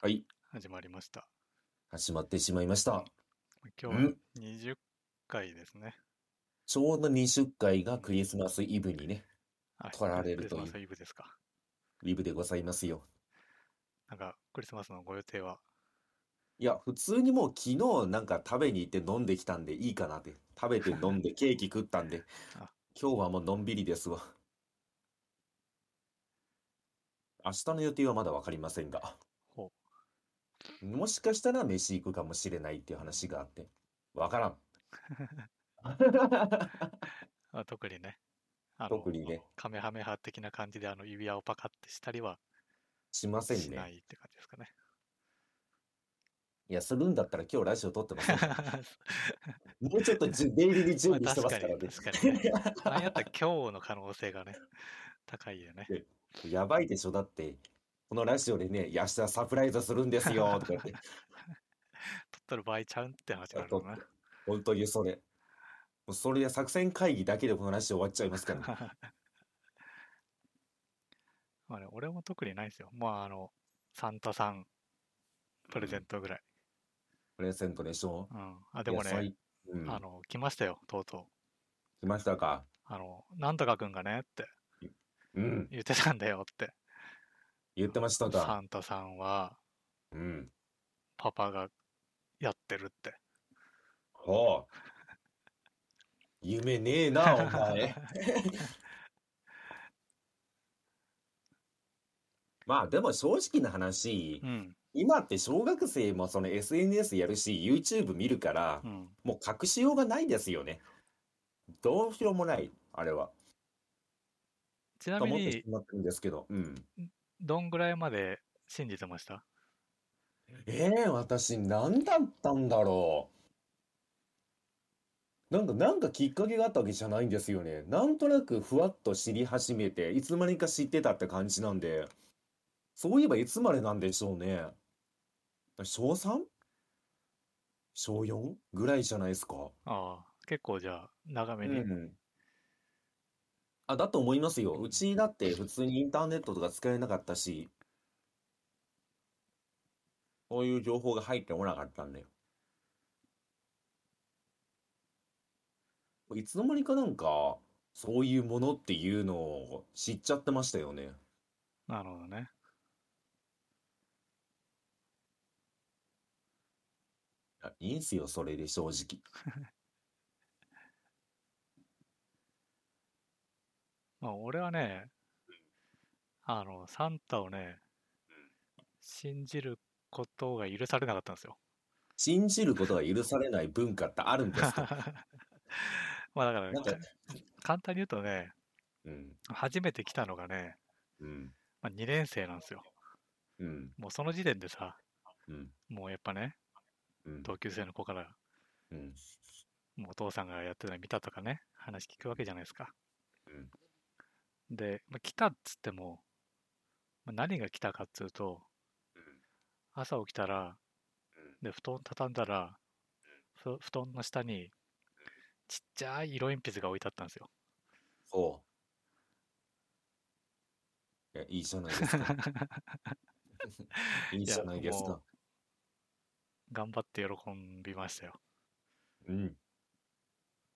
[0.00, 1.26] はい、始まりました。
[1.90, 3.04] 始まってしまいました。
[3.82, 4.76] 今日は20
[5.26, 5.92] 回ですね。
[6.66, 9.24] ちょうど20回がクリスマスイブにね、
[9.76, 11.24] はい取られるというクリスマスイブですか。
[12.04, 13.02] イブでございますよ。
[14.08, 15.58] なんか、クリスマスのご予定は、
[16.60, 20.36] いや、普通にもう昨日なんか食べに行って飲んできたんでいいかなって。
[20.60, 22.22] 食べて飲んで ケーキ食ったんで
[22.54, 24.22] あ、今日はもうのんびりですわ。
[27.44, 29.27] 明日の予定はまだわかりませんが、ほ
[30.82, 33.68] もしかしたら飯行くかもしれないっていう話があって、
[34.14, 34.58] わからん。
[37.52, 38.18] あ特にね、
[38.76, 42.38] あ特にね、カメハメハ的な感じであの指輪をパカってしたりは
[43.12, 43.88] しませんしなね。
[43.88, 44.72] いって感じですかね。
[46.70, 48.38] いや、するんだったら今日ラジオ撮ってません。
[49.80, 51.80] もうちょっとじゅ 出入りに準備してますからね。
[51.80, 54.54] まあ確かにやったら今日の可能性がね、
[55.26, 55.86] 高いよね。
[56.44, 57.58] やばいでしょ、だって、
[58.08, 61.00] このラジオでね、いや明日サプライズするんですよ、 とか言って、取っ
[62.46, 64.02] とる場合ちゃうんって話があるのね。
[64.46, 65.16] 本当にそれ。
[66.06, 68.66] もうそれで作戦会議だけでこのラジオ終わっちゃいますからね。
[71.68, 72.88] まあね、俺も特にないですよ。
[72.94, 73.52] まあ、あの、
[73.92, 74.66] サンタさん
[75.68, 76.42] プレゼントぐらい。
[77.36, 78.26] プレゼントでしょ？
[78.30, 78.64] うん。
[78.72, 79.34] あ、でもね、
[79.66, 81.26] うん、あの、来ましたよ、とうとう。
[82.00, 82.64] 来ましたか？
[82.84, 84.46] あの、なんとかくんがねって
[85.34, 86.72] うん、言ってたんだよって。
[87.78, 88.60] 言ってましたサか。
[88.60, 89.56] ンタさんは
[90.12, 90.50] うん。
[91.16, 91.70] パパが
[92.40, 93.14] やってるって。
[94.12, 94.72] ほう。
[96.40, 97.94] 夢ねえな、お前。
[102.66, 104.76] まあでも正直な話う、ん。
[104.92, 109.08] 今って小学生もその SNS やるし、YouTube 見るからう、ん。
[109.22, 110.80] もう隠しようがないですよね。
[111.82, 113.30] どうしようもない、あれは。
[114.98, 116.46] ちなみにと思ってし、まってるんですけど。
[116.48, 116.74] うん。
[117.40, 119.44] どんぐらいまで信じてました？
[120.66, 123.28] ええ私、何だったんだろ
[125.50, 125.54] う。
[125.54, 127.82] なんか、なんかきっかけがあったわけじゃないんですよね。
[127.84, 132.06] なんとなくふわっと知り始めて、いつまにか知ってたって感じなんで、
[132.94, 134.66] そういえばいつまでなんでしょうね。
[135.82, 136.44] 小 3?
[137.94, 138.54] 小 4?
[138.74, 139.70] ぐらいじゃないですか。
[139.84, 141.80] ああ、結構じゃあ、長めに。
[141.80, 142.12] うん。
[143.88, 144.74] あ、だと思いますよ。
[144.80, 147.68] うちだって普通にインターネットとか使えなかったし、
[150.50, 152.26] そういう情報が入ってこなかったんだよ。
[156.34, 157.58] いつの間にかなんか、
[157.92, 161.10] そういうものっていうのを知っちゃってましたよね。
[161.88, 162.50] なるほどね。
[167.60, 169.22] あいいんすよ、それで正直。
[174.20, 175.06] まあ、俺はね、
[176.44, 177.78] あの、サンタをね、
[179.00, 179.78] 信じる
[180.10, 181.56] ことが許されなかったんですよ。
[182.16, 185.24] 信じることが許されない文化ってあるんですか？
[186.34, 186.90] まあだから、なんか、
[187.62, 188.52] 簡単に言うとね、
[189.04, 190.76] うん、初めて来たのがね、
[191.20, 192.82] うん、まあ、2年生なんですよ。
[193.60, 194.96] うん、もうその時点でさ、
[195.48, 196.56] うん、もうやっぱね、
[197.24, 198.28] うん、同級生の子から、
[198.90, 199.14] うん、
[199.96, 202.92] もうお父さんがやってるの見たとかね、話聞くわけじゃないですか。
[203.46, 203.70] うん、
[204.70, 206.22] で、まあ、来たっつっても、
[207.24, 208.60] まあ、何が来たかっつうと、
[209.92, 210.78] 朝起きたら、
[211.62, 212.80] で、布団畳んだら、
[213.54, 214.72] ふ布団の下に、
[215.68, 217.50] ちっちゃい色鉛筆が置いてあったんですよ。
[218.30, 218.62] ほ
[221.34, 221.38] う。
[221.38, 222.34] いや、いいじゃないですか。
[224.30, 225.22] いいじゃないですか。
[226.72, 227.28] 頑張って喜
[227.82, 228.40] びましたよ。
[229.26, 229.56] うん。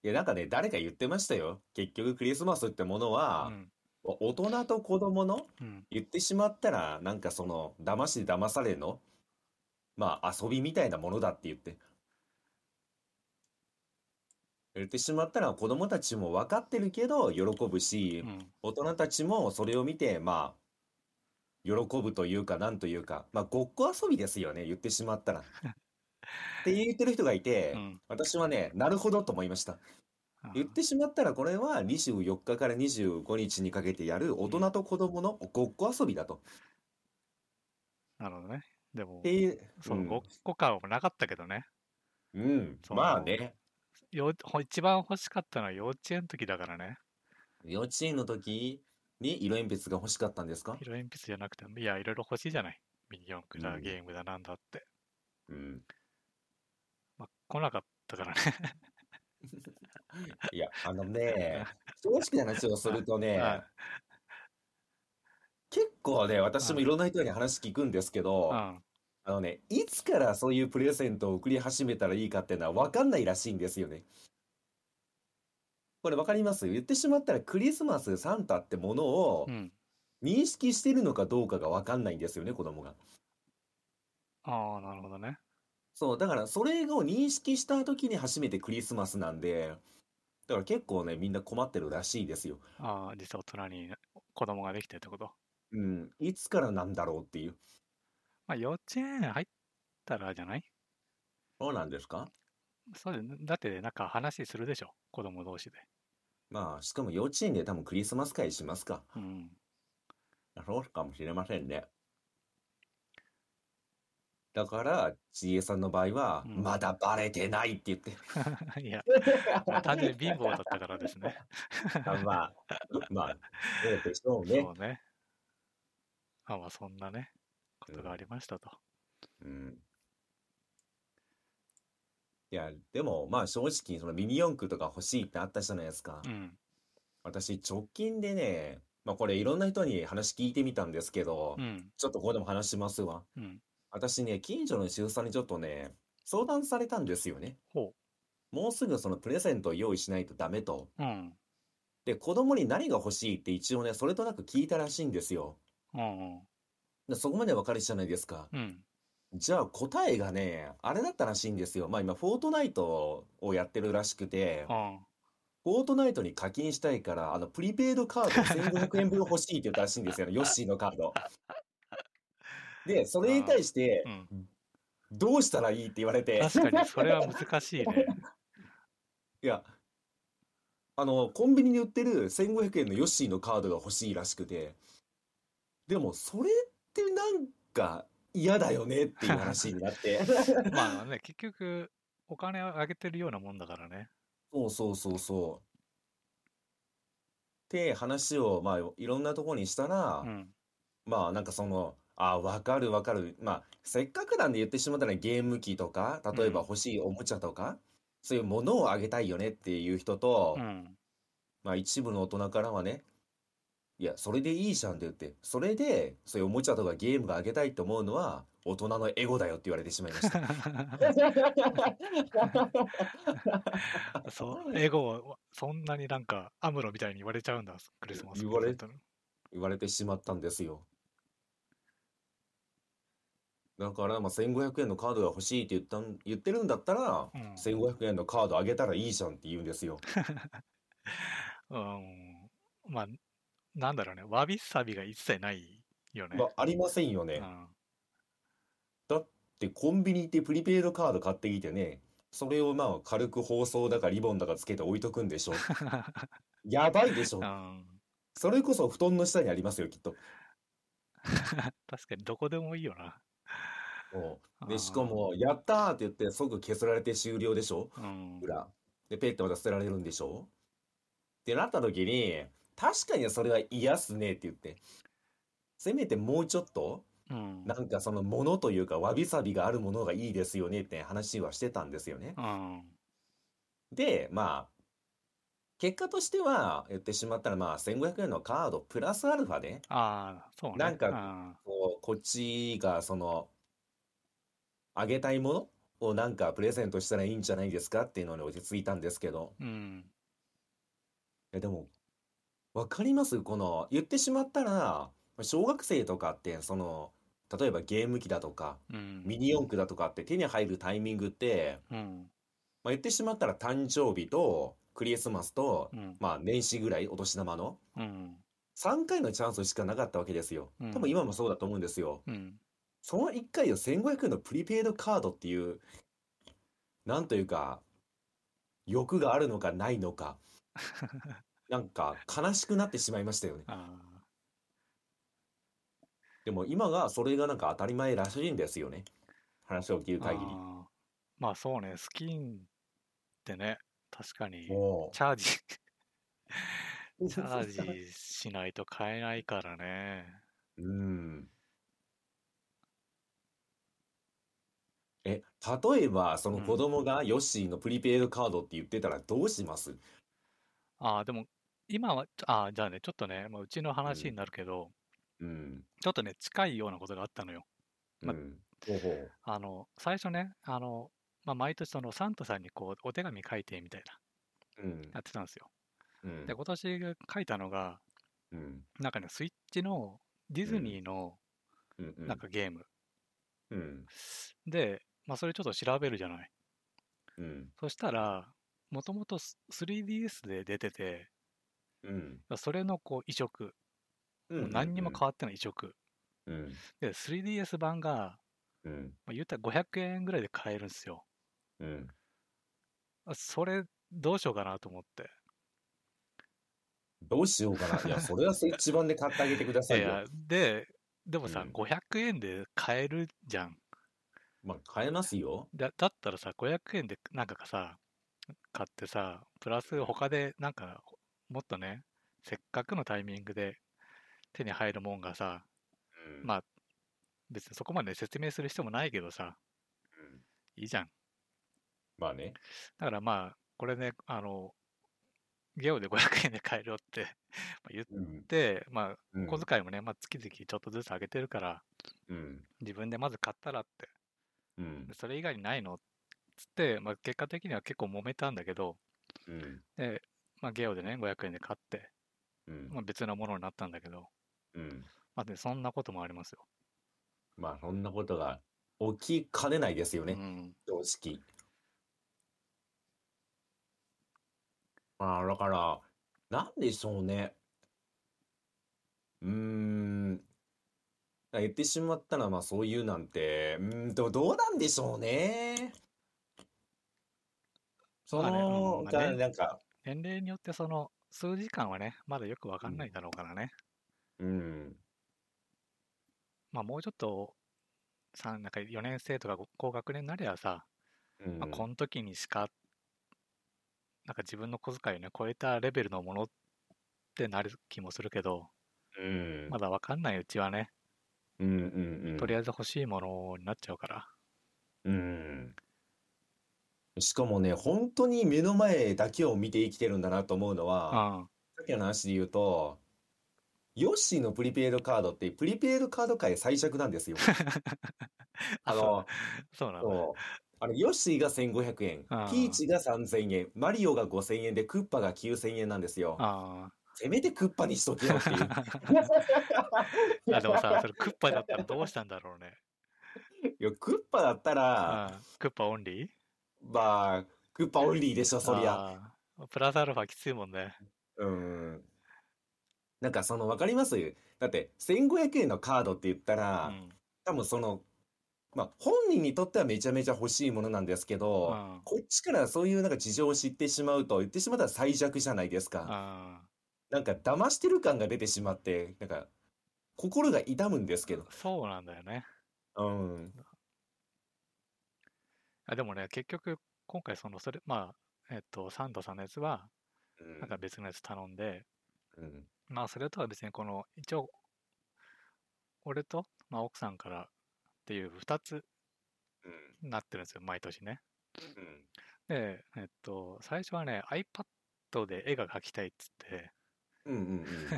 [0.04, 1.62] いや、なんかね、誰か言ってましたよ。
[1.74, 3.72] 結局クリスマスってものうは、ん。
[4.05, 5.47] お大人と子供の？
[5.61, 5.87] うん。
[5.91, 9.01] 言ってしまったら、なんかその、騙し騙されの、
[9.97, 11.77] まあ遊びみたいなものだって言って。
[14.75, 18.53] 言ってしまったら子供たちも分かってるけど喜ぶしう、ん。
[18.63, 20.63] 大人たちもそれを見て、まあ、
[21.65, 25.41] 喜ぶというか、なんというか、まあ、ごっこ遊びですよね、言ってしまったら。
[25.41, 25.45] っ
[26.65, 28.01] て言ってる人がいてう、ん。
[28.09, 29.78] 私はね、なるほどと思いました。
[30.54, 36.42] 言ってしまったら、これは24日から25日にかけてやる大人と子供のごっこ遊びだと。
[38.18, 38.65] なるほどね。
[38.94, 41.65] でもっ、ていう、そのごっこ感はなかったけどね。
[42.34, 43.54] うん、まあね、
[44.10, 46.97] よ一番欲しかったのは幼稚園の時だからね。
[47.65, 48.83] 幼稚園の時
[49.21, 50.77] に色鉛筆が欲しかったんですか？
[50.80, 52.80] 色鉛筆じゃなくても、いや、いろいろ欲しいじゃない。
[53.10, 54.86] ミニ四駆だ、うんゲームだ、なんだって。
[55.48, 55.83] うん。
[57.18, 58.41] まあ、来なかったからね。
[60.53, 61.66] いや、あのね、
[62.03, 63.62] 正直な話をするとね、はい
[65.70, 68.54] 結構ね、私もいろんな人に話聞くんですけど、うん。
[68.54, 68.82] あ
[69.26, 74.04] のね、いつからそういうプレゼントを送り始めたらいいかっていうのは分かんないらしいんですよね。
[76.03, 76.68] これ分かります？
[76.68, 79.72] 言ってしまったらクリスマスサンタってものをうん。
[80.22, 82.94] 認識してるのかどうかが分かんないんですよね、子供が。
[84.44, 85.38] ああ、なるほどね。
[85.94, 89.74] そう、だからそれを認識した時に初めてクリスマスなんで、
[90.47, 92.60] だから結構ね、みんな困ってるらしいですよ。
[92.78, 93.94] ああ、実は大人に
[94.34, 95.33] 子供ができてってこと？
[95.72, 97.56] うん、いつからなんだろうっていう。
[98.47, 99.47] まあ、幼稚園入っ
[100.04, 100.62] たらじゃない？
[101.60, 102.30] そうなんですか？
[102.97, 104.94] そうでだってなんか話するでしょ？
[105.10, 105.78] 子供同士で。
[106.50, 109.04] まあ、しかも幼稚園で多分クリスマス会しますか。
[109.16, 109.56] うん。
[110.66, 111.84] そうかもしれませんね。
[114.53, 118.10] だから、ちえさんの場合は、うんまだバレてないって言って。
[118.81, 119.03] いや、
[119.66, 121.39] ま あ単純に貧乏だったからですね。
[122.04, 122.54] あまあ、
[123.10, 123.39] まあ、
[123.83, 124.71] そうでしょうねそ。
[124.72, 125.01] うね。
[126.47, 127.33] まあまあ、そんなね、
[127.81, 128.71] ことがありましたと。
[129.41, 129.78] うん。
[132.51, 136.21] いや、でも、まあ正直、そのミニ四駆とか欲しいってあったじゃないですか。
[136.27, 136.59] うん。
[137.22, 141.91] 私、直近でね、まあこれいろんな人に話聞いてみたんですけどう、ん。
[141.97, 143.25] ちょっとここでも話しますわ。
[143.37, 143.63] うん。
[143.92, 145.92] 私ね、近所の主婦さんにちょっとね、
[146.24, 147.56] 相談されたんですよね。
[147.72, 147.92] ほ
[148.50, 150.89] もうすぐそのプレゼントを用意しないとダメと。
[150.98, 151.03] う。
[151.03, 151.33] うん。
[152.04, 155.56] で、子供に何が欲しいって一応ね、それとなく聞いたらしいんですよ。
[155.94, 156.41] うん。
[157.09, 158.48] でそこまでわかるじゃないですか。
[158.53, 158.78] うん。
[159.34, 161.88] じゃあ答えがね、あれだったらしいんですよ。
[161.88, 164.98] まあ今、フォートナイトをやってるらしくて、うん。
[165.65, 168.30] フォートナイトに課金したいから、あの、プリペイドカード
[168.71, 171.15] 1500円分欲しいって言ったらしいんですよ、ヨッシーのカード。
[172.87, 174.49] で、それに対してう、ん。
[175.13, 178.07] どうしたらいいって言われて、確かに、それは難しいね。
[179.43, 179.63] いや、
[180.97, 184.75] あの、コンビニに売ってる1500円のヨッシーのカードが欲しいらしくて、
[185.87, 190.21] でも、それってなんか嫌だよねっていう話になって。
[190.73, 191.91] まあね、結局、
[192.29, 194.09] お金をあげてるようなもんだからね。
[194.53, 195.67] そうそうそうそう。
[195.67, 195.73] っ
[197.69, 200.55] て話を、まあ、いろんなところにしたらう、ん。
[201.07, 203.36] まあ、なんかその、あ、わかるわかる。
[203.41, 207.78] まあ、せっかくなんで言ってしまったらゲーム機とか、例えばうん欲しいおもちゃとか、
[208.21, 210.97] そういうものをあげたいよねっていう人とう、ん。
[211.65, 213.03] まあ一部の大人からはね、
[213.98, 220.41] いや、それでいいじゃんって言って、それで、そういうおもちゃとかゲームがあげたいと思うのは、大人のエゴだよって言われてしまいました。
[224.30, 228.92] そう、エゴをそんなになんかアムロみたいに言われちゃうんだ、クリスマス言われプレゼントの
[229.53, 230.83] 言われてしまったんですよ。
[233.78, 239.98] だから、まあ、1500円のカードが欲しいって言ったん、言ってるんだったら、うん1500円のカードあげたらいいじゃんって言うんですよ。
[241.71, 242.51] うん。
[242.89, 243.07] まあ、
[243.74, 245.83] なんだろうね、わびさびが一切ない
[246.13, 246.36] よね。
[246.36, 247.36] まあ、ありませんよね。
[247.36, 247.69] うん。
[249.09, 249.28] だっ
[249.59, 255.53] てコンビニ行ってプリペイドカード買ってきてね、それをまあ軽く包装だかリボンだかつけて置いとくんでしょ。
[256.64, 257.42] やばいでしょう。
[257.45, 258.00] ん。
[258.35, 260.14] それこそ布団の下にありますよ、きっと。
[261.87, 263.21] 確かにどこでもいいよな。
[264.12, 267.90] そうで、しかも、やったーって言って即削られて終了でしょ？
[267.97, 268.38] うん。
[268.40, 268.68] 裏。
[269.09, 270.49] で、ペッてまた捨てられるんでしょ？
[270.49, 270.49] っ
[271.47, 274.76] てなった時に、確かにそれは嫌っすねって言って。
[275.78, 277.64] せめてもうちょっと、うん。
[277.66, 282.35] なんかそのものというか、わびさびがあるものがいいですよねって話はしてたんですよね。
[282.37, 282.99] うん。
[283.92, 284.83] で、まあ、
[285.78, 290.78] 結果としては、言ってしまったら、まあ、1500円のカードプラスアルファで、ああ、そうね。
[290.78, 293.51] なんかうんこう、こっちが、その、
[294.95, 295.69] あげたいもの
[296.09, 300.05] をなんかプレゼントしたらいいんじゃないですかっていうのに落ち着いたんですけど、うん。
[301.53, 301.89] え、でも、
[302.75, 303.41] わかります？
[303.41, 305.11] この、言ってしまったら、
[305.43, 307.13] 小学生とかって、その、
[307.59, 309.23] 例えばゲーム機だとか、うん。
[309.25, 312.31] ミニ四駆だとかって手に入るタイミングって、うん。
[312.83, 316.17] まあ、言ってしまったら誕生日とクリスマスと、うん。
[316.19, 318.37] まあ年始ぐらいお年玉のうん。
[318.75, 320.73] 3回のチャンスしかなかったわけですよ。
[320.81, 322.23] うん多分今もそうだと思うんですよ。
[322.27, 322.59] うん。
[323.02, 325.80] その1回を1500円のプリペイドカードっていう、
[327.04, 327.82] なんというか、
[328.87, 330.38] 欲があるのかないのか、
[331.68, 333.64] なんか悲しくなってしまいましたよね。
[333.68, 333.99] あ
[336.44, 339.04] でも今がそれがなんか当たり前らしいんですよね。
[339.64, 340.47] 話を聞ーく限り。
[340.47, 340.85] あー
[341.38, 342.59] まあそうね、スキンっ
[343.44, 343.78] てね、
[344.11, 345.50] 確かに、もチャージ、
[347.18, 347.28] う。
[347.28, 350.26] チャージしないと買えないからね。
[350.78, 351.49] うん。
[355.25, 355.43] え、
[355.95, 359.99] 例えば、その子供がヨッシーのプリペイドカードって言ってたらどうします？
[360.99, 361.47] ああ、でも、
[361.88, 364.93] 今は、ああ、じゃあね、ちょっとね、まあ、うちの話になるけど、
[365.41, 365.85] うん。
[366.02, 367.64] ちょっとね、近いようなことがあったのよ。
[368.23, 368.61] まうん。
[368.87, 369.38] ほうほう。
[369.45, 371.11] あの、最初ね、あの、
[371.45, 374.19] まあ、毎年そのサンタさんにこう、お手紙書いてみたいな、
[374.76, 375.14] うん。
[375.14, 375.71] やってたんですよ。
[376.25, 378.00] うんで、今年が書いたのが、
[378.52, 378.85] うん。
[379.00, 381.38] なんかね、スイッチのディズニーの
[381.99, 382.07] うん。
[382.07, 382.87] うんなんかゲーム。
[383.71, 384.09] うん。
[384.67, 386.50] で、まあ、それちょっと調べるじゃない。
[387.38, 387.73] うん。
[387.79, 388.55] そしたら、
[388.91, 391.29] もともと 3DS で出てて、
[392.02, 392.45] うん。
[392.57, 393.75] それのこう移植、
[394.50, 394.61] うん。
[394.62, 395.97] もう何にも変わってない移植。
[396.47, 396.83] うん。
[397.00, 398.38] で、3DS 版が、
[398.85, 399.19] うん。
[399.26, 401.26] まあ、言ったら500円ぐらいで買えるんですよ。
[401.81, 402.09] うん。
[403.25, 405.29] あそれ、どうしようかなと思って。
[407.23, 408.00] どうしようかな。
[408.05, 410.09] いや、 それはスイッチ版で買ってあげてくださいよ。
[410.09, 410.88] いや、で、
[411.26, 413.82] でもさ、うん500円で買えるじゃん。
[414.64, 415.69] まあ、買えますよ。
[415.75, 417.99] だだったらさ、500円でなんかさ、
[418.73, 421.02] 買ってさ、プラス他でなんか、
[421.50, 422.04] もっとね、
[422.45, 423.78] せっかくのタイミングで
[424.52, 425.66] 手に入るもんがさ、
[426.26, 426.64] うんまあ、
[427.50, 429.59] 別にそこまで説明する必要もないけどさ、
[430.16, 430.45] うん
[430.76, 431.11] いいじゃん。
[432.19, 432.54] まあね。
[432.99, 434.75] だからまあ、これね、あの、
[435.76, 437.23] ゲオで500円で買えるよって
[437.83, 438.45] まあ言っうん。
[438.49, 441.85] て、まうんあ、小遣いもね、まあ、月々ちょっとずつ上げてるから、
[442.28, 442.66] うん。
[442.81, 444.09] 自分でまず買ったらって、
[444.79, 445.14] うんで。
[445.14, 445.95] それ以外にないの？
[445.95, 445.99] っ
[446.57, 448.97] つって、まあ、結果的には結構揉めたんだけど、
[449.49, 449.83] うん。
[449.97, 450.23] で、
[450.61, 452.11] まあ、ゲオでね、500円で買って、
[452.69, 454.29] うんまあ、別のものになったんだけど、
[454.75, 455.05] うん。
[455.35, 456.67] まあ、でそんなこともありますよ。
[457.57, 458.61] まあ、そんなことが
[459.19, 460.35] 起きかねないですよね。
[460.35, 460.73] うん。
[460.87, 461.41] 正直。
[465.19, 466.00] まあ、だから、
[466.50, 467.52] なんでしょうね。
[469.43, 470.41] うーん。
[471.61, 475.92] 言ってしまったら、まあ、そういうなんて、うーんと、どうなんでしょうね。
[478.25, 479.32] そまあねうんの、まあね。
[479.32, 483.71] がなんか、年齢によってその数時間はね、まだよくわかんないだろうからね。
[484.38, 484.97] うん、
[486.73, 487.54] まあ、もうちょっと、
[488.35, 490.87] さなんか4年生とか高学年になりゃさ、
[491.44, 492.68] うん、まあ、この時にしか、
[494.25, 496.49] なんか自分の小遣いをね、超えたレベルのものっ
[497.35, 498.68] てなる気もするけど、
[499.18, 500.90] うん、まだわかんないうちはね、
[501.62, 501.73] うん、う
[502.28, 502.37] ん、うん。
[502.38, 504.26] とりあえず欲しいものになっちゃうから。
[505.04, 505.75] うん。
[507.19, 511.45] しかもね、本当に目の前だけを見て生きてるんだなと思うのは、うん。
[511.76, 512.99] さっきの話で言うと、
[513.95, 517.37] ヨッシーのプリペイドカードって、プリペイドカード界最弱なんですよ。
[518.85, 519.26] あの、
[519.73, 520.09] そうなんだ。
[520.81, 526.37] あのヨッシーが1500円、ピーチが3000円、マリオが5000円で、クッパが9000円なんですよ。
[526.40, 526.90] あ
[527.23, 528.62] せめてクッパにしとけよっていう。
[528.64, 528.85] あ。
[530.57, 532.73] あでもさ、それクッパだったらどうしたんだろうね。
[533.79, 536.29] いや、クッパだったら、うんクッパオンリー？
[536.83, 539.21] まあ、クッパオンリーでしょ、そりゃ。
[539.71, 540.97] プラスアルファきついもんね。
[541.37, 542.02] うん。
[543.21, 544.17] なんかその、わかります？
[544.59, 547.09] だって、1500円のカードって言ったうら、ん。
[547.45, 548.02] 多分その、
[548.75, 556.62] まあ、本人にとってはめちゃめちゃ欲しいものなんですけど、うんこっちからそういうなんか事情を知ってしまうと、言ってしまったら最弱じゃないですか。
[557.12, 559.49] あなんか騙してる感が出てしまって、なんか、
[560.16, 561.45] 心が痛むんですけど。
[561.45, 562.45] ーそうなんだよね。
[562.97, 563.52] うん。
[565.87, 568.14] あでもね、結局、今回その、それ、ま
[568.49, 569.88] あ、えっと、サンタさんのやつは、
[570.40, 571.85] うんなんか別のやつ頼んで、
[572.37, 572.66] うん。
[572.88, 574.49] まあ、それとは別にこの、一応、
[576.04, 577.47] 俺と、まあ、奥さんからっ
[578.07, 578.85] ていう2つ
[579.64, 580.11] うん。
[580.11, 581.21] なってるんですよ、毎年ね。
[581.76, 582.07] うん。
[582.49, 586.73] で、えっと、最初はね、iPad で絵が描きたいっつって、
[587.25, 587.37] うん。
[587.37, 587.38] う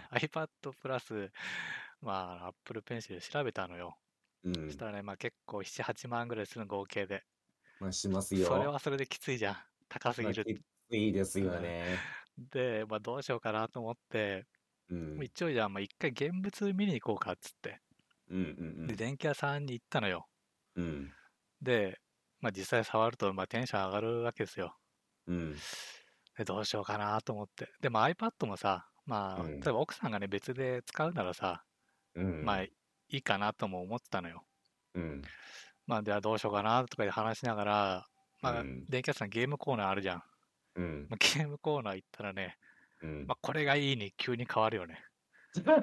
[0.00, 0.04] ん。
[0.10, 1.30] iPad プラス、
[2.00, 2.12] ま
[2.44, 3.98] あ、Apple Pencil で調べたのよ。
[4.44, 4.54] うん。
[4.66, 7.24] そしたらね、まあ結構7、8万ぐらいするの合計で。
[7.78, 8.58] まあ、しますそよ。
[8.58, 9.56] れはそれできついじゃん。
[9.88, 10.28] 高すぎる。
[10.28, 10.54] まあき
[10.90, 12.08] ついですよね。
[12.38, 14.46] で、まあどうしようかなと思って、
[14.88, 15.24] うん。
[15.24, 17.80] 一応じゃあまあ一回現物見に行こうかっつって。
[18.28, 18.40] うん。
[18.40, 18.48] うん。
[18.86, 20.26] で、電気屋さんに行ったのよ。
[20.76, 21.16] うん。
[21.60, 21.98] で、
[22.40, 24.78] まあ実際触るとまあテンション上がるわけですよ。
[25.26, 25.66] うん。
[26.36, 27.72] で、どうしようかなと思って。
[27.80, 31.64] でも iPad もさ、まあ、うん例えば奥さんがね、別で使うならさ、
[32.14, 32.44] うん。
[32.44, 32.70] まあい
[33.08, 34.44] いかなとも思ってたのよ。
[34.94, 35.22] うん。
[35.86, 38.06] まあ、ではどうしようかなとかで話しながら、
[38.40, 40.22] まあ、うん電気屋さんゲームコーナーあるじゃん。
[40.76, 41.06] うん。
[41.10, 42.56] まあ、ゲームコーナー行ったらね、
[43.02, 43.26] うん。
[43.26, 45.04] まあ、これがいいに急に変わるよね。
[45.64, 45.80] だ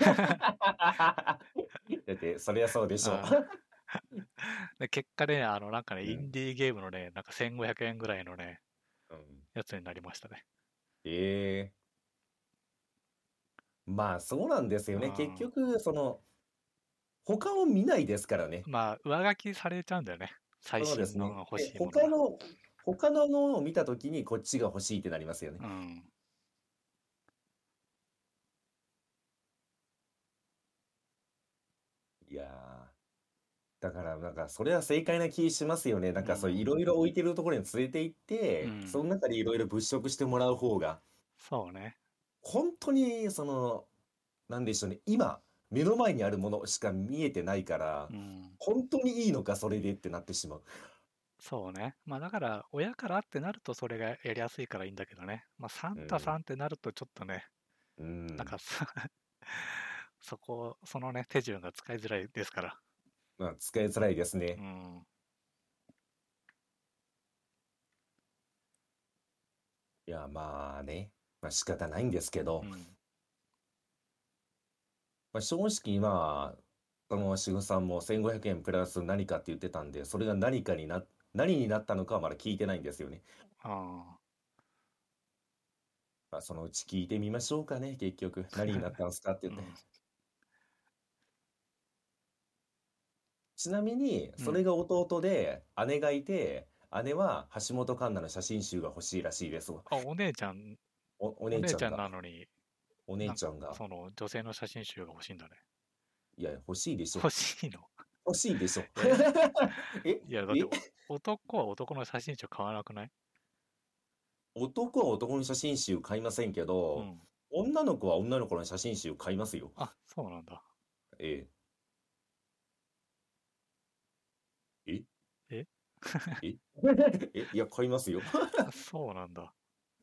[2.13, 3.21] って、そりゃそうでしょう。
[4.79, 8.61] で結果ね、あの、なんかね、うんインディーゲームのね、なんか1500円ぐらいのね、
[9.09, 9.19] うん
[9.53, 10.45] やつになりましたね。
[11.03, 11.80] ええ
[13.91, 15.11] まあそうなんですよね。
[15.11, 16.23] うん結局、その、
[17.23, 18.65] 他を見ないですからね。
[18.65, 20.31] まあ、上書きされちゃうんだよね。
[20.61, 22.01] 最そうですね新のが欲しいでものが。
[22.01, 22.39] 他の、
[22.83, 25.59] 他のものを見たときにこっちが欲しいってなりますよね。
[25.59, 26.11] うん。
[32.27, 32.93] いや
[33.81, 36.13] だから、なんか、それは正解な気しますよね。
[36.13, 36.65] なんうか、そう、いん。
[36.65, 38.17] ろいろ置いてるところに連れて行っ
[38.59, 39.03] うて、そん。
[39.03, 41.03] の中でいろいろ物色してもらう方が、
[41.37, 42.00] そうね。
[42.41, 43.89] 本当に、その、
[44.49, 48.59] なんでしょうね、今、目の前にあるものしか見えてないから、うん。
[48.59, 50.63] 本当にいいのか、それでってなってしまう。
[51.39, 51.97] そうね。
[52.05, 55.45] まあだから、親からってなるとそれがやりやすいからいいんだけどね。
[55.57, 56.35] まあサンタうん。
[56.35, 57.47] さんってなるとちょっとね、
[57.97, 58.03] う
[58.37, 58.59] なんかん。
[58.59, 58.85] そ
[60.21, 62.81] そこ、そのね、手順が使いづらいですから。
[63.37, 64.63] まあ、使いづらいですうね。
[64.63, 65.07] ん。
[70.05, 72.97] いや、まあね、まあ仕方ないんですけうど、ん。
[75.33, 76.57] まあ、正直今、
[77.09, 83.23] その志保さんも1500円プラス何かって言ってたんで、それが何かにな、何になったのかはまだ聞いてないんですよね。
[83.63, 84.19] あ
[86.31, 88.45] まあ、そのうち聞いてみましょうかね、結局。
[88.55, 89.49] 何になったんですかってあ。
[89.49, 89.61] う言って。
[89.71, 89.81] ん。
[93.55, 94.45] ちなみに、うん。
[94.45, 96.67] それが弟で、姉がいて、
[97.03, 99.85] 姉は橋本環奈の写真集が欲しいらしいですわ。
[99.91, 100.79] あ、お姉ちゃん、
[101.21, 102.47] お、おお姉ちゃんなが、のに、
[103.07, 105.65] お姉ちゃんが、その女性の写真集が欲しいんだね。
[106.37, 107.21] いや、欲しいでしょ。
[107.23, 107.79] 欲しいの？
[108.25, 108.91] 欲しいでしょ。
[108.97, 109.23] え？
[110.03, 110.65] え、いや、だって
[111.07, 113.11] 男は男の写真集買わなくない？
[114.55, 117.21] 男は男の写真集買いませんけうど、ん。
[117.49, 119.73] 女の子は女の子の写真集買いますよ。
[119.75, 120.63] あ、そうなんだ。
[121.19, 121.51] ええ。
[124.87, 125.05] え？
[125.49, 125.67] え？
[126.41, 126.57] え？
[127.33, 128.27] え、いや、買いますよ。
[128.57, 129.53] あ そうなんだ。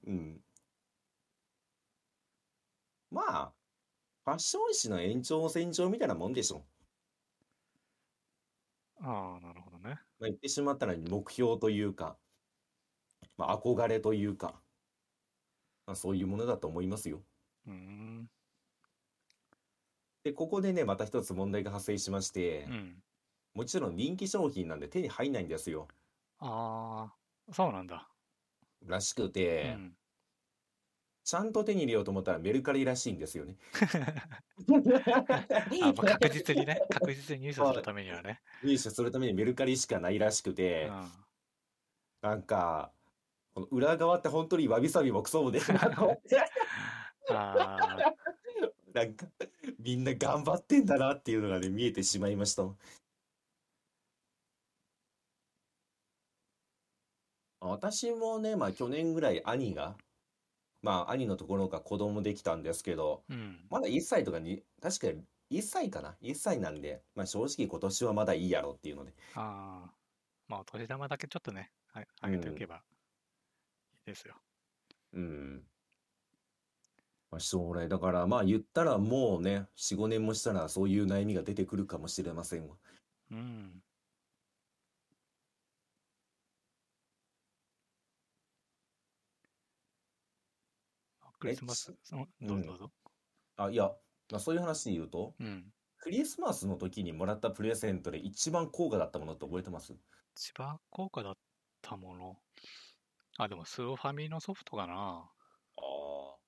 [0.07, 0.43] うん。
[3.11, 3.55] まあ、
[4.25, 6.67] ファッション誌の延長線上みたいなもんでしょ。
[9.01, 10.01] ああ、なるほどね。
[10.21, 12.19] まあ、言ってしまったら目標というか、
[13.39, 14.63] まあ、憧れというか、
[15.87, 17.25] まあ、そういうものだと思いますよ。
[17.67, 18.31] うーん。
[20.23, 23.03] で、ここでね、また一つ問題が発生しまして、うん。
[23.55, 25.89] もちろん人気商品なんで手に入んないんですよ。
[26.39, 27.15] あ
[27.49, 28.13] あ、そうなんだ。
[28.83, 29.31] らしく
[29.63, 29.97] うて、ん。
[31.29, 33.57] ちゃんと手に入れようと思ったらメルカリらしいんですよね。
[35.83, 38.41] あ、まあ、確実にね、 確実に入手するためにはね。
[38.65, 41.13] 入手するためにメルカリしかないらしくうて、ん。
[42.23, 42.93] なんか、
[43.53, 46.39] この裏側って本当にわびさびもクソもねえなと思って、
[47.29, 48.15] ああ、
[48.95, 49.27] なんか、
[49.81, 52.75] みんな頑張ってんだなっていうのがね、見えてしまいました。
[57.61, 59.99] 私もね、まあ去年ぐらい兄が、
[60.83, 63.67] まあ兄のところが子供できたんですけど、うん。
[63.71, 69.15] まだ1歳とかに、確かに1歳かな ?1 歳なんで、まあ正直今年はまだいいやろっていうので。
[69.35, 69.95] ああ、
[70.49, 72.83] まあ、お年玉だけちょっとね、ああうん、げておけばいい
[74.07, 74.35] ですよ。
[75.13, 75.69] うん。
[77.31, 82.77] まあ、将来、だからまあ言ったらもうね、4、5年もしたらそういう悩みが出てくるかもしれませんわ。
[83.31, 83.83] うん。
[91.39, 91.97] クリえ、スマス。
[92.41, 92.93] どうぞどうぞ。
[93.57, 93.85] あ、いや、
[94.31, 95.73] まあ、そういう話で言うと、うん。
[95.99, 99.95] クリスマスの時にもらったプレゼントで一番高価だったものって覚えてます？
[100.37, 101.39] 一番高価だっ
[101.83, 102.43] たもの？
[103.39, 105.31] あ、でもスーファミのソフトかな。
[105.77, 106.39] ああ。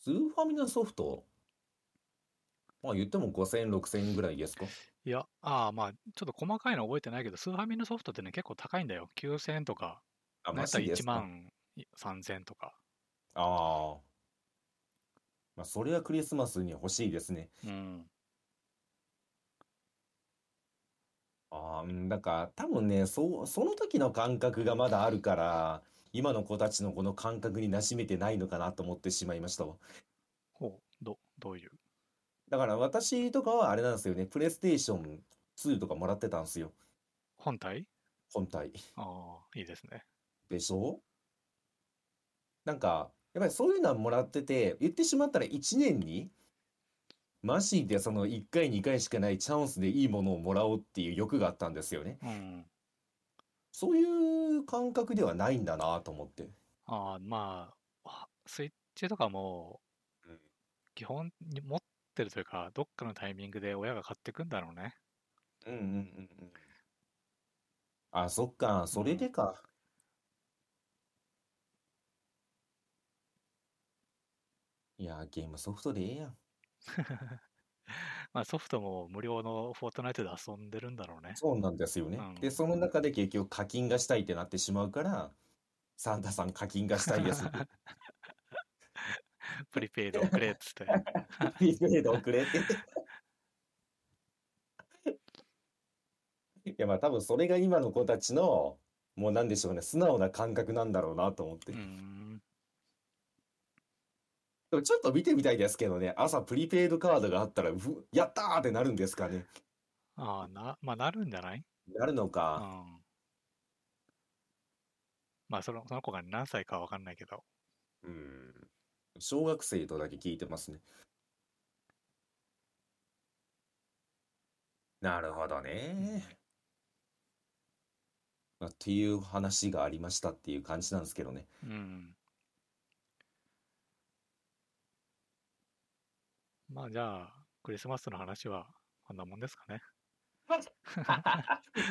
[0.00, 1.28] スーファミのソフト、
[2.82, 4.72] まあ言っても5000円、6000円ぐらいですか？
[5.04, 9.10] いや、ああ、まあ、ちょっと細かいの覚えてないけど、スーファミのソフトってね、結構高いんだよ。
[9.14, 10.02] 9000円とか、
[10.42, 11.28] あ、マなんやったら1ジですか？
[11.28, 11.48] 万
[11.96, 12.80] 3000円とか。
[13.34, 14.18] ああ。
[15.56, 17.50] まあそれはクリスマスに欲しいですね。
[17.62, 18.10] うん。
[21.50, 25.82] ああ、うん、なんか多分ね、そう、その時の感覚がまだあるから、
[26.12, 29.78] 今の子たちのこの感覚に馴染めてないのかなと思ってしまいましたわ。
[30.52, 31.70] ほう、ど、どういう？
[32.50, 35.22] だから私とかはあれなんですよね、プレイステーション
[35.56, 36.72] 2とかもらってたんですよ、
[37.36, 37.86] 本体？
[38.32, 38.72] 本体。
[38.96, 40.04] ああ、いいですね。
[40.50, 41.00] でしょ？
[42.64, 46.30] なんか、やっぱりそういうのはもらってて、言ってしまったら1年に、
[47.42, 52.18] マジでその1回2回しかないチャンスでいいものをもらおうっていう欲があったんですよね。
[52.22, 52.66] うん。
[53.72, 56.48] そういう感覚ではないんだなと思って。
[56.86, 57.72] ああ、ま
[58.04, 59.80] あ、はスイッチとかも、
[60.28, 60.38] うん
[60.94, 61.80] 基本に持っ
[62.18, 64.92] てるというか、どっかのタイミングで親が買ってくんだろうね。
[65.66, 65.88] うんうんうん
[66.40, 66.52] うん。
[68.10, 69.30] あ、そっか、うそれでん。
[69.30, 69.62] か。
[74.98, 76.38] いや、ゲームソフトでええやん。
[78.32, 81.40] まあ、ソフトも無料のフォートナイトで遊んでるんだろうね。
[81.40, 82.28] そうなんですようね。
[82.40, 82.50] で、ん。
[82.50, 85.34] その中で結局課金がしたいってなってしまうから、
[85.96, 87.68] サンタさん課金がしたいですって。
[89.70, 90.92] プリペイドをくれっつって。
[91.58, 92.68] プリペイド遅れって。
[96.64, 98.80] いやまあ多分それが今の子たちの
[99.16, 101.72] もうなんでしょうね素直な感覚なんだろうなと思って。
[104.70, 107.76] でもちょっと見てみたいですけどね朝プリペイドカードがあったらう
[108.12, 109.46] やったーってなるんですかね
[110.16, 111.64] ああ、な、まあなるんじゃない？
[111.88, 113.04] なるのうかん。
[115.48, 117.44] まあその、その子が何歳かはわかんないけど。
[118.02, 118.54] うん
[119.20, 120.80] 小学生とだけ聞いてますね。
[125.00, 126.24] なるほどね。
[128.58, 131.46] まあっていう話がありましたっていう感じなんですけどね。
[131.62, 132.14] うん。
[136.68, 138.66] まあじゃあ、クリスマスの話は
[139.04, 139.80] こんなもんですかね。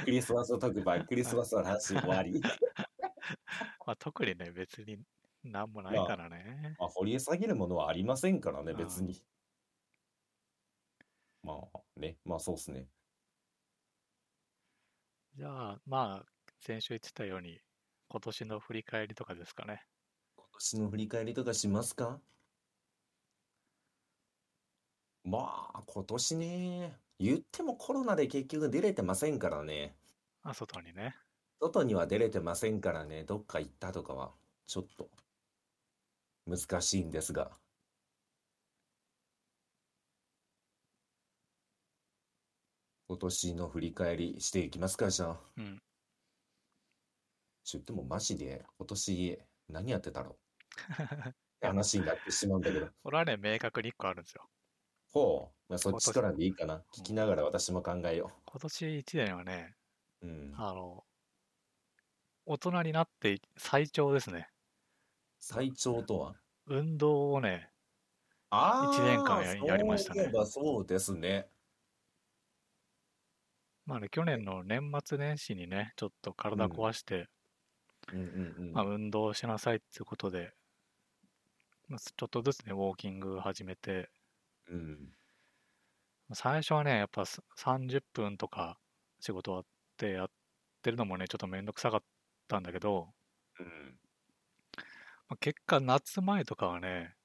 [0.04, 2.42] クリスマス特番クリスマスの話終わり。
[3.86, 4.98] まあ特にね、別に
[5.52, 6.78] なんもないからね。
[6.78, 9.24] まあ、掘り下げるものはありませんからね、うん別に。
[11.44, 12.90] まあね、まあそうっすね。
[15.36, 17.62] じゃあ、まあ、先週言ってたように、
[18.10, 19.88] 今年の振り返りとかですかね。
[20.36, 22.22] 今年の振り返りとかしますか？
[25.24, 29.96] まあ、今年ね、言ってもコロナで結局出れてませんからね。
[30.42, 31.16] あ、外にね。
[31.60, 35.12] 外には出れてませんからね、どっか行ったとかは、ちょっと、
[36.48, 37.52] 難しいんですが。
[43.10, 45.40] 今年の振り返りしていきますか、じゃあ。
[45.58, 45.82] うん。
[47.64, 50.32] ちょっともマジで今年何やってたの？
[50.32, 52.88] って話になってしまうんだけど。
[53.04, 54.50] これはね、明確に1個あるんですよ。
[55.12, 56.84] ほう、まあ、そっちからでいいかな。
[56.98, 59.76] 聞きながら私も考えよ今年1年はね、
[60.22, 60.28] う。
[60.28, 60.54] うん。
[60.56, 61.06] あの、
[62.46, 64.50] 大人になって最長ですね。
[65.50, 66.36] 最長とは？
[66.66, 67.70] 運動をね、
[68.50, 71.48] あ一年間やーやりましたねそういえばそうですね。
[73.86, 77.30] まあね、去年の年末年始にね、ちょっと体壊して、
[78.12, 78.74] うんうんうん。
[78.74, 80.52] まあ、運動しなさいっていうことで、
[81.88, 84.10] まあ、ちょっとずつね、ウォーキング始めて、
[84.70, 85.14] うん。
[86.34, 88.78] 最初はね、やっぱす30分とか
[89.22, 89.64] 仕事終わっ
[89.96, 90.28] てやっ
[90.82, 92.04] てるのもね、ちょっとめんどくさかっ
[92.50, 93.08] たんだけど、
[93.62, 93.98] うん。
[95.30, 97.16] まあ、結果夏前とかはね、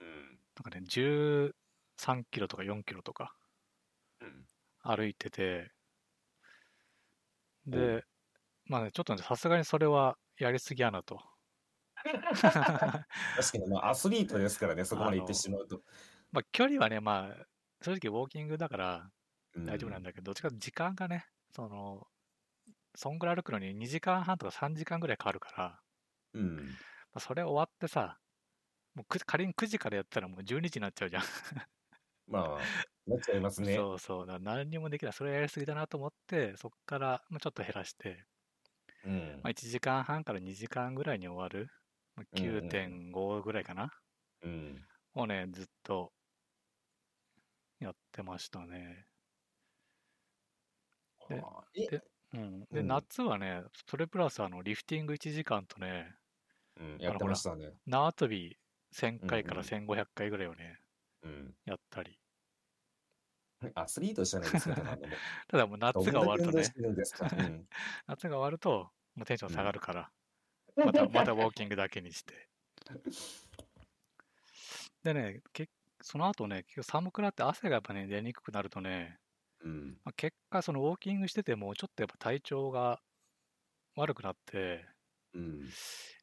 [0.00, 0.38] うん。
[0.56, 1.52] なんかね、13
[2.30, 3.34] キロとか4キロとか
[4.20, 4.46] うん。
[4.82, 5.70] 歩いてて、
[7.70, 8.04] おで、
[8.66, 11.20] まあね、ちょっとね、さすがにそれはやりすぎやなと。
[12.04, 15.82] 確かに、まあ、アスリートですからね、そこまで行ってしまうと。
[16.32, 17.46] まあ、距離はね、まあ、
[17.82, 19.10] 正直ウォーキングだから
[19.54, 22.06] うん大丈夫なんだけど、どっちか時間がね、その、
[22.96, 25.80] そんぐらい歩くのに2時間半とか3時間ぐらいかかるから、
[26.34, 26.70] うん。
[27.14, 28.18] まあ、それ終わってさ、
[28.94, 31.22] もうく仮に9時からやったらもう12時になっちゃうじゃん。
[32.26, 32.74] まあ、
[33.06, 33.74] なっちゃいますね。
[33.76, 34.26] そうそう。
[34.40, 35.12] 何にもできない。
[35.12, 38.24] それやりすぎだなと思って、そこからまあちょっと減らして、
[39.04, 41.70] うんまあ、1時間半から2時間ぐらいに終わる、
[42.16, 43.92] まあ、うんうんうん9.5ぐらいかな、
[44.42, 44.88] うん。
[45.14, 46.12] をね、ずっと
[47.78, 49.06] やってましたね。
[51.28, 52.60] でうん。
[52.70, 56.14] で、うん夏はね、それプラスあのリフティング1時間とね、
[56.76, 57.72] うん、やってましたね。
[57.86, 58.58] 縄跳び
[58.92, 60.80] 1000回からうん1500回ぐらいをね、
[61.22, 61.54] うん。
[61.64, 62.18] やったり。
[63.74, 65.08] アスリートじゃないですか、 ただの。
[65.48, 67.30] ただもう夏が終わるとねどんだけ運動し、てるんですか？
[67.32, 67.68] うん
[68.06, 70.12] 夏が終わると、もうテンション下がるから、
[70.76, 72.50] また、またウォーキングだけにして。
[75.02, 79.20] でね、けその後ね、結局寒くなって汗がやっぱね、出にくくなるとね、
[79.60, 80.00] うん。
[80.04, 83.02] まあ、結果、そのウォーキングしてても、ちょっとやっぱ体調が
[83.96, 84.86] 悪くなって、
[85.34, 85.68] うん。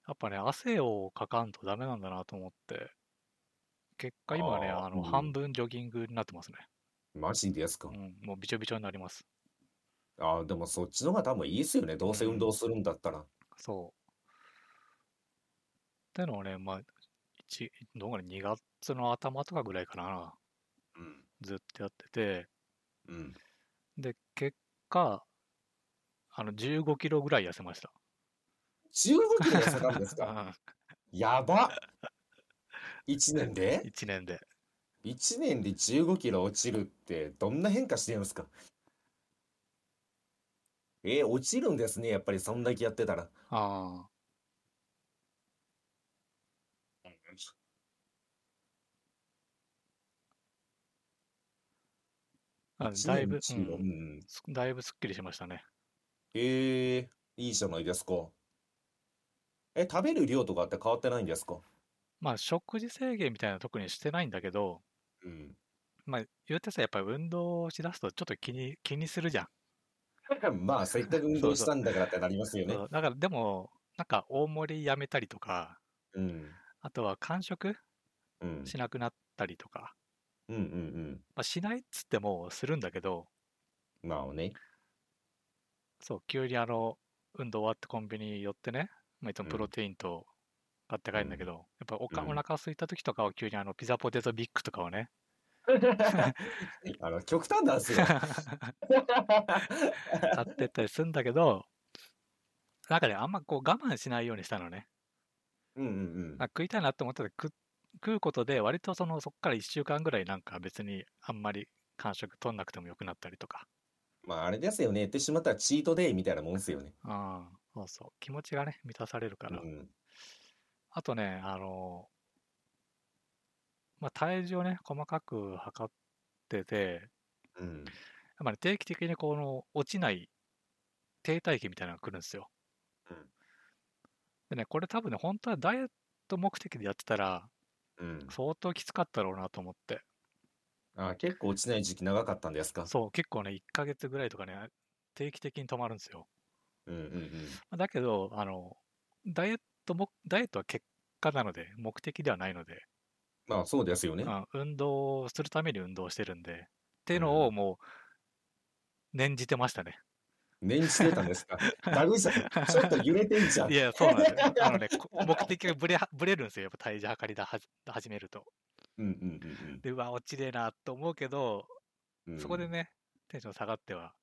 [0.07, 2.91] やっぱね、汗をかかんとダメなんだなと思って、
[3.97, 6.57] 結果今はね、あの、あーうん半分ジョギングになってますね。
[7.13, 7.87] マジですか？
[7.89, 7.93] う。
[7.93, 9.27] ん、もうびちょびちょになります。
[10.19, 11.97] ああ、でもそっちの方が多分いいですよね。
[11.97, 13.25] どうせ運動するんだったら。
[13.57, 14.01] そう。
[14.11, 14.13] っ
[16.13, 16.81] てのをね、まあ、
[17.35, 20.33] 一どんぐらい2月の頭とかぐらいかな、
[20.95, 21.25] うん。
[21.41, 22.47] ずっとやってて、
[23.07, 23.35] うん。
[23.95, 24.57] で、結
[24.89, 25.25] 果、
[26.29, 27.93] あの、15キロぐらい痩せました。
[28.93, 30.55] 15キロ痩せたんですか
[31.13, 31.69] うんやば
[33.07, 34.41] 1年で？1年で。
[35.03, 38.47] ?1 年で15キロ落ちるってどんな変化してるんですか？
[41.03, 42.09] えー落ちるんですね。
[42.09, 43.29] やっぱりそんだけやってたら。
[43.49, 44.11] ああ。
[52.79, 54.19] あ1だいぶ、年15うん
[54.53, 55.63] だいぶすっきりしましたね。
[56.33, 58.31] ええいいじゃないですか。
[59.75, 61.61] え、食べる量とかって変わってないんですか？
[62.21, 64.81] まあ食事制限みたいなの特にしてないんだけど、
[65.23, 65.55] うん。
[66.05, 69.47] まあ言うてさ、やっぱり運動しだすとちょっと気に気にするじゃん。
[70.65, 72.81] まあ、せっかく運動したんだからってなりますよね。
[72.81, 75.81] そうだからでも、なんか大盛りやめたりとか、
[76.13, 76.57] うん。
[76.81, 77.75] あとは間食
[78.39, 78.65] うん。
[78.65, 79.95] しなくなったりとか、
[80.49, 83.27] うんうんまあ、しないっつってもするんだけど、
[84.03, 84.09] うん。
[84.09, 84.53] まあね。
[86.01, 86.99] そう、急にあの、
[87.33, 88.89] 運動終わってコンビニ寄ってね、
[89.21, 90.25] まあ、いつもプロテインと
[90.87, 95.09] 買って帰るんだけど、やっぱおか、うんお腹空いた時とかは急にあの、ピザポテトビッグとかをね、
[97.01, 97.99] あの、極端なんですよ。
[98.05, 98.15] 買
[100.43, 101.65] ってったりするんだけど、
[102.89, 104.87] なんかね、あんまこう我慢しないようにしたのね。
[105.75, 107.53] うんうんあ食いたいなって思ったら食
[107.95, 113.67] 食うことで、割とその、そっから1週間ぐらいなんか別にあんまり間食取んなくてもよくなったりとか。
[114.23, 114.29] うん。
[114.29, 115.01] まあ、あれですよね。
[115.01, 116.95] 言ってしまったらチートデイみたいなもんですよね。
[117.03, 118.13] ああ、そうそう。
[118.21, 119.61] 気持ちがね、満たされるから。
[119.61, 119.89] うん。
[120.89, 122.09] あとね、あの、
[123.99, 125.93] まあ、体重をね、細かく測っ
[126.49, 127.09] てて、
[127.59, 127.85] うん。
[127.85, 130.29] やっぱり定期的にこの落ちない
[131.23, 132.49] 停滞期みたいなのが来るんですよ。
[133.09, 133.31] うん
[134.49, 135.87] でね、これ多分ね、本当はダイエッ
[136.27, 137.49] ト目的でやってたら、
[137.97, 138.27] うん。
[138.29, 140.03] 相当きつかったろうなと思って。
[140.95, 142.85] あ、結構落ちない時期長かったんですか？
[142.85, 144.69] そう、結構ね、1ヶ月ぐらいとかね、
[145.15, 146.27] 定期的に止まるんですよ。
[146.91, 147.31] うんうんうん。
[147.69, 148.75] まあだけど、あの、
[149.25, 150.85] ダイエットも、ダイエットは結
[151.19, 152.83] 果なので、目的ではないので、
[153.47, 154.23] まあ、そうですよね。
[154.27, 156.65] あ運動するために運動してるんで、っ
[157.05, 157.79] ていうのをも
[159.13, 159.99] う、念じてましたね。
[160.61, 161.57] 念じてたんですか？
[161.83, 162.35] ダメじゃん。
[162.35, 163.71] ちょっと揺れてんじゃん。
[163.71, 164.53] いや、そうなんですよ。
[164.61, 166.65] あのね、こ目的がぶれは、ぶれるんですよ。
[166.65, 168.45] やっぱ体重測りだはじ始めると。
[168.99, 171.65] うんうんで、うわ、落ちねえなと思うけど、
[172.27, 172.39] うんうん。
[172.39, 172.91] そこでね、
[173.27, 174.13] テンション下がっては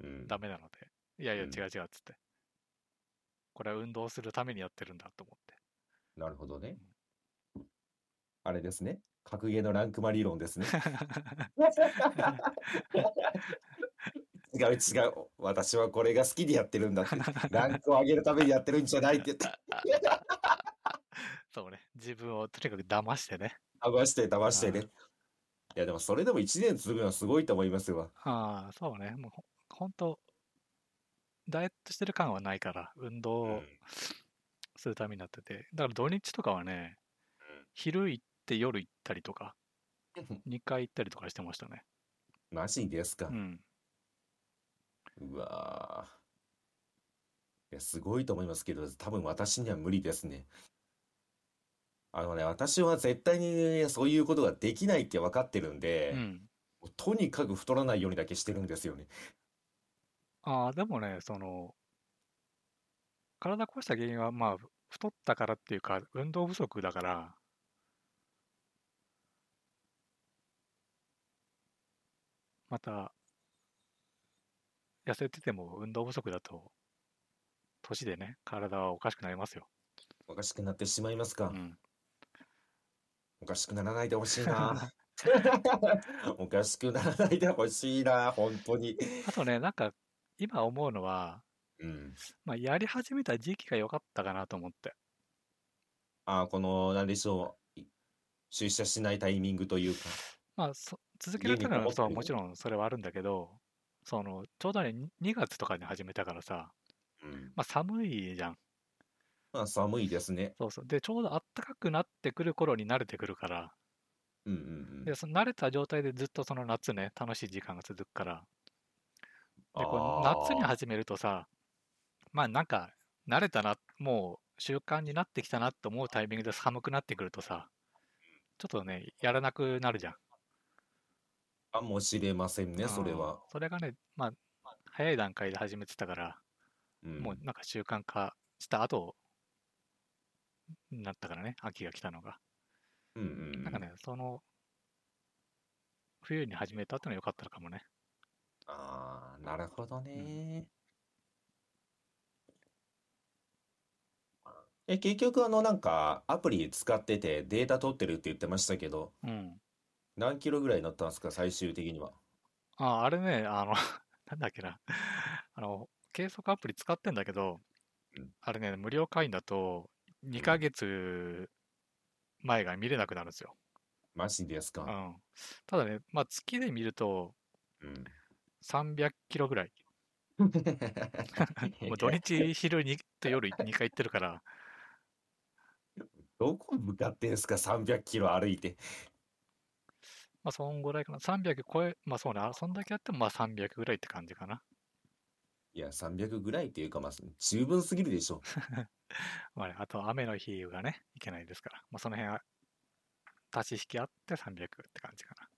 [0.00, 0.26] うん。
[0.26, 2.14] ダメなので、いやいや、違う違うっつって。
[3.54, 5.54] これは運動するためにやってるんだと思って。
[6.16, 6.76] なるほどね。
[8.44, 9.00] あれですね。
[9.24, 10.66] 格ゲーのランクマ理論ですね。
[14.54, 14.78] 違う違う。
[15.38, 17.16] 私はこれが好きでやってるんだって。
[17.50, 19.46] ランクを上げるためにやってるんじゃないって言って。
[21.54, 21.80] そうね。
[21.94, 23.56] 自分をとにかく騙してね。
[23.80, 24.80] 騙して騙してね。
[24.80, 24.90] うん
[25.74, 28.12] いやでもそれでも1年続くのはすごいと思いますよ。
[28.24, 29.14] ああ、そうね。
[29.16, 30.18] もうほ、ほんと、
[31.52, 33.68] ダイエットしてる感はないから、運動
[34.76, 35.66] するためになってて。
[35.74, 36.98] だから土日とかはね、
[37.74, 39.56] 昼行って夜行ったりとか、
[40.46, 41.84] 2回行ったりとかしてましたね。
[42.50, 43.28] マジですか？
[43.30, 43.34] う。
[43.36, 43.64] ん。
[45.16, 46.22] うわー
[47.72, 50.46] いや、すごいと思いますけど、多分私には無理ですね。
[52.14, 56.48] あのね、私は絶対にねそういうことができないって分かってるんで、うん。
[56.96, 59.08] とにかく太らないようにだけしてるんですよね。
[60.42, 61.74] ああ、でもね、その、
[63.40, 64.56] 体壊した原因は、まあ、
[64.88, 67.34] 太ったからっていうか、運動不足だから、
[72.68, 73.14] また、
[75.06, 76.72] 痩せてても運動不足だと、
[77.82, 79.68] 年でね、体はおかしくなりますよ。
[80.26, 81.48] おかしくなってしまいますか。
[81.48, 81.78] うん。
[83.40, 84.90] おかしくならないでほしいな。
[86.38, 88.96] おかしくならないでほしいな、本当に。
[89.26, 89.92] あとね、なんか、
[90.42, 91.44] 今思うのは、
[91.78, 92.18] うん。
[92.44, 94.94] まあ、やり始めた時期が良かったかなと思って。
[96.24, 97.80] あ、この、なんでしょう。
[97.80, 97.86] い
[98.50, 100.10] 出社しないタイミングというか。
[100.56, 103.60] まあ、そ続けられたのはそう、家にこもってるもちろんそれはあるんだけど、
[104.04, 106.72] その、ちょうどね、2月とかに始めたからさ、
[107.22, 107.56] うん。
[107.56, 108.58] まあ寒いじゃん。
[109.52, 110.56] まあ、寒いですね。
[110.58, 110.86] そうそう。
[110.86, 113.76] で、ちょうど暖かくなってくる頃に慣れてくるから、
[114.46, 114.58] うんうん
[115.04, 118.48] で、その慣れた状態でずっとその夏ね、楽しい時間が続くから、
[119.76, 121.46] で、こうあー夏に始めるとさ、
[122.32, 122.92] まあなんか、
[123.28, 127.68] 慣れたな、もう習慣になってきたなって思うタイミングで寒くなってくるとさ、
[128.58, 130.16] ちょっとね、やらなくなるじゃん。
[131.72, 133.40] かもしれませんね、それうんは。
[133.50, 134.32] それがね、まあ、
[134.86, 136.38] 早い段階で始めてたから、
[137.02, 139.16] うんもうなんか習慣化した後
[140.92, 142.38] になったからね、秋が来たのが。
[143.14, 144.42] うんうんうんなんかね、その、
[146.22, 147.84] 冬に始めたってのは良かったのかもね。
[148.66, 150.68] ああ、なるほどね。
[154.86, 159.60] え、結局、あの、なんか、アプリ使っててデータ取ってるって言ってましたけど、うん。
[160.16, 162.14] 何キロぐらいになったんですか、最終的には？
[162.76, 163.72] あ、あれね、あの、
[164.26, 164.80] なんだっけな。
[165.54, 167.60] あの、計測アプリ使ってんだけど
[168.16, 169.90] うん、あれね、無料会員だと、
[170.22, 171.50] 2ヶ月
[172.42, 173.56] 前が見れなくなるんですよ。
[174.14, 174.82] マジですか。
[174.82, 175.16] うん。
[175.66, 177.34] ただね、まあ月で見ると、
[177.82, 178.04] うん。
[178.62, 178.94] 300
[179.28, 179.72] キロぐらい。
[180.38, 184.42] もう土日昼にと夜2回行ってるから、
[186.38, 188.76] どこ向かってんすか、300キロ歩いて。
[190.42, 191.20] まあ、そんぐらいかな。
[191.20, 194.62] 300超え、まあそうね、あそんだけやってもまあ300ぐらいって感じかな。
[195.74, 198.42] いや、300ぐらいっていうか、まあ、十分すぎるでしょ。
[199.54, 201.84] まあね、あと雨の日がね、いけないですから。
[201.90, 202.42] まあその辺は、
[203.52, 205.48] 足し引きあって300って感じかな。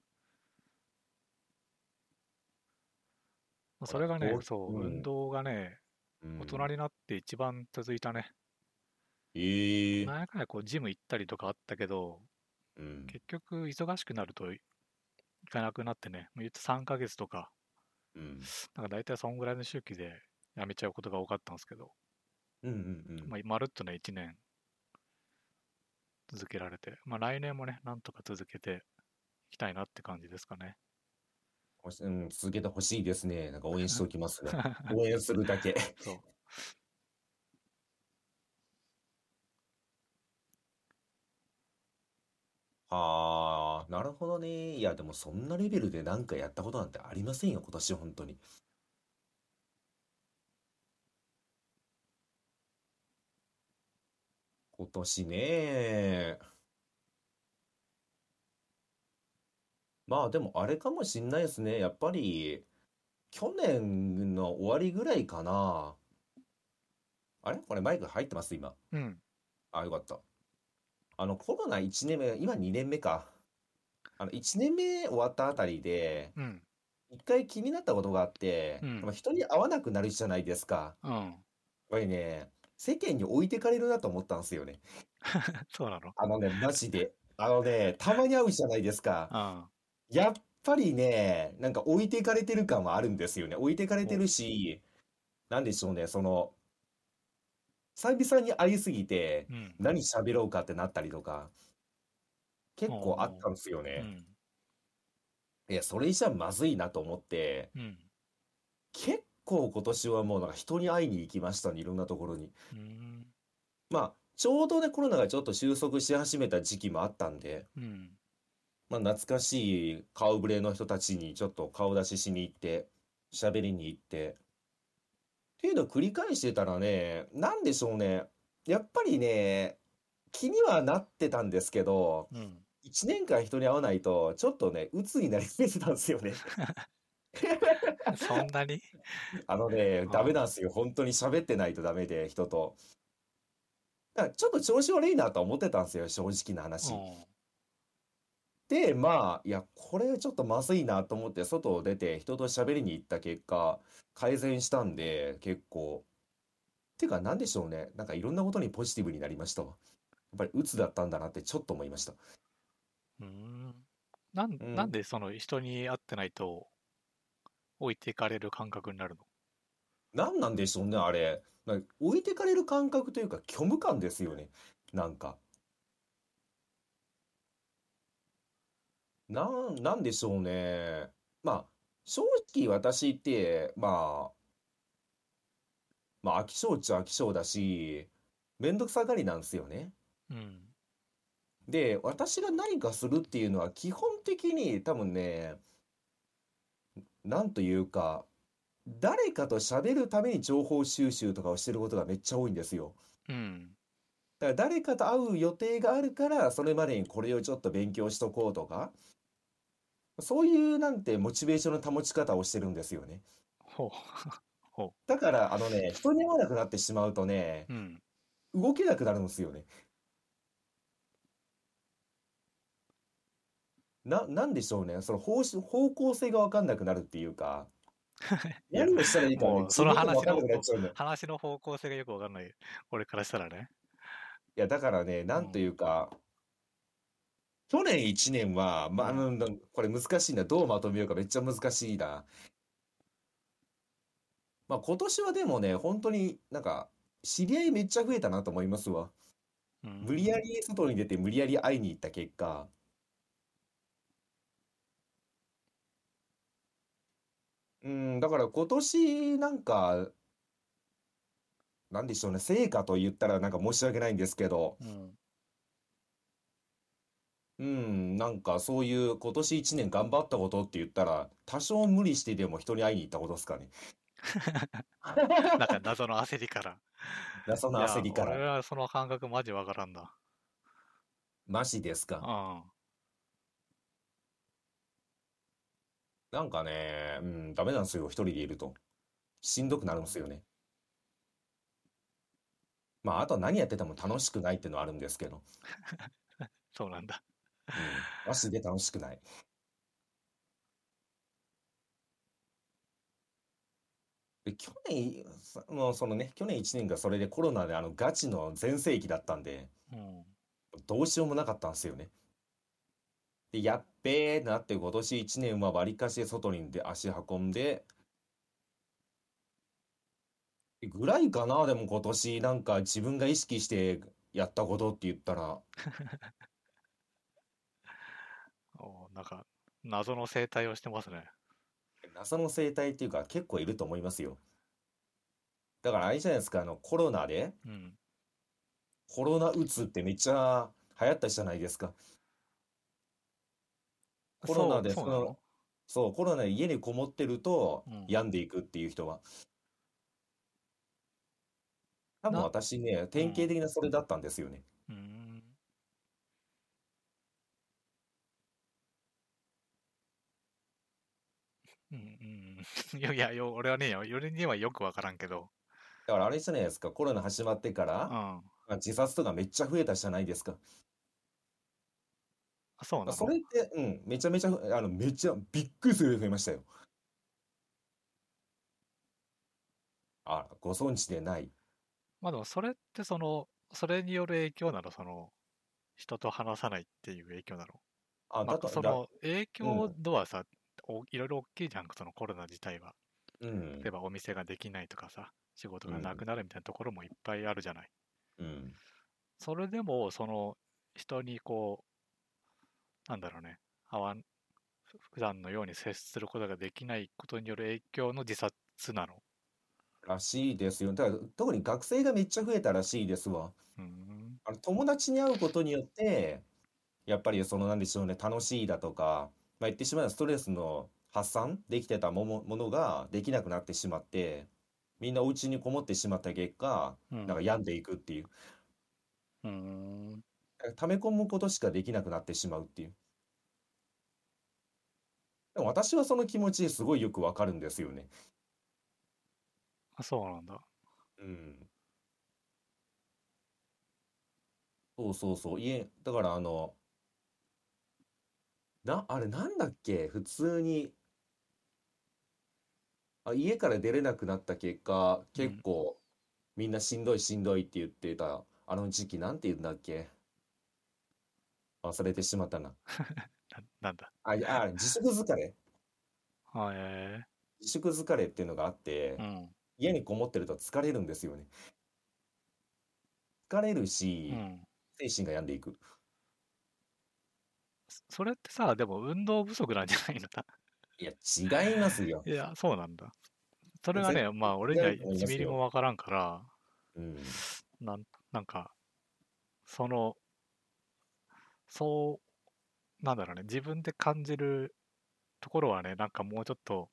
[3.73, 5.80] まあそれがねそう、うん運動がね、
[6.22, 8.34] うん大人になって一番続いたね。
[9.34, 12.22] ええなんやかんやこうジム行ったりとかあったけど、
[12.76, 13.12] うん。
[13.12, 14.60] 結局忙しくなるとい
[15.44, 17.52] 行かなくなってね、もう言って3ヶ月とか、
[18.14, 18.54] うん。
[18.74, 20.22] なんか大体そんぐらいの周期で
[20.56, 21.92] 辞めちゃうことが多かったんですけど、
[22.62, 22.80] うんうんう
[23.30, 23.34] ん。
[23.34, 24.38] まあ、まるっとね、1年
[26.28, 28.84] 続けられて、まあ来年もね、なんとか続けて
[29.50, 30.76] いきたいなって感じですかね。
[31.84, 33.50] ほし うん、続けてほしいですね。
[33.50, 34.50] なんか応援しておきますね。
[34.90, 35.74] 応援するだけ。
[36.00, 36.20] そう。
[42.88, 44.76] はあ、なるほどね。
[44.76, 48.38] いや、でもそんなレベルでなんかやったことなんてありませんよ、今年本当に。
[54.72, 56.38] 今年ね。
[60.06, 61.78] まあでもあれかもしんないですね。
[61.78, 62.64] やっぱり、
[63.30, 65.96] 去年の終わりぐらいかな。
[67.42, 67.58] あれ？
[67.58, 68.54] これマイク入ってます？
[68.54, 68.74] 今。
[68.92, 69.20] うん。
[69.72, 70.20] あ、よかった。
[71.16, 73.26] あの、コロナ1年目、今2年目か。
[74.18, 76.62] あの、1年目終わったあたりで、うん。
[77.10, 80.96] 一回気になったことがあって、うんまあ人に会わなくなるじゃないですか。
[81.02, 81.12] うん。
[81.12, 81.34] やっ
[81.90, 84.80] ぱりね、世間に置いてかれるなと思ったんですよね。
[85.68, 86.12] そうなの？
[86.16, 87.14] あのね、マジで。
[87.36, 89.70] あのね、たまに会うじゃないですか。
[90.10, 90.18] うん。
[90.18, 93.56] やっぱりね、なんか置いてかれてる感はあるんですよね。
[93.56, 94.82] 置いてかれてるし、
[95.50, 96.56] なんでしょうね、その、
[97.96, 99.74] 久々に会いすぎて、うん。
[99.78, 101.50] 何喋ろうかってなったりとか、
[102.76, 104.04] 結構あったんですようね。
[104.04, 104.36] ん。
[105.68, 107.98] いや、それじゃまずいなと思って、うん。
[108.92, 112.50] 結構今年はもうなんか人に会いに行きましたね、いろんなところに。
[112.72, 113.34] うん。
[113.90, 118.18] まあ、ちょうどね、コロナがちょっと収束し始めた時期もあったんで、うん。
[118.90, 122.88] まあ、懐かしい顔ぶれの人たちにちょっと顔出ししに行って、
[123.32, 124.36] 喋りに行って、っ
[125.62, 128.24] ていうのを繰り返してたらね、なんでしょうね。
[128.66, 129.78] やっぱりね、
[130.32, 132.64] 気にはなってたんですけど、うん。
[132.84, 136.34] 1年間人に会わないと、ちょっとね、鬱になりすぎてたんですよね。
[138.16, 138.82] そんなに？
[139.46, 140.70] あのねあ、ダメなんですよ。
[140.70, 142.76] 本当に喋ってないとダメで、人と。
[144.14, 146.92] だからちょっと調子悪いなとは思ってたんですよ、正直な話。
[146.92, 147.26] うん。
[148.68, 153.80] で、まあ、いや、これちょっとまずいなと思って、外を出て人と喋りに行った結果、
[154.14, 156.04] 改善したんで、結構。
[156.98, 157.90] てか、なんでしょうね。
[157.96, 159.68] なんかいろんなことにポジティブになりましたわ。
[159.70, 162.14] やっぱり鬱だったんだなってちょっと思いました。
[163.20, 163.74] うん。
[164.32, 166.68] なん、うんなんでその人に会ってないと
[167.78, 169.26] 置いていかれる感覚になるの？
[170.14, 171.42] なんなんでしょうね、あれ。
[171.66, 174.48] なんか置いてかれる感覚というか、虚無感ですよね。
[174.92, 175.38] なんか。
[179.28, 181.10] なん、なんでしょうね。
[181.42, 181.66] まあ、
[182.04, 182.22] 正
[182.54, 184.32] 直私って、まあ、
[186.22, 188.08] まあ、飽き性っちゃ飽き性だし、
[188.58, 189.92] めんどくさがりなんですよね。
[190.30, 190.74] うん。
[191.68, 195.56] で、私が何かするっていうのは基本的に多分ね、
[197.24, 198.26] なんというか、
[198.86, 202.94] 誰かと喋るために情報収集とかをしてることがめっちゃ多いんですよ。
[203.28, 203.74] うん。
[204.38, 208.92] だから誰かと会う予定があるから、それまでにこれをちょっと勉強しとこうとか、
[210.20, 213.22] そういうなんてモチベーションの保ち方をしてるんですよね。
[213.58, 213.90] ほう。
[214.72, 218.02] ほだから、あのね、人に会わなくなってしまうとねう。、うん。
[218.54, 219.64] 動けなくなるんですよね。
[224.04, 225.00] な、なんでしょうね。
[225.02, 227.68] その方針、方向性が分かんなくなるっていうか、
[228.70, 230.94] いや何をしたらいいかね、もう自その話分でも分かんなのくなっちゃうんだよ。
[230.94, 232.54] 話の方向性がよくわかんない。
[232.90, 233.70] 俺からしたらね。
[234.56, 236.10] いや、だからね、なんというか、
[237.68, 239.36] 去年1年は、まあ、あの、
[239.72, 240.44] これ難しいな。
[240.44, 242.24] どうまとめようかめっちゃ難しいな。
[244.68, 246.90] まあ今年はでもね、本当になんか、
[247.22, 249.10] 知り合いめっちゃ増えたなと思いますわ。
[249.84, 252.68] うん無理やり外に出て無理やり会いに行った結果、
[257.82, 260.10] うん、だから今年なんか、
[261.90, 265.16] なんでしょうね、成果と言ったらなんか申し訳ないんですけど、うん。
[267.58, 273.70] うん、なんかそういう今年1年頑張ったことって言ったら、多少無理してでも人に会いに行ったことですかね。
[275.58, 277.56] なんか謎の焦りから。
[277.56, 278.52] その焦りかいや俺ら。
[278.54, 280.16] はその感覚マジわからんだ。
[281.46, 282.20] マジですか？
[282.22, 282.64] あ
[286.32, 288.74] なんかね、うん、ダメなんですよ、一人でいると。
[289.40, 290.42] しんどくなるんですよね。
[293.04, 295.42] まあ、あと何やってても楽しくないっていうのはあるんですけど。
[296.38, 297.22] あ、 そうなんだ。
[297.68, 297.74] うん。
[298.26, 299.20] マジで楽しくない。
[304.44, 310.24] で、去年、さもうそのね、去年1年がそれでコロナであのガチの全盛期だったんで、うん。
[310.86, 312.10] どうしようもなかったんですよね。
[313.52, 317.84] で、やっべーなって今年1年はわりかし外にで足運んで、
[320.88, 324.00] ぐらいかな、でも今年なんか自分が意識して
[324.32, 325.64] やったことって言ったら、お
[329.14, 329.46] なんか、
[329.84, 331.24] 謎の生態をしてますね。
[332.14, 334.38] 謎の生態っていうか結構いると思いますよ。
[335.82, 337.98] だからあれじゃないですか、あのコロナで、うん。
[339.08, 341.94] コロナうつってめっちゃ流行ったじゃないですか。
[344.46, 345.38] コロナでその、
[345.86, 348.06] そうコロナで家にこもってるとうん。
[348.08, 349.20] 病んでいくっていう人は。
[352.22, 353.48] 多分な、私ね、典型うん。
[353.48, 354.64] 的なそれだったんですよね。
[354.88, 355.33] うん
[362.98, 365.50] いやいや、よ俺はね、よ俺にはよくわからんけど。
[366.06, 368.50] だからあれじゃないですか、コロナ始まってから、うん。
[368.66, 370.58] まあ自殺とかめっちゃ増えたじゃないですか。
[372.76, 373.16] あ、そうなの？
[373.16, 376.64] それって、うん、めちゃめちゃ、あの、めっちゃびっくりするように増えましたよ。
[380.26, 381.50] あ、ご存知でない。
[382.20, 384.90] まあでもそれってその、それによる影響なの？
[384.90, 385.32] その、
[385.96, 387.82] 人と話さないっていう影響なの？
[388.28, 390.46] あ、まあ、だと、だ、その影響うん、度はさ、お
[391.10, 392.94] いろいろ大きいじゃん、そのコロナ自体は。
[393.40, 397.90] うん、例えばお店ができないとかさ、仕事がなくうん、なるみたいなところもいっぱいあるじゃない。
[398.38, 398.78] うん。
[399.38, 400.58] それでも、その
[400.92, 401.84] 人にこ
[403.08, 404.22] う、なんだろうね、あわん、
[405.12, 408.54] 普段のように接することができないことによる影響の自殺
[408.92, 409.22] なの。
[410.02, 410.92] らしいですよ。
[410.94, 413.54] だから、特に学生がめっちゃ増えたらしいですわ。
[413.78, 416.44] うーん、あの、友達に会うことによって、
[417.06, 424.48] やっぱりその、なんでしょうね、楽しいだとか、まあ、言ってしまえばストレスの発散できてたもも、ものができなくなってしまって、
[425.00, 428.26] みんなお家にこもってしまった結果、うん、なんか病んでいくっていう。
[429.44, 430.24] うーん。
[430.76, 432.94] 溜め込むことしかできなくなってしまうっていう。
[435.54, 438.08] でも私はその気持ちすごいよくわかるんですよね。
[439.96, 440.64] あ、そうなんだ。
[441.18, 441.68] うん。
[444.96, 445.60] そうそうそう。
[445.60, 446.76] 家、だからあの、
[448.84, 450.08] な、あれなんだっけ？
[450.08, 450.94] 普通に、
[453.24, 455.54] あ、家から出れなくなった結果、うん。
[455.54, 456.00] 結構
[456.56, 460.10] みんなしんどいしんどいって言ってた、あの時期なんて言うんだっけ？
[461.82, 462.74] 忘れてしまったな。
[463.50, 464.12] な、なんだ？
[464.22, 465.54] あ、いやあ、自粛疲れ
[466.52, 467.24] あ、え
[467.60, 468.78] 自粛疲れっていうのがあっ
[469.16, 471.48] うん、家にこもってると疲れるんですよね。
[473.50, 474.66] 疲れるし、うん。
[474.98, 475.78] 精神が病んでいく。
[477.94, 480.28] そそれってさ、でも運動不足なんじゃないの？
[480.28, 480.44] か。
[480.98, 482.22] いや、違いますよ。
[482.26, 483.12] いや、そうなんだ。
[483.84, 485.60] それが絶ね、まあ、俺には対違うと思いま1ミリも。
[485.60, 486.42] わからんから、
[486.96, 487.16] うん。
[487.80, 488.74] なん、なんか、
[489.66, 490.16] その、
[491.68, 492.20] そ
[493.02, 494.74] う、なんだろうね、自分で感じる
[495.40, 496.88] ところはね、なんかもうちょっと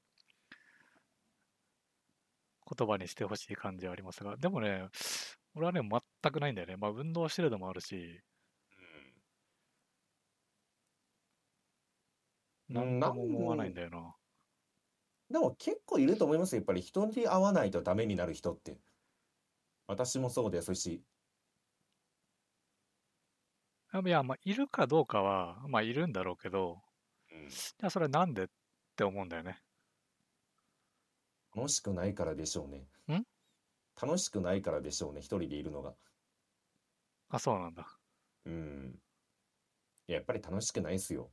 [2.77, 4.87] 言葉にしてほしい感じはありますが、でもね、
[5.55, 6.77] 俺はね、全くないんだよね。
[6.77, 8.21] まあ、運動してるのもあるし、
[12.79, 14.15] うん、なんとも思わないんだよな。
[15.29, 16.59] でも結構いると思いますよ。
[16.59, 18.77] やっぱり人に会わないとダメになる人って。
[19.87, 21.03] 私もそうですし。
[23.93, 26.81] いや、まあ、いるかどうかは、まあ、いるんだろうけど、
[27.31, 27.49] うん。
[27.49, 28.47] じゃあそれなんでっ
[28.95, 29.61] て思うんだよね。
[31.53, 32.87] 楽しくないからでしょうね。
[33.13, 33.25] ん？
[34.01, 35.19] 楽しくないからでしょうね。
[35.19, 35.93] 一人でいるのが。
[37.29, 37.87] あ、そうなんだ。
[38.45, 39.01] うん。
[40.07, 41.31] いや、やっぱり楽しくないですよ。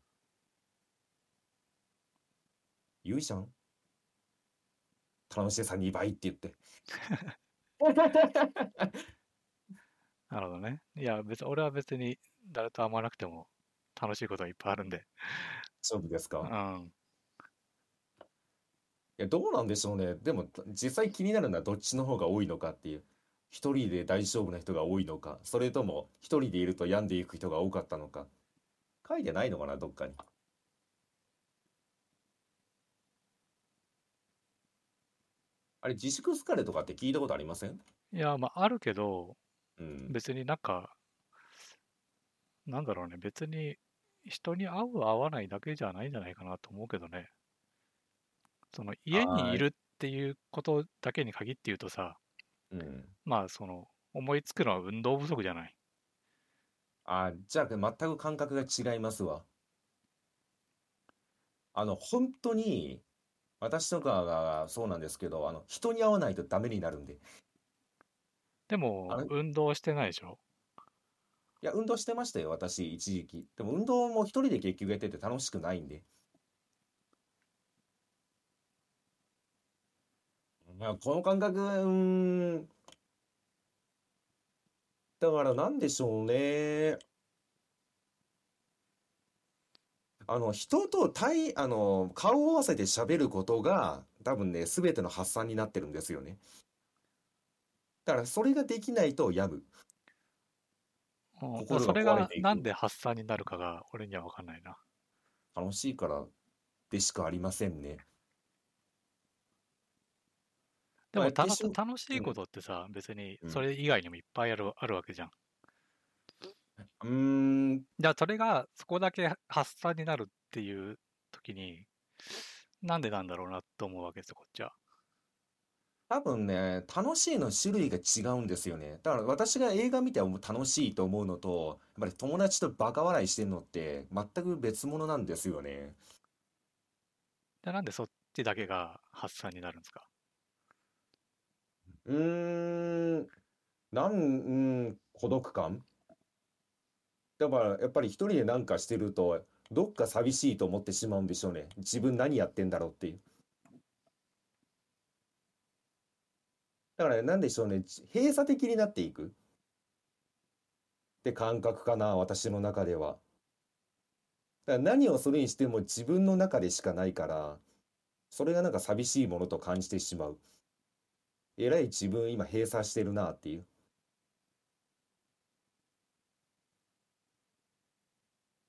[3.05, 3.53] 言うじゃん？
[5.34, 6.55] 楽しさ2倍って言って。
[10.30, 10.82] なるほどね。
[10.94, 13.49] いや、別、俺は別に誰と会わなくても
[14.01, 15.07] 楽しいことはいっぱいあるんで。
[15.82, 16.92] 勝負ですかうん。
[19.18, 20.14] いや、どうなんでしょうね。
[20.14, 23.05] でも、実際気になるのはどっちの方が多いのかっていう。
[23.51, 28.28] 一人で大丈夫な人が多いのか、それとも一人でいると病んでいく人が多かったのか。
[29.09, 30.14] 書いてないのかな、どっかに。
[35.81, 37.81] あれ、自粛疲れとかって聞いたことありません？
[38.12, 39.39] いや、まあ、あるけど、
[39.79, 40.14] うん。
[40.14, 40.97] 別になんか、
[42.66, 43.79] なんだろうね、別に
[44.24, 47.33] 人に合う合わないだけじゃないんじゃないかなと思うけどね。
[48.74, 52.18] その家にいるっていうことだけに限って言うとさ、
[52.70, 53.16] うん。
[53.24, 55.76] まあその思いつくのは運動不足じゃない？
[57.05, 59.45] あ、じゃあ全く感覚が違いますわ。
[61.72, 63.03] あの、本当に、
[63.61, 67.14] 私とかがそうなんですけど、あの、人に会わないとダメになるんで。
[67.14, 67.18] い
[68.68, 70.38] でも運動してないでしょ？
[71.62, 73.48] や、運動してましたよ、私、一時期。
[73.56, 76.04] でも、運動も一人で結局やってて楽しくないんで。
[80.78, 82.68] いや、この感覚、うーん。
[85.20, 86.98] だから、なんでしょうね。
[90.29, 96.39] あの、人と対、あの、顔を合わせて喋ることが、多分ね、すべての発散になってるんですよね。
[98.05, 99.64] だから、それができないと病む。
[101.43, 104.76] うん心がそれが壊れていくなんで発散になるかが俺には分かんないな。
[105.55, 106.26] 楽しいから
[106.91, 107.99] でしかありませんね。
[111.12, 115.31] でもたまあ一緒楽しいことってさ、別にそれ以外にもいっぱいある,、あるわけじゃん。
[117.03, 120.99] うーん、じゃあそれがそこだけ発散になるっていう
[121.32, 121.86] 時に、
[122.82, 124.74] なんでなんだろうなと思うわけですよ、こっちは。
[126.11, 128.99] 多分ね、楽しいの種類が違うんですよね。
[129.03, 135.94] だから私が映画見て楽しいと思うのと、やっぱり友達とバカ笑いしてるのって全く別物なんですよね。
[137.62, 140.11] でなんでそっちだけが発散になるんですか？
[142.07, 143.28] うーん、
[143.92, 145.86] なん、うん、孤独感？
[147.39, 151.68] だからやっぱり一人で何かしてると、どっか寂しいと思ってしまうんでしょうね。
[151.76, 153.20] 自分何やってんだろうっていう。
[156.97, 159.28] だからなんでしょうね、閉鎖的になっていくっ
[161.22, 163.18] て感覚かな、私の中では。
[164.66, 167.57] だから何をするにしても自分の中でしかないから、
[168.30, 170.39] それがなんか寂しいものと感じてしまう。
[171.57, 173.66] えらい自分今閉鎖してるなっていう。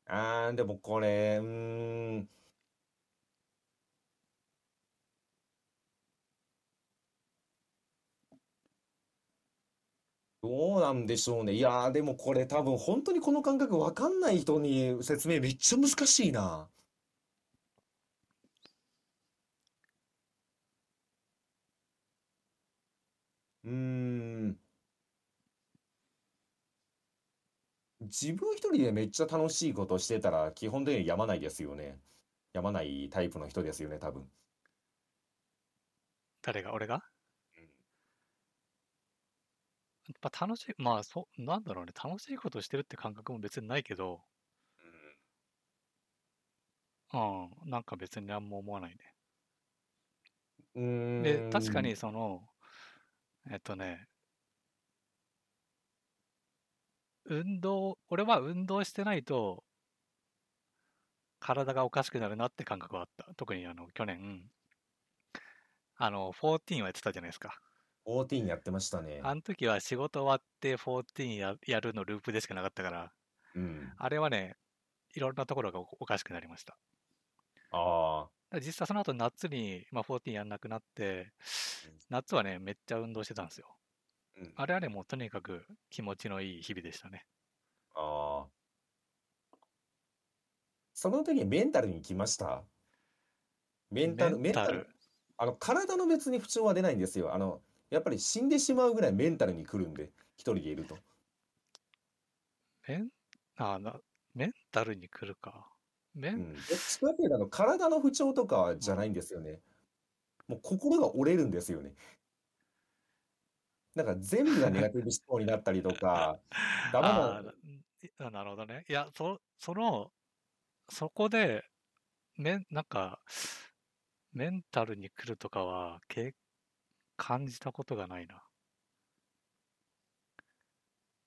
[0.10, 2.30] あー、でもこれ、うーん。
[10.42, 11.54] どうなんでしょうね。
[11.54, 16.68] いやー、でもこれ多分本当にこの感覚わかんない人に説明めっちゃ難しいな。
[23.64, 24.60] うーん。
[28.10, 32.02] 自分一人でめっちゃ楽しいことしてたら基本的にやまないですよね。
[32.54, 34.30] やまないタイプの人ですよね、多分。
[36.42, 36.74] 誰が？
[36.74, 37.02] 俺が？
[37.58, 37.70] うん
[40.08, 44.22] やっぱ楽しい、まあそう、なんだろうね、楽しいことしてるって感覚も別にないけど、
[47.14, 49.14] うん、なんか別に何も思わないね。
[51.22, 51.84] で、確かん。
[51.84, 52.42] にその、
[53.52, 54.08] えっとね、
[57.30, 59.64] 運動、俺は運動してないと
[61.40, 63.34] 体がおかしくなるなって感覚はあった。
[63.36, 64.44] 特にあの去年、
[65.98, 67.60] あの、14はやってたじゃないですか。
[68.06, 69.22] 14やってましたね。
[69.24, 73.12] あの時は仕事終わって14ややるのループでしかなかったから、
[73.56, 73.94] うん。
[73.98, 74.56] あれはね、
[75.16, 76.78] いろんなところがおおかしくなりました。
[77.72, 78.60] ああ。
[78.60, 81.32] 実際その後夏に、まあ、14やんなくなって、
[82.10, 83.79] 夏はね、めっちゃ運動してたんですよ。
[84.40, 84.54] うん。
[84.56, 87.26] あれはね、もうとにかく気持ちのいい日々でしたね。
[87.96, 88.50] ああ。
[90.94, 92.64] その時メンタルに来ました？
[93.90, 94.88] メンタル、メンタル、
[95.38, 97.34] あの、体の別に不調は出ないんですよ。
[97.34, 100.98] あの、やっぱり死んでしまうぐらいメンタルに来るんで、一人でいると。
[102.88, 103.10] メン
[103.58, 104.00] あな
[104.36, 105.74] メンタルに来るか。
[106.14, 106.54] メン、うん。
[106.54, 109.62] どっちかっていうと、あの、体の不調とかじゃないんですよね。
[110.48, 111.96] もう心が折れるんですよね。
[113.96, 116.40] なんか全部がネガティブ思考になったりとか、
[116.94, 118.86] ダメあな、ーななるほどね。
[118.88, 120.12] いや、そその、
[120.90, 121.64] そこで、
[122.38, 123.20] メンなんか、
[124.32, 126.34] メンタルに来るとかは、け
[127.18, 128.44] 感じたことがないな。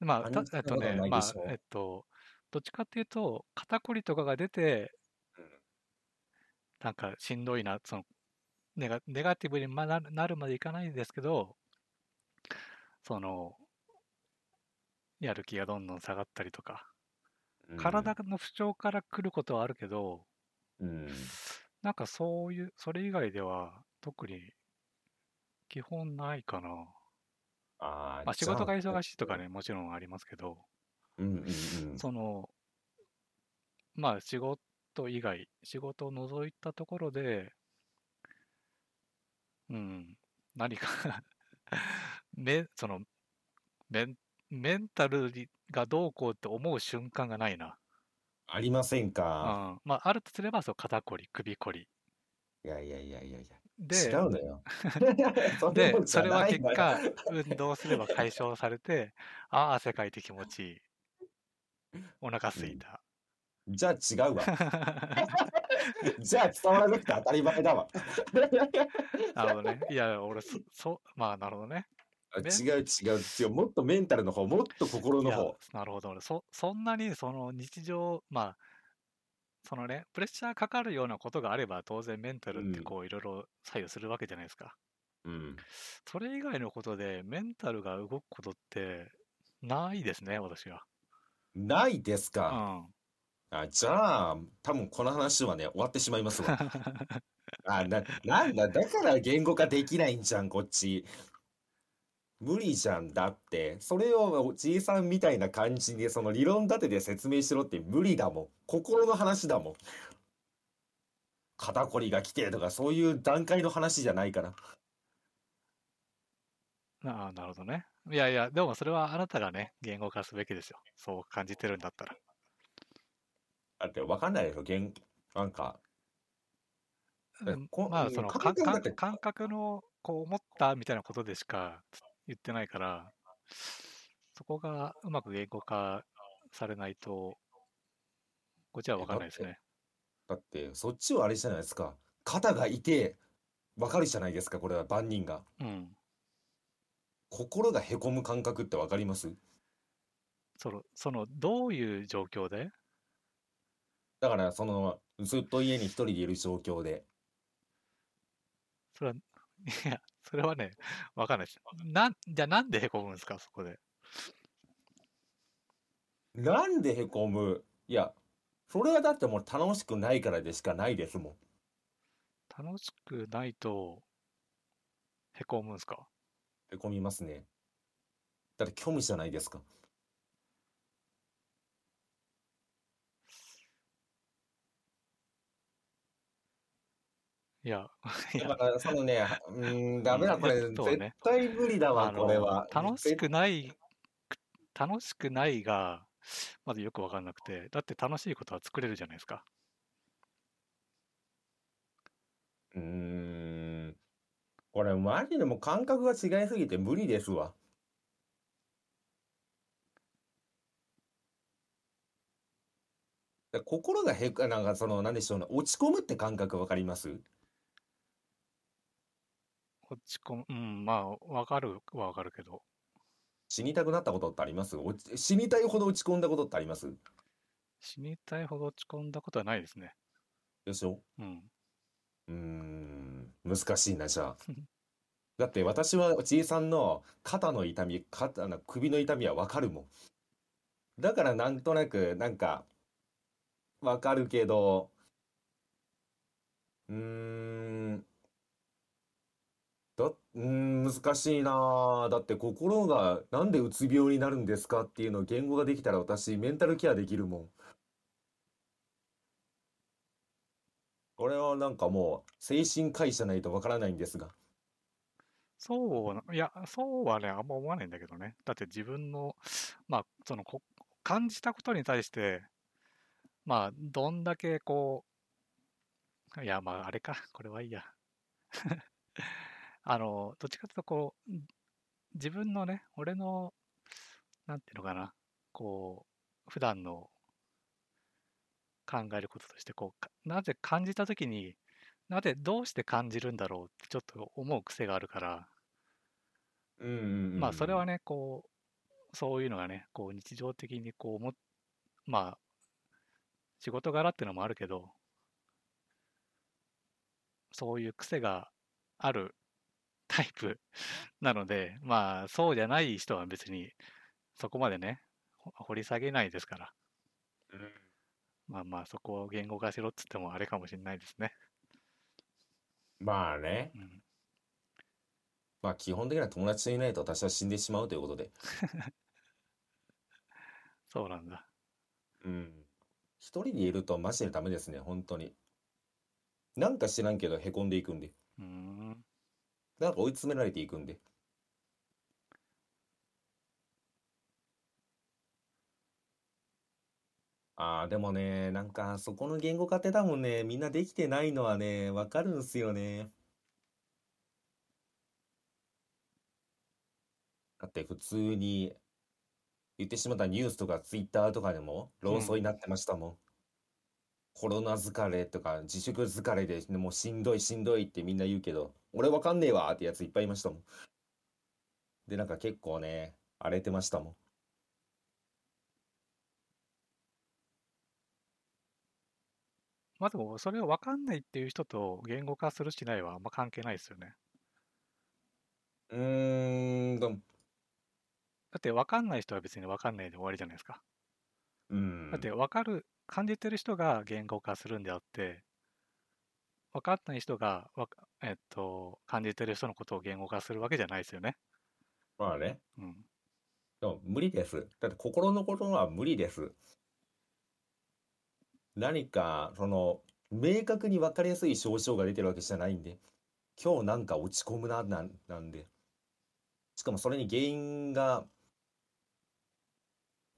[0.00, 2.06] まあ、たえっとね、まあえっと、
[2.50, 4.92] どっちかっていうと、肩こりとかが出て、
[6.80, 8.04] なんかしんどいな、その
[8.76, 11.56] ネガ、ネガティブにまなるなるまでいかないんですけど、
[13.02, 13.56] その、
[15.20, 16.86] やる気がどんどん下がったりとか、
[17.68, 20.26] うん体の不調から来ることはあるけど、
[20.80, 21.08] うん。
[21.82, 24.52] なんかそういう、それ以外では特に
[25.68, 26.68] 基本ないかな。
[27.78, 30.58] ああ、まあ仕事が忙しいとかね、もちろんありますけど、
[31.18, 31.98] うんうんうん。
[31.98, 32.48] その、
[33.94, 37.52] まあ仕事以外、仕事を除いたところで、
[39.70, 40.16] うん、
[40.54, 40.86] 何か
[42.32, 43.00] め、その、
[43.90, 44.18] メン、
[44.50, 45.32] メンタル
[45.70, 47.78] がどうこうって思う瞬間がないな。
[48.46, 49.52] ありませんうん。
[49.52, 49.80] か。
[49.84, 51.88] まあ、あるとすれば、そう、肩こり、首こり。
[52.64, 53.58] いやいやいやいやいや。
[53.90, 54.62] 違で、うのよ。
[55.58, 56.46] そでそれは。
[56.46, 59.14] 結果、運動すれば解消されて、
[59.50, 60.82] ああ、汗かいて気持ちいい。
[62.20, 63.04] お腹すいた。
[63.68, 64.52] じゃあ違うわ。
[66.20, 67.88] じゃあ伝わらなくて当たり前だわ。
[69.34, 69.84] なるほどね。
[69.88, 71.88] いや、俺、そ、そ、まあ、なるほどね。
[72.40, 73.50] 違う違う違う。
[73.50, 75.58] もっとメンタルの方、もっと心の方。
[75.72, 76.10] なるほど。
[76.10, 78.58] 俺そ、そんなに、その日常、まあ、
[79.64, 84.76] そのね、プレッシャーかかるようなことがあれば、当然メンタルってうんこう、いろいろ左右するわけじゃないですか。
[85.24, 85.66] うん。
[86.06, 89.10] それ以外のことで、メンタルが動くことって、
[89.60, 90.84] ないですね、私は。
[91.54, 92.56] ないですうか。
[92.56, 92.94] ん。
[93.50, 96.56] あ、じゃあ、多分この話はね、終わってしまいますわ。
[97.64, 101.04] あ、な、なんだ、だから言語化できないんじゃん、こっち。
[102.42, 103.12] 無理じゃん。
[103.12, 108.48] だって、それをおじいさんみたいな感じで、その理論立てで説明しろって無理だもん。
[108.66, 109.74] 心の話だもん。
[111.56, 114.54] 肩こりが来てとか、そういう段階の話じゃないから。
[117.04, 117.86] ああ、なるほどね。
[118.10, 120.80] いやいや、でもそれはあなたがね、言語化すべきですよ。
[120.96, 122.16] そう感じてるんだったら。
[123.78, 124.92] だってわかんないでしょ、言、
[125.34, 125.78] なんか、
[127.46, 128.54] えうんこまあ、うんその、感
[129.16, 131.80] 覚の、こう思ったみたいなことでしか
[132.26, 133.12] 言ってないから、
[134.34, 136.04] そこがうまく言語化
[136.50, 137.36] されないと、
[138.72, 139.58] こっちはわかんないですね。
[140.28, 141.94] だって、そっちはあれじゃないですか。
[142.24, 143.16] 肩が痛え、
[143.76, 145.44] わかるじゃないですか、これは万人が。
[145.60, 145.96] うん。
[147.28, 149.34] 心がへこむ感覚ってわかります？
[150.58, 152.70] その、その、どういう状況で？
[154.20, 157.04] だから、その、ずっと家に一人でいる状況で。
[158.94, 159.16] それは、
[159.66, 160.70] いや、それはね、
[161.14, 161.58] わかんないです。
[161.84, 163.78] なん、じゃあなんでへこむんですか、そこで。
[166.34, 167.64] なんでへこむ？
[167.88, 168.14] いや、
[168.70, 171.38] それはだってもう楽しくないからでしかないですも
[172.56, 174.04] 楽しくないと、
[175.34, 176.08] へこむんですか？
[176.72, 176.74] ん。
[176.74, 177.46] へこみますね。
[178.58, 179.62] だって虚無じゃないですか。
[187.64, 187.90] いや、
[188.38, 192.66] だ、から、そのね、うーん、ダメだ、これ、絶対無理だわ、あこれは。
[192.74, 193.78] の、楽しくない、
[194.78, 196.08] 楽しくないが、
[196.66, 199.46] まずよくわかんなくて、だって楽しいことは作れるじゃないですか。
[202.74, 203.96] うーん。
[204.72, 207.54] これ、マジでもう感覚が違いすぎて無理ですわ。
[213.52, 217.22] で心がへこ、なんかその、なんでしょうね、落ち込むって感覚わかります？
[219.92, 222.62] 落ち込む、うん、まあ、わかるはわかるけど、
[223.48, 224.76] 死にたくなったことってあります？
[225.16, 226.92] 死にたいほど落ち込んだことってあります？
[227.80, 229.94] 死にたいほど落ち込んだことはないですね。
[230.64, 231.02] でしょ？
[231.18, 231.50] うん。
[232.28, 234.36] うーん、難しいな、じゃあ。
[235.38, 239.88] だって私はおじいさんの肩の痛み、肩の首の痛みはわかるもん。
[240.98, 242.64] だからなんとなく、なんか、
[243.82, 244.90] わかるけど、
[246.88, 248.04] うーん、だ、
[250.34, 252.08] うん、難しいな。
[252.10, 257.50] だって心がなんでうつ病になるんですかっていうのを言語ができたら私、メンタルケアできるもん。
[261.16, 264.34] これはなんかもう、精神科医じゃないとわからないんですが。
[265.58, 268.34] そう、いや、そうはね、あんま思わないんだけどね。
[268.44, 269.36] だって自分の、
[269.86, 270.62] まあ、そのこ、
[271.04, 272.42] 感じたことに対して、
[273.44, 275.04] まあ、どんだけこ
[276.36, 277.84] う、いや、まあ、あれか、これはいいや。
[279.84, 281.32] あの、どっちかというと、こう、
[282.14, 283.52] 自分のね、俺の、
[284.46, 285.12] なんていうのかな、
[285.52, 286.06] こ
[286.46, 287.10] う、普段の
[288.86, 291.56] 考えることとして、こう、かなぜ感じたときに、
[292.08, 295.48] なぜ、どうして感じるんだろうってちょっと思う癖があるから、
[296.80, 296.96] うんうん
[297.34, 298.44] うんまあ、それはね、こ
[299.12, 301.32] う、そういうのがね、こう、日常的にこうも、
[302.06, 302.38] まあ、
[303.60, 304.90] 仕事柄っていうのもあるけど、
[307.52, 308.50] そういう癖が
[308.98, 309.34] ある
[310.12, 310.60] タイプ
[311.22, 313.72] なので、まあ、そうじゃない人は別に、
[314.34, 315.02] そこまでね、
[315.38, 316.74] ほ掘り下げないですから、
[317.52, 317.82] うん
[318.46, 321.32] まあまあ、そこを言語化しろっつってもあれかもしれないですね。
[323.00, 323.72] まあね。
[323.74, 324.02] うん。
[325.62, 328.30] まあ基本的には友達がいないと私は死んでしまうということで。
[330.90, 331.48] そうなんだ。
[332.24, 332.66] うん。
[333.18, 335.34] 一人でいるとマジでダメですね、本当に。
[336.56, 338.12] なんか知らんけど凹んでいくんで。
[338.38, 339.04] うーん。
[339.82, 340.98] なんか追い詰められていくんで。
[347.56, 353.10] ああ、でもね、なんかそこの言語化って多分ね、みんなできてないのはね、わかるんすよね。
[357.58, 358.76] だって普通に
[359.78, 363.31] 言ってしまったニュースとかツイッターとかでも論争になってましたもん。
[364.34, 370.64] コロナ疲れとか自粛疲れでもうしんどいしんどいってみんな言うけど、俺わかんねえわってやついっぱいいましたもん。
[372.06, 374.16] で、なんか結構ね、荒れてましたもん。
[379.98, 384.16] まあでも、それを分かんないっていう人と言語化するしないはあんま関係ないですよね。
[385.90, 387.20] うーん、でも、
[388.52, 390.84] だって分かんない人は別に分かんないで終わりじゃないですか。
[391.68, 391.76] う
[392.10, 395.44] だってん、分かる、感じてる人が言語化するんであって、
[396.74, 401.38] 分かんない人がわか、えっと、感じてる人のことを言語化するわけじゃないですよね。
[402.18, 402.62] まあね。
[402.78, 403.04] うん。
[403.80, 404.70] でも無理です。
[404.80, 406.54] だって心のことは無理です。
[408.74, 413.00] 何か、その、明確に分かりやすい症状が出てるわけじゃないんで、
[413.62, 415.68] 今日なんか落ち込むな、なん、なんで。
[416.76, 418.26] しかもそれに原因が、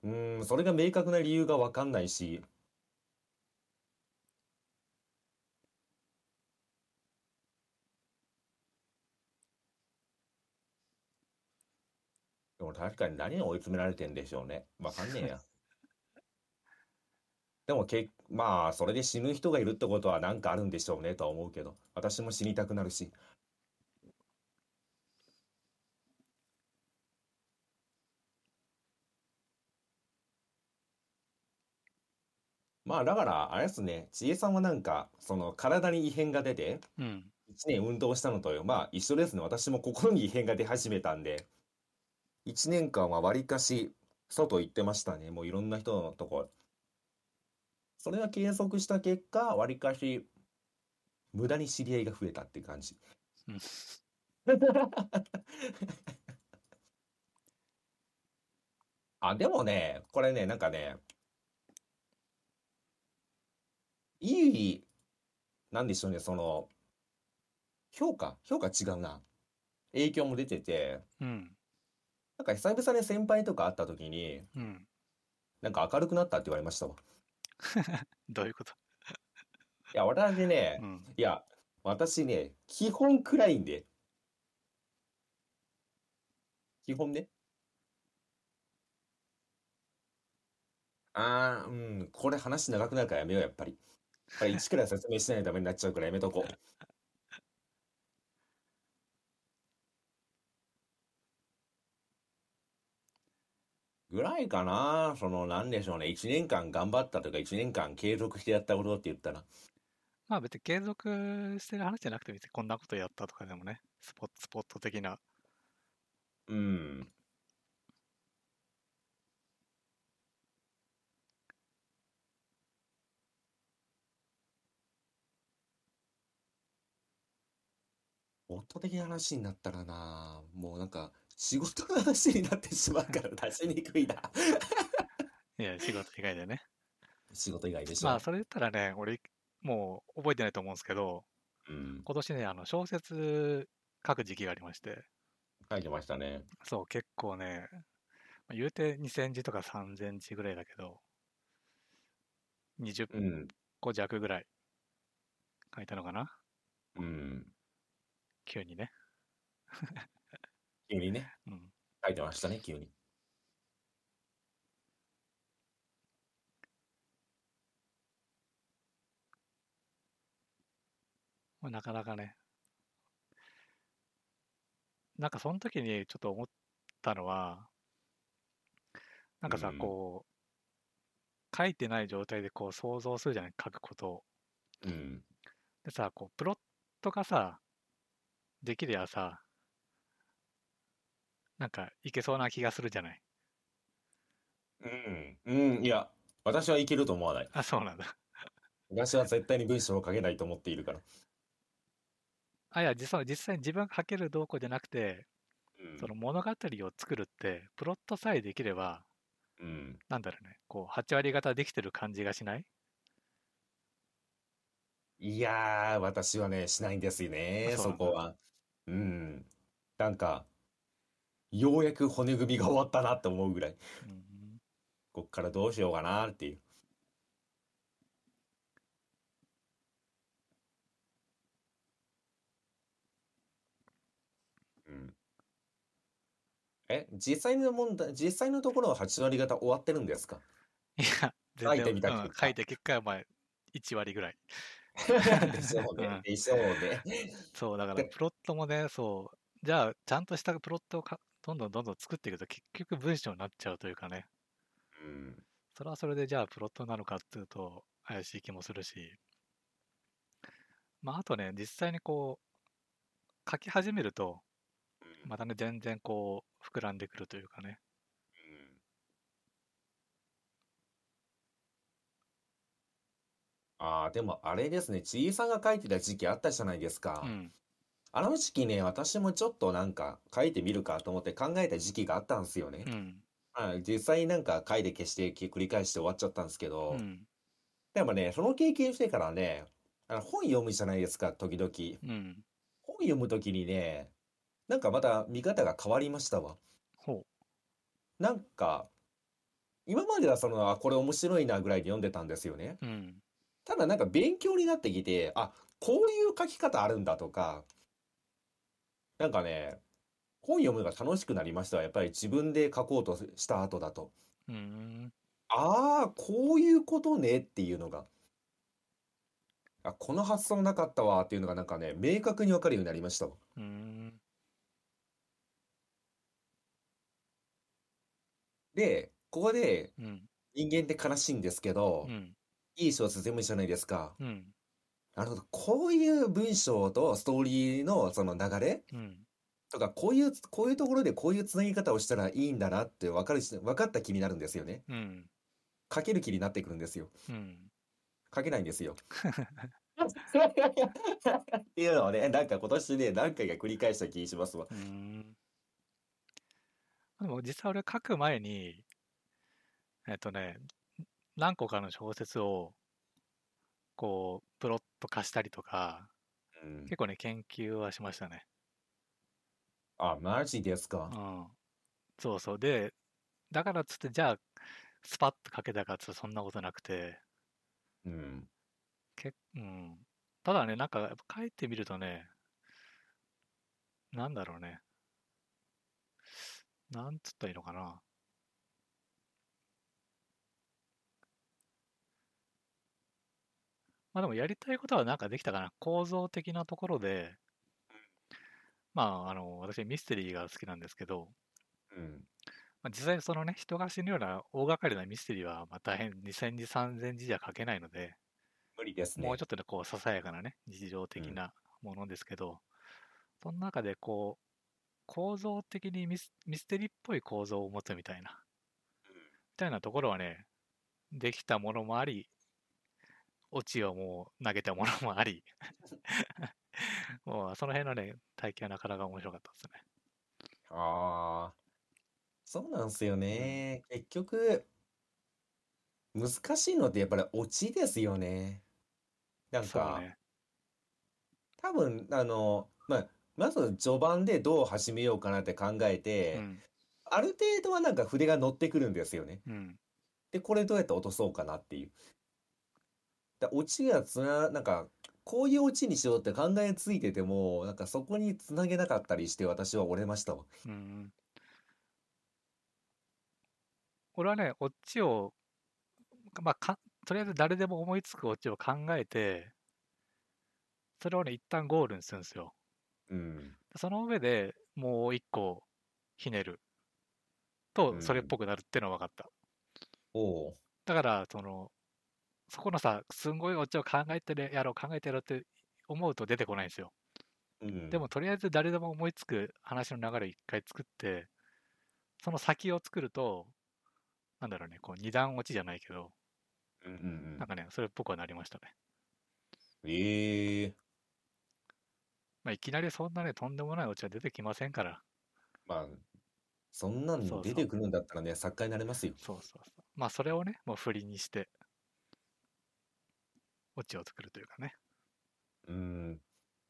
[0.05, 2.41] うーん、それが明確な理由が分かんないし、
[12.75, 14.66] 確かに何に追い詰められてんでしょうね。
[14.79, 15.41] 分かんねえや。
[17.66, 23.11] でもけ、まあ、それで死ぬ人がいるってことは何かあるんでしょうねとは思うけど、私も死にたくなるし。
[32.85, 37.31] まあ、だから、あれですね、千恵さんはなんか、その体に異変が出て、うん。
[37.49, 39.43] 1年運動したのと、まあ一緒ですね。
[39.43, 41.47] 私も心に異変が出始めたんで、
[42.45, 43.93] 1年間はわりかし
[44.29, 45.31] 外行ってましたね。
[45.31, 46.49] もういろんな人のとこ。
[47.99, 50.27] それが継続した結果、わりかし
[51.33, 52.97] 無駄に知り合いが増えたって感じ。
[53.49, 53.59] うん
[59.21, 60.97] あ、でもね、これね、なんかね、
[64.21, 64.85] いい、
[65.71, 66.69] なんでしょうね、その、
[67.91, 69.23] 評価評価違うな。
[69.93, 71.57] 影響も出てて、うん。
[72.39, 74.87] なんか久々に先輩とか会った時に、うん。
[75.62, 76.97] なんか明るくなったって言われましたわ。
[78.28, 78.72] どういうこと？
[79.95, 81.14] いや、私ねう、ん。
[81.16, 81.45] いや、
[81.82, 83.87] 私ね、基本暗いんで。
[86.87, 87.28] 基本ね。
[91.12, 91.74] あー、う
[92.05, 93.78] ん、これ話長くなるからやめよう、やっぱり。
[94.39, 96.94] これ一から説明しないとダメになっちゃうからやめとこう。
[104.15, 105.17] ぐらいかな。
[105.19, 106.07] その、なんでしょうね。
[106.07, 109.43] 一年間頑張ったとか、一年間継続してやったことって言ったら。
[110.29, 115.19] まあ別に継続してる話じゃなくて別にこんなことやったとかでもね、スポット、スポット的な。
[116.49, 117.11] うん。
[128.49, 134.14] 夫的な話になったらな、もうなんか、仕事の話になってしまうから 出しにくいな。
[135.59, 136.62] いや、仕事以外でね。
[137.32, 138.09] 仕事以外でしょ。
[138.09, 139.20] まあそれ言ったらね、俺、
[139.62, 141.24] もう覚えてないと思うんですけど、
[141.68, 142.03] うん。
[142.05, 143.68] 今年ね、あの小説
[144.07, 145.05] 書く時期がありまして、
[145.70, 146.45] 書いてましたね。
[146.62, 147.78] そう、結構ね、ま
[148.51, 151.01] あ言うて2000字とか3000字ぐらいだけど、
[152.80, 153.49] 20うん。
[153.80, 154.47] 個弱ぐらい
[155.74, 156.37] 書いたのかな
[156.97, 157.47] うん。
[158.45, 158.93] 急にね。
[160.89, 161.72] 急にね、うん。
[162.07, 162.93] 書いてましたね、急に。
[171.61, 172.37] まあなかなかね、
[175.18, 176.47] なんかその時にちょっと思っ
[177.03, 177.68] たのは、
[179.41, 180.35] なんかさ、うんこう、
[181.57, 184.24] 書いてない状態でこう想像するじゃない、書くことを。
[184.82, 185.24] うん。
[185.82, 186.59] でさ、こう、プロッ
[187.01, 187.62] トがさ、
[188.64, 189.44] できりゃさ、
[191.65, 193.23] なんかいけそうな気がするじゃない？
[194.81, 195.39] うん。
[195.47, 195.85] うん。
[195.85, 196.11] いや、
[196.45, 197.53] 私はいけると思わない。
[197.53, 198.19] あ、そうなんだ。
[198.89, 201.03] 私は絶対に文章を書けないと思っているから。
[202.71, 205.27] あ、いや、実際、実際に自分が書けるどうこうじゃなくて、
[205.79, 209.07] うんその物語を作るって、プロットさえできれば、
[209.59, 209.99] うん。
[210.09, 212.65] なんだろうね、こう、8割方できてる感じがしない？
[215.19, 217.31] いやー、私はね、しないんですよ
[217.62, 217.77] あ、ね。
[217.79, 218.39] そこは。
[218.87, 219.51] うん。
[219.99, 220.49] なんか、
[221.59, 223.77] ようやく骨組みが終わったなって思うぐらい。
[224.03, 224.61] うん。
[225.13, 226.61] こっからどうしようかなっていう。
[234.89, 235.15] うん。
[236.89, 240.41] え、実際の問題、実際のところは8割方終わってるんですか？
[240.97, 242.33] いや、全然、書いてみたうん。
[242.35, 243.23] 書いて結果はまあ
[243.73, 244.37] 1割ぐらい。
[245.53, 246.07] でしょうね。
[246.07, 246.23] うん。
[246.23, 247.03] でしょうね。
[247.55, 254.27] そう、だからで、プロットもね、そう、じゃあ、ちゃんとしたプロットをかどんどんどんどん作っていくと結局文章になっちゃうというかね、
[255.03, 255.45] うん。
[255.77, 259.21] それはそれでじゃあプロットなのかっていうと怪しい気もするし、
[261.03, 262.41] まああとね、実際にこ
[263.47, 264.41] う書き始めると、
[265.03, 265.31] うん。
[265.31, 267.79] またね、全然こう膨らんでくるというかね。
[268.37, 268.81] うん
[273.79, 277.23] ああ、でもあれですね、ちいさんが書いてた時期あったじゃないですか。
[277.25, 277.53] うん、
[278.17, 282.85] あの時期ね、私もちょっとなんか書いてみるかと思って考えた時期があったんですよね。
[282.87, 283.17] うん、
[283.53, 287.27] はい、実際なんか書いて消して繰り返して終わっちゃったんですけど、うん、
[287.93, 289.65] でもね、その経験してからね、
[290.07, 291.71] あの本読むじゃないですか、時々。
[292.05, 292.45] うん。
[292.83, 294.09] 本読む時にね、
[294.69, 296.57] なんかまた見方が変わりましたわ。
[296.97, 297.25] ほ
[298.21, 298.87] なんか、
[299.87, 302.79] 今まではその、あ、これ面白いなぐらいで読んでたんですよね。
[302.81, 302.87] う。
[302.87, 303.23] うん、
[303.65, 305.51] ただなんか勉強になってきて、あ、
[305.81, 307.65] こういう書き方あるんだとか、
[309.19, 309.81] なんかね、
[310.43, 311.83] 本読むのが楽しくなりましたわ。
[311.83, 314.12] やっぱり自分で書こうとした後だと。
[314.49, 315.12] うん、
[315.49, 318.07] ああ、こういうことねっていうのが、
[319.85, 323.37] あ、この発想なかったわっていうのがなんかね、明確にわかるようになりましたわ。
[323.57, 324.21] うん、
[328.75, 332.37] で、ここでうん、人間って悲しいんですけど、うん、
[332.77, 334.17] いい小説読むじゃないですか。
[334.21, 334.55] うん、
[335.15, 335.47] なるほど。
[335.51, 339.17] こういう文章とストーリーのその流れうん、
[339.71, 344.83] とか、こういう、こういうところでこういうつなぎ方をしたらいいんだなって分かるし、分かった気になるんですよね。
[344.89, 345.31] うん、
[345.93, 347.09] 書ける気になってくるんですよ。
[347.29, 347.71] うん。
[348.35, 348.95] 書けないんですよ。
[348.95, 348.97] っ
[351.75, 354.67] ていうのをね、なんか今年ね、何回か繰り返した気しますわ。
[354.71, 355.37] うん。
[357.21, 358.83] でも実際俺書く前に、
[360.09, 360.59] えっとね、
[361.37, 362.75] 何個かの小説を
[363.97, 366.09] こう、プロット化したりとか、
[366.63, 366.91] うん。
[366.91, 368.47] 結構ね、研究はしましたね。
[369.99, 371.11] あ、マジですか。
[371.11, 371.49] うん。
[372.19, 372.59] そうそう。
[372.59, 372.95] で、
[373.53, 374.41] だからっつって、じゃあ、
[375.03, 377.21] スパッと書けたかっつそんなことなくて、
[378.05, 378.49] うん。
[379.17, 380.07] け、うん。
[380.45, 382.29] ただね、なんか、やっぱ書いてみるとね、
[384.13, 384.81] なんだろうね。
[386.91, 388.01] なんつったらいいのかな。
[394.15, 395.73] まあでもやりたいことはなんかできたかな。
[395.79, 397.37] 構造的なところで、
[398.95, 401.35] まあ、あの、私ミステリーが好きなんですけど、
[401.91, 402.27] うん。
[402.83, 408.17] まあ、実際そのね、人が死ぬような大掛かりなミステリーは、まあ大変2000字3000字じゃ書けないので、
[408.77, 409.27] 無理ですね。
[409.27, 411.25] もうちょっとね、こう、ささやかなね、日常うん。
[411.25, 411.53] 的な
[411.83, 412.61] ものですけど、
[413.43, 414.45] その中でこう、
[415.07, 418.45] 構造的にミス、ミステリーっぽい構造を持つみたいな、
[419.53, 420.47] みたいなところはね、
[421.12, 422.31] できたものもあり、
[423.55, 425.45] オチをもう投げたものもあり、
[427.25, 429.85] もうその辺のね、体験はなかなか面白かったですね。
[430.71, 431.55] ああ、
[432.45, 433.21] そうなんすようん。
[433.21, 433.83] ね。
[433.89, 434.67] 結局、
[436.15, 438.65] 難しいのってやっぱりオチですよね。
[439.53, 440.19] なんか、そうね。
[441.59, 446.63] 多分、あの、まあ、まず序盤でどう始めようかなって考えて、うん。
[447.05, 449.43] ある程度はなんか筆が乗ってくるんですよね。
[449.47, 449.79] うん。
[450.33, 451.93] で、これどうやって落とそうかなっていう。
[453.41, 454.89] だオチがつな、なんか、
[455.24, 460.45] こういうオチにしようって考えついてても、なんかそこにつなげなかったりして私は折れましたわ。
[460.66, 461.12] うん。
[464.16, 465.32] 俺はね、オチを、
[466.43, 469.53] まあ、か、とりあえず誰でも思いつくオチを考えて、
[471.03, 472.55] それをね、一旦ゴールにするんですよ。
[473.11, 473.57] うん。
[473.76, 475.62] その上でもう一個
[476.16, 476.61] ひねる
[477.76, 477.99] うん。
[477.99, 479.28] とそれっぽくなるっていうのは分かった。
[480.14, 480.57] おう。
[480.85, 481.70] だから、その、
[482.49, 485.47] そこのさ、すんごいオチを考えてやろう、考えてやろうって
[485.89, 486.93] 思うと出てこないんですよ。
[487.61, 487.91] うん。
[487.91, 491.29] でも、とりあえず誰でも思いつく話の流れを一回作って、
[492.25, 493.49] その先を作ると、
[494.41, 496.13] なんだろうね、こう二段落ちじゃないけど、
[496.85, 497.03] うんうんう
[497.39, 497.39] ん。
[497.39, 498.77] なんかね、それっぽくはなりましたね。
[499.85, 500.77] ええ
[502.45, 505.05] まあ、いきなりそんなね、とんでもないオチは出てきませんから。
[505.67, 505.89] まあ、
[506.73, 507.43] そんなん。
[507.43, 509.15] 出てくるんだったらね、作家になれますよ。
[509.17, 509.85] そうそうそう。
[509.97, 511.49] まあ、それをね、もう振りにして、
[513.77, 514.75] オチを作るというかね。
[515.68, 516.22] うん。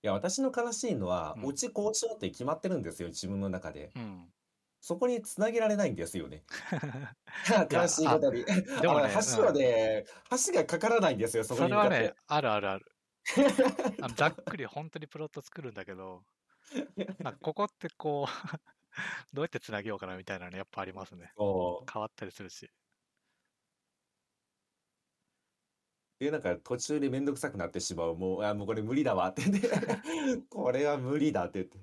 [0.02, 1.44] いや、私の悲しいのは、うん。
[1.44, 3.94] 落ち交渉って決まってるんですよ、自分の中で。
[3.94, 4.34] うん。
[4.80, 6.46] そこにつなげられないんですよね。
[6.46, 6.46] い
[7.72, 8.44] 悲しいことに。
[8.80, 9.54] でもね、う橋はん。
[9.54, 10.04] ね、
[10.46, 12.14] 橋がかからないんですよ、そこそれはね。
[12.26, 12.92] あるあるある。
[14.00, 16.24] あの、ざっくり本当にプロット作るんだけど、
[17.22, 18.32] なんかここってこう
[19.32, 21.34] どうやってつなげようかなみたいなのやっぱありますね。
[21.92, 22.70] 変わったりするし。
[26.24, 28.16] で、なんか途中でめんどくさくなってしまう。
[28.16, 29.68] もう、あ、もうこれ無理だわって言って
[30.48, 31.78] これは無理だって言って。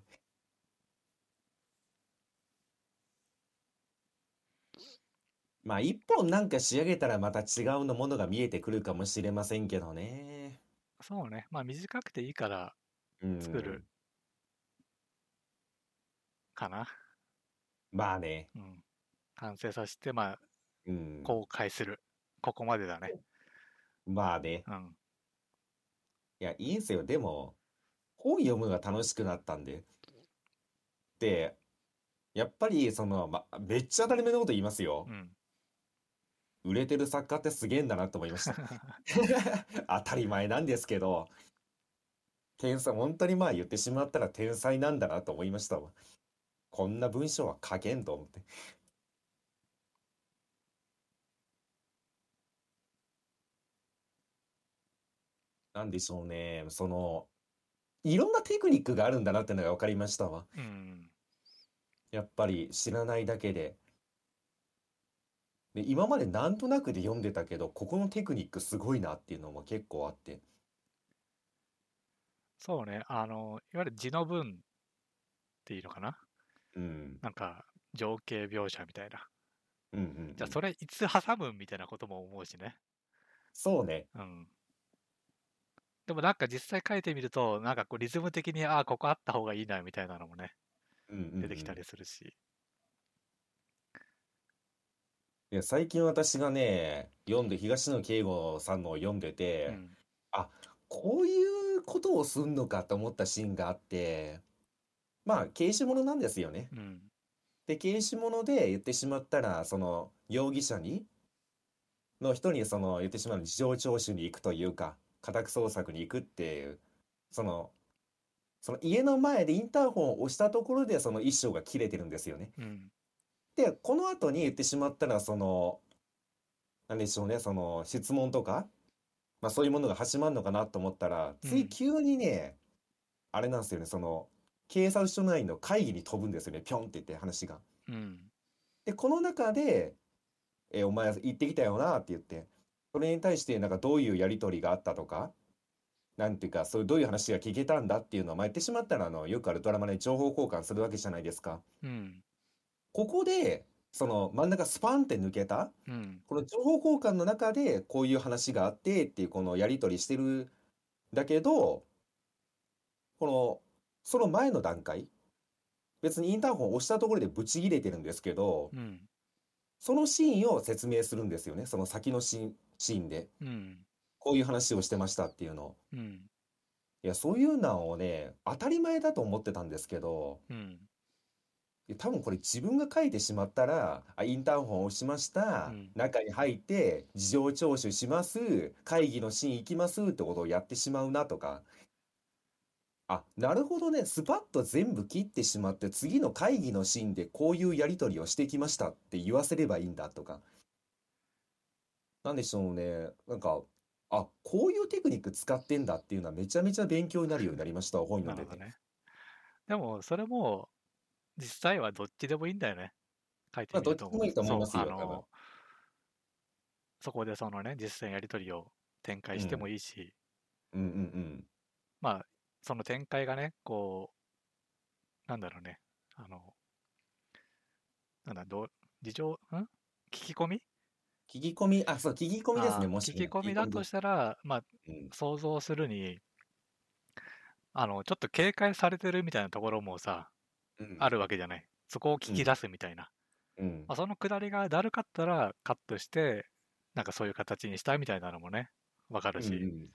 [5.64, 10.64] まあ、一本なんか仕上げたらまた違うのものが見えてくるかもしれませんけどね。
[11.02, 11.48] そうね。
[11.52, 12.76] まあ短くていいから
[13.22, 13.88] う作るん。
[16.54, 16.88] かな。
[17.92, 18.50] まあね。
[18.56, 18.84] うん。
[19.36, 20.40] 完成させて、まあ
[20.86, 21.24] うん。
[21.24, 22.00] 公開する。
[22.42, 23.14] ここまでだね。
[24.06, 24.64] まあね。
[24.68, 24.96] うん。
[26.40, 27.04] いや、いいんすよ。
[27.04, 27.56] でも、
[28.18, 29.84] 本読むのが楽しくなったんで。
[31.20, 31.56] で、
[32.34, 35.06] やっぱり、その、ま、めっちゃ当たり前のこと言いますよ。
[35.10, 35.30] うん。
[36.64, 38.56] 売れてる作家ってすげえんだなと思いました。
[39.88, 41.28] 当たり前なんですけど、
[42.58, 45.92] 天才、本当にまあ言ってしまったら天才なんだなと思いましたわ。
[46.70, 48.42] こんな文章は書けんと思って。
[55.74, 56.66] なんでしょうね。
[56.70, 57.28] その、
[58.04, 60.46] いろんなテクニックがあるんだなってのが分かりましたわ。
[60.58, 61.12] うん。
[62.12, 63.78] やっぱり知らないだけで。
[65.74, 70.42] で、今までなんとなくで読んでたけど、ここのテクニックすごいなっていうのも結構あって。
[72.58, 73.04] そうね。
[73.08, 74.66] あの、いわゆる字の文っ
[75.64, 76.18] ていうのかな？
[76.76, 77.18] うん。
[77.22, 79.30] なんか、情景描写みたいな。
[79.94, 80.52] うんうんうじゃあ、ん。
[80.52, 82.76] それいつ挟むみたいなことも思うしね。
[83.54, 84.08] そうね。
[84.16, 84.48] うん。
[86.12, 90.52] でもなんか実際書いてみると、なんかこうリズム的に、ああ、ここあった方がいいなみたいなのもね、
[91.10, 91.76] うんうんう出てきたん。
[91.76, 92.36] りするし。
[95.54, 99.98] いや、最近私がね、読んで、東野圭吾さんのを読んでて、うん。
[100.32, 100.50] あ、
[100.88, 104.42] こういうことをすんのかと思ったシーンがあって、
[105.26, 106.72] まあ、刑事物なんですよね。
[106.72, 107.12] うん。
[107.68, 111.08] で、刑事物で言ってしまったら、その、容疑者に、
[112.22, 116.80] の人に、その、言ってしまう事情聴取に行くというか、家宅捜索に行くっていう、
[117.32, 117.72] その、
[118.62, 122.52] その家の前でインターホンを押したところで、その一生が切れてるんですよね。
[122.58, 122.92] うん。
[123.56, 125.80] で、この後に言ってしまったら、その、
[126.88, 128.68] なんでしょうね、その、質問とか、
[129.42, 131.50] まあそういうものが始まるのかなと思ったら、うん。
[131.50, 132.56] 次急にね、
[133.32, 134.28] あれなんですよね、その、
[134.68, 137.60] 警察署内の会議に飛ぶんですよね、ぴょんって言って話が。
[137.90, 138.20] うん。
[138.86, 139.96] で、この中で、
[140.70, 142.48] え、お前行ってきたよなって言って、
[142.94, 145.34] それに対してなんかどういうやり取りがあったとか、
[146.18, 151.64] なんていうか、そういうどういう話が聞けたんだっていうのを、まあ、言ってしまったら、あの、よくあるドラマで情報交換するわけじゃないですか。
[151.84, 152.24] うん。
[152.94, 156.24] ここで、その真ん中スパンって抜けた、うん。
[156.28, 160.52] この情報交換の中でこういう話があってっていうこのやり取りしてるん
[161.14, 161.86] だけど、
[163.20, 163.62] この、
[164.04, 165.08] その前の段階、
[166.02, 169.08] 別にインターホンを押したところでブチ切れてるんですけど、うん。
[169.80, 171.66] そのシーンを説明するんですよね。
[171.66, 173.30] その先のシーン、シーンで。
[173.42, 173.78] うん。
[174.18, 175.78] こういう話をしてましたっていうのを。
[175.94, 176.22] うん。
[177.04, 180.80] いや、そういうのをね、当たり前だと思ってたんですけど、うん。
[181.98, 185.92] 多分これ自分が書いてしまったら、あ、インターホンを押しました、うん。
[185.96, 191.62] 中に入って事情聴取します、会議のシーン行きますってことをやってしまうなとか、
[193.08, 200.40] あ、なるほどね、スパッと全部切ってしまって、次の会議のシーンでこういうやり取りをしてきましたって言わせればいいんだとか、
[202.24, 203.64] なんでしょうね、なんか、
[204.10, 208.56] あ、こういうテクニック使ってんだっていうのはめちゃめちゃ勉強になるようになりました、本読んでて。
[208.56, 208.76] ね。
[209.68, 210.70] でも、それも、
[211.38, 212.94] 実際はどっちでもいいんだよね。
[213.56, 214.20] 書いてまあ、みると思う。
[214.20, 215.16] どっちでもいいと思いそう、ますよ、多分。
[215.16, 215.30] あの、
[217.02, 218.72] そこでそのね、実際のやり取りを
[219.04, 219.72] 展開してもうん。
[219.72, 220.16] いいし、
[220.74, 221.48] うんうんうん。
[222.02, 222.28] まあ、
[222.62, 224.18] その展開がね、こう、
[225.28, 225.80] なんだろうね、
[226.16, 226.56] あの、
[228.26, 228.72] なんだ、どう、
[229.04, 229.36] 事情、ん？
[229.56, 229.70] 聞
[230.12, 230.64] き込み？
[231.34, 233.24] 聞き込み、あ、そう、聞き込みですね、ああ、聞きもしね。
[233.28, 233.88] 込みだと聞き込みで。
[233.88, 235.14] したら、まあ、うん。
[235.14, 236.22] 想像するに、
[237.74, 240.32] あの、ちょっと警戒されてるみたいなところもさ、
[240.76, 241.10] あうん。
[241.10, 241.70] るわけじゃない。
[241.88, 242.44] そこを聞うん。
[242.44, 243.12] き出すみたいな。
[243.58, 243.88] うん。
[243.88, 246.48] まあ、そのくだりがだるかったらカットして、
[246.96, 248.72] なんかそういう形にしたいみたいなのもね、
[249.10, 249.70] わかるうんうし。
[249.88, 249.92] ん。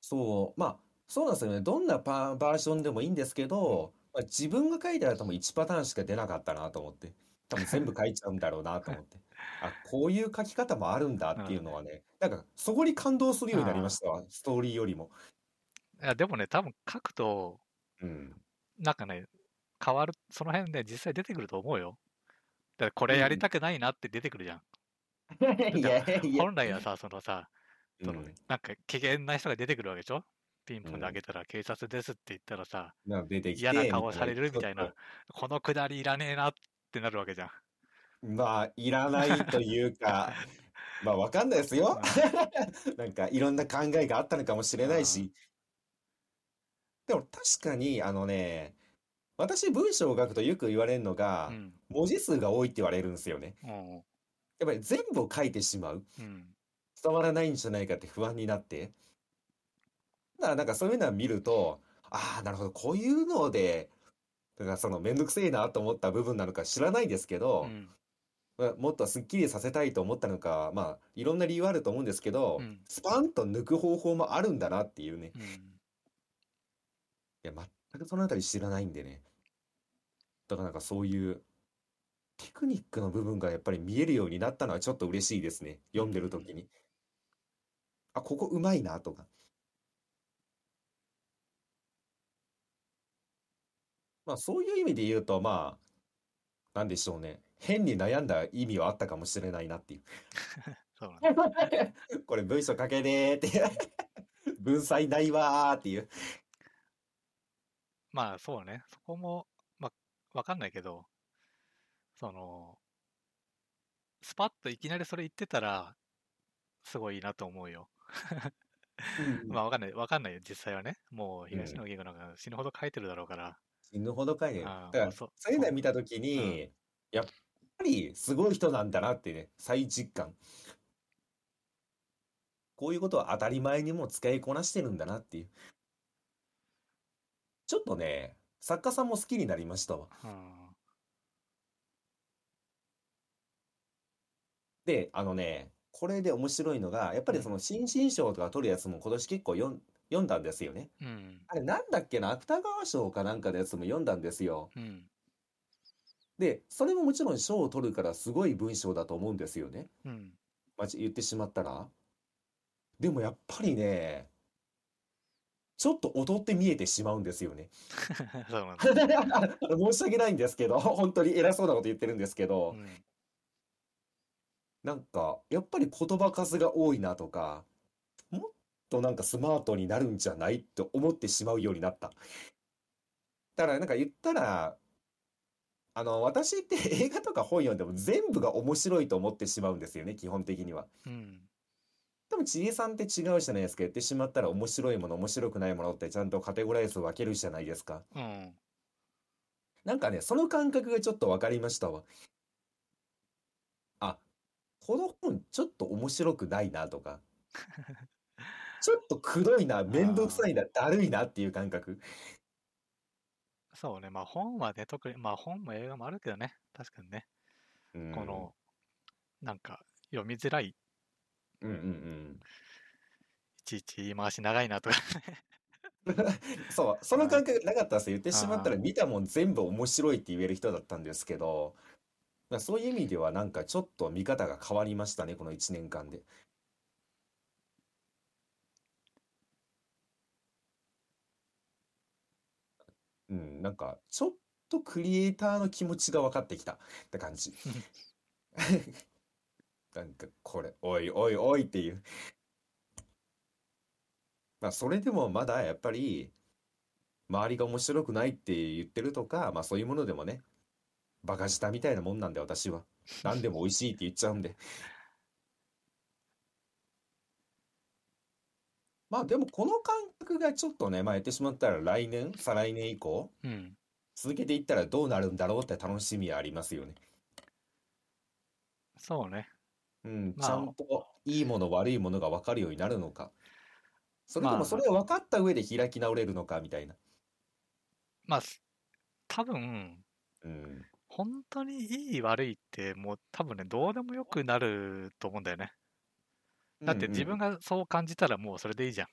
[0.00, 1.60] そう、まあ、そうなんですよね。
[1.60, 3.86] どんなパバージョンでもいいんですけうん。
[3.86, 7.14] ど、まあ、自分が書いたら多分1パターンしか出なかったなと思って。
[7.48, 9.18] 多分全部書いちゃうんだろうなと思って。
[9.60, 15.10] あ、こういう書き方もあるんだっていうのはね、なんかそこに感動するようになりましたわ、ストーリーよりも。
[16.02, 17.60] いや、でもね、多分書くと、
[18.00, 18.42] うん。
[18.78, 19.26] なんかね、
[19.84, 21.98] 変わる、その辺ね、実際出てくると思うよ。
[22.78, 24.62] だからこれやりたくないなって出てくるじゃん。
[25.78, 27.50] いやいや、本来はさ、そのさ、
[28.02, 30.24] そのうん、なんか機嫌な人が出てくるわけでしょ？
[30.66, 34.94] ピンポンうんで開けたら警察ですって言ったらさ、なん嫌な顔されるみたいな
[35.28, 36.52] このくだりいらねえなっ
[36.90, 37.48] てなるわけじゃん。
[37.48, 37.54] と
[38.22, 40.32] まあ、いらないというか、
[41.04, 42.00] まあ、わかんないですよ。
[42.96, 45.32] なんか、いろんな考えがあったのかもしれないし。
[47.06, 48.74] でも、確かに、あのね、
[49.36, 51.72] 私、文章を書くとよく言われるのがう、ん。
[51.88, 53.56] 文字数が多いって言われるんですよね。
[53.62, 53.94] うん。
[54.58, 56.04] やっぱり全部を書いてしまう。
[56.18, 56.54] うん。
[57.02, 58.92] 伝わらないんじゃないかって不安になって。
[60.38, 61.80] だからなんかそういうのを見ると、
[62.10, 63.90] ああ、なるほど、こういうので、
[64.56, 67.88] だからそのめんどくせえなと思った部分なのか知らないですけうど、ん。
[68.58, 72.80] まあもっとすっきりさせたいと思ったのか、まあいろんな理由あると思うんですけどう、ん。
[72.88, 75.32] スパンと抜く方法もあるんだなっていうね。
[75.34, 75.80] うん。
[77.44, 77.52] いや、
[77.92, 79.22] 全くそのあたり知らないんでね。
[80.48, 81.42] だからなんかそういう
[82.38, 85.80] テクニックの部分がやっぱり見えるようになったのはちょっと嬉しいですね。
[85.92, 86.68] 読んでる時に。
[88.14, 89.26] あ、ここうまいなとか。
[94.26, 95.78] まあそういう意味で言うと、ま
[96.74, 97.40] あ、なんでしょうね。
[97.58, 100.02] 変に悩んだ意味はあったかもしれないなっていう。
[100.98, 101.92] そうなんだ。
[102.26, 103.70] これ文章書けねーっていう。
[104.60, 106.08] 文才ないわーっていう。
[108.12, 108.82] まあそうね。
[108.90, 109.46] そこも、
[109.78, 109.92] まあ、
[110.38, 111.06] わかんないけど、
[112.14, 112.78] その、
[114.22, 115.94] スパッといきなりそれ言ってたら、
[116.82, 117.88] すごいなと思うよ。
[119.46, 120.98] まあわかんない、わかんないよ、実際はね。
[121.10, 123.58] もう東野圭吾なんか死ぬほど書いてるだろうから。
[123.92, 126.70] 死ぬほど書いてだからまあそそういうのを見たときに、
[127.10, 127.26] やっ
[127.78, 130.34] ぱりすごい人なんだなってね、再実感。
[132.76, 135.48] こういうことは当たり前にもう使いこなしてるんだなっていう。
[137.66, 140.08] ちょっとね、作家さんも好きになりましたわ。
[140.24, 140.76] うん。
[144.84, 150.90] で、あのね、これで面白いのが、やっぱりその新人賞とか取るやつも今年結構読ん読んだんですよね。
[151.00, 151.40] うん。
[151.48, 154.70] あれなんだっけな、芥川賞かなんかのやつも読んだんですよ。
[154.76, 155.04] うん。
[156.38, 159.88] で、それももちろん賞を取るからすごい文章だと思うんですよね。
[160.04, 160.32] うん。
[160.94, 161.88] 言ってしまったら。
[163.00, 164.28] でもやっぱりね、
[165.76, 167.68] ちょっと踊って見えてしまうんですよね。
[168.48, 173.04] 申し訳ないんですけど、本当に偉そうなこと言ってるんですけど、うん。
[174.82, 177.64] なんか、やっぱり言葉数が多いなとか、
[178.88, 182.12] となんかスマートになるんじゃないって思ってしまうようになった。
[183.56, 184.76] だからなんか言ったら、
[185.94, 190.86] あの、私って 映画とか本読んでも全部が面白いと思ってしまうんですよね、基本的には。
[191.06, 191.40] うん。
[192.28, 193.84] 多分ちりさんって違うじゃないですか。
[193.84, 198.02] 言ってしまったら面白いもの、面白くないものってちゃんとカテゴライズ分けるじゃないですか。
[198.14, 198.54] うん。
[199.84, 202.02] なんかね、その感覚がちょっと分かりましたわ。
[204.00, 204.18] あ、
[204.80, 207.20] この本ちょっと面白くないなとか、
[208.82, 212.00] ちょっとくどいな、めんどくさいな、だるいなっていう感覚。
[213.74, 214.08] そうね。
[214.10, 216.54] まあ本はね、特に、まあ本も映画もあるけどね。
[216.72, 217.26] 確かにね。
[217.94, 218.54] うんこの、
[219.42, 219.80] なんか
[220.10, 220.74] 読みづらい、い
[221.62, 222.40] うんうん
[223.64, 224.96] ちいち言い回し長いなとか。
[226.06, 226.16] うん。
[226.70, 228.14] そう、その感覚なかったですよ。
[228.16, 231.74] 言ってしまったら見たもん全部面白いって言える人だったんですけど、
[232.48, 236.22] まあそういう意味ではなんかちょっと見方が変わりましたね、この1年間で。
[243.30, 244.32] うん、なんかちょっ
[244.68, 246.78] とクリエイターの気持ちが分かってきたっ
[247.10, 247.52] て感じ。
[249.94, 252.02] なんかこれ、おいおいおいっていう。
[254.60, 256.30] まあそれでもまだやっぱり
[257.28, 260.42] 周りが面白くないって言ってるとか、まあそういうものでもね、
[261.24, 262.84] バカ舌みたいなもんなんで私は。
[263.22, 264.56] 何でも美味しいって言っちゃうんで。
[269.10, 273.76] まあでもこの感覚がちょっとね、まあ言ってしまったら来年、再来年以降、うん。
[274.16, 276.94] 続けていったらどうなるんだろうって楽しみはありますよね。
[278.98, 279.48] そうね。
[280.04, 283.32] うん、まあちゃんといいもの悪いものが分かるようになるのか。
[284.26, 286.96] それとまあもそれを分かった上で開き直れるのかみたいな。
[288.26, 288.62] まあ、す
[289.28, 290.04] 多分、
[290.44, 290.86] うん。
[291.08, 295.75] 本当にいい悪いって、もう多分ね、どうでもよくなると思うんだよね。
[296.82, 299.08] だって自分が、がそう感じたらもうそれでいいじゃん。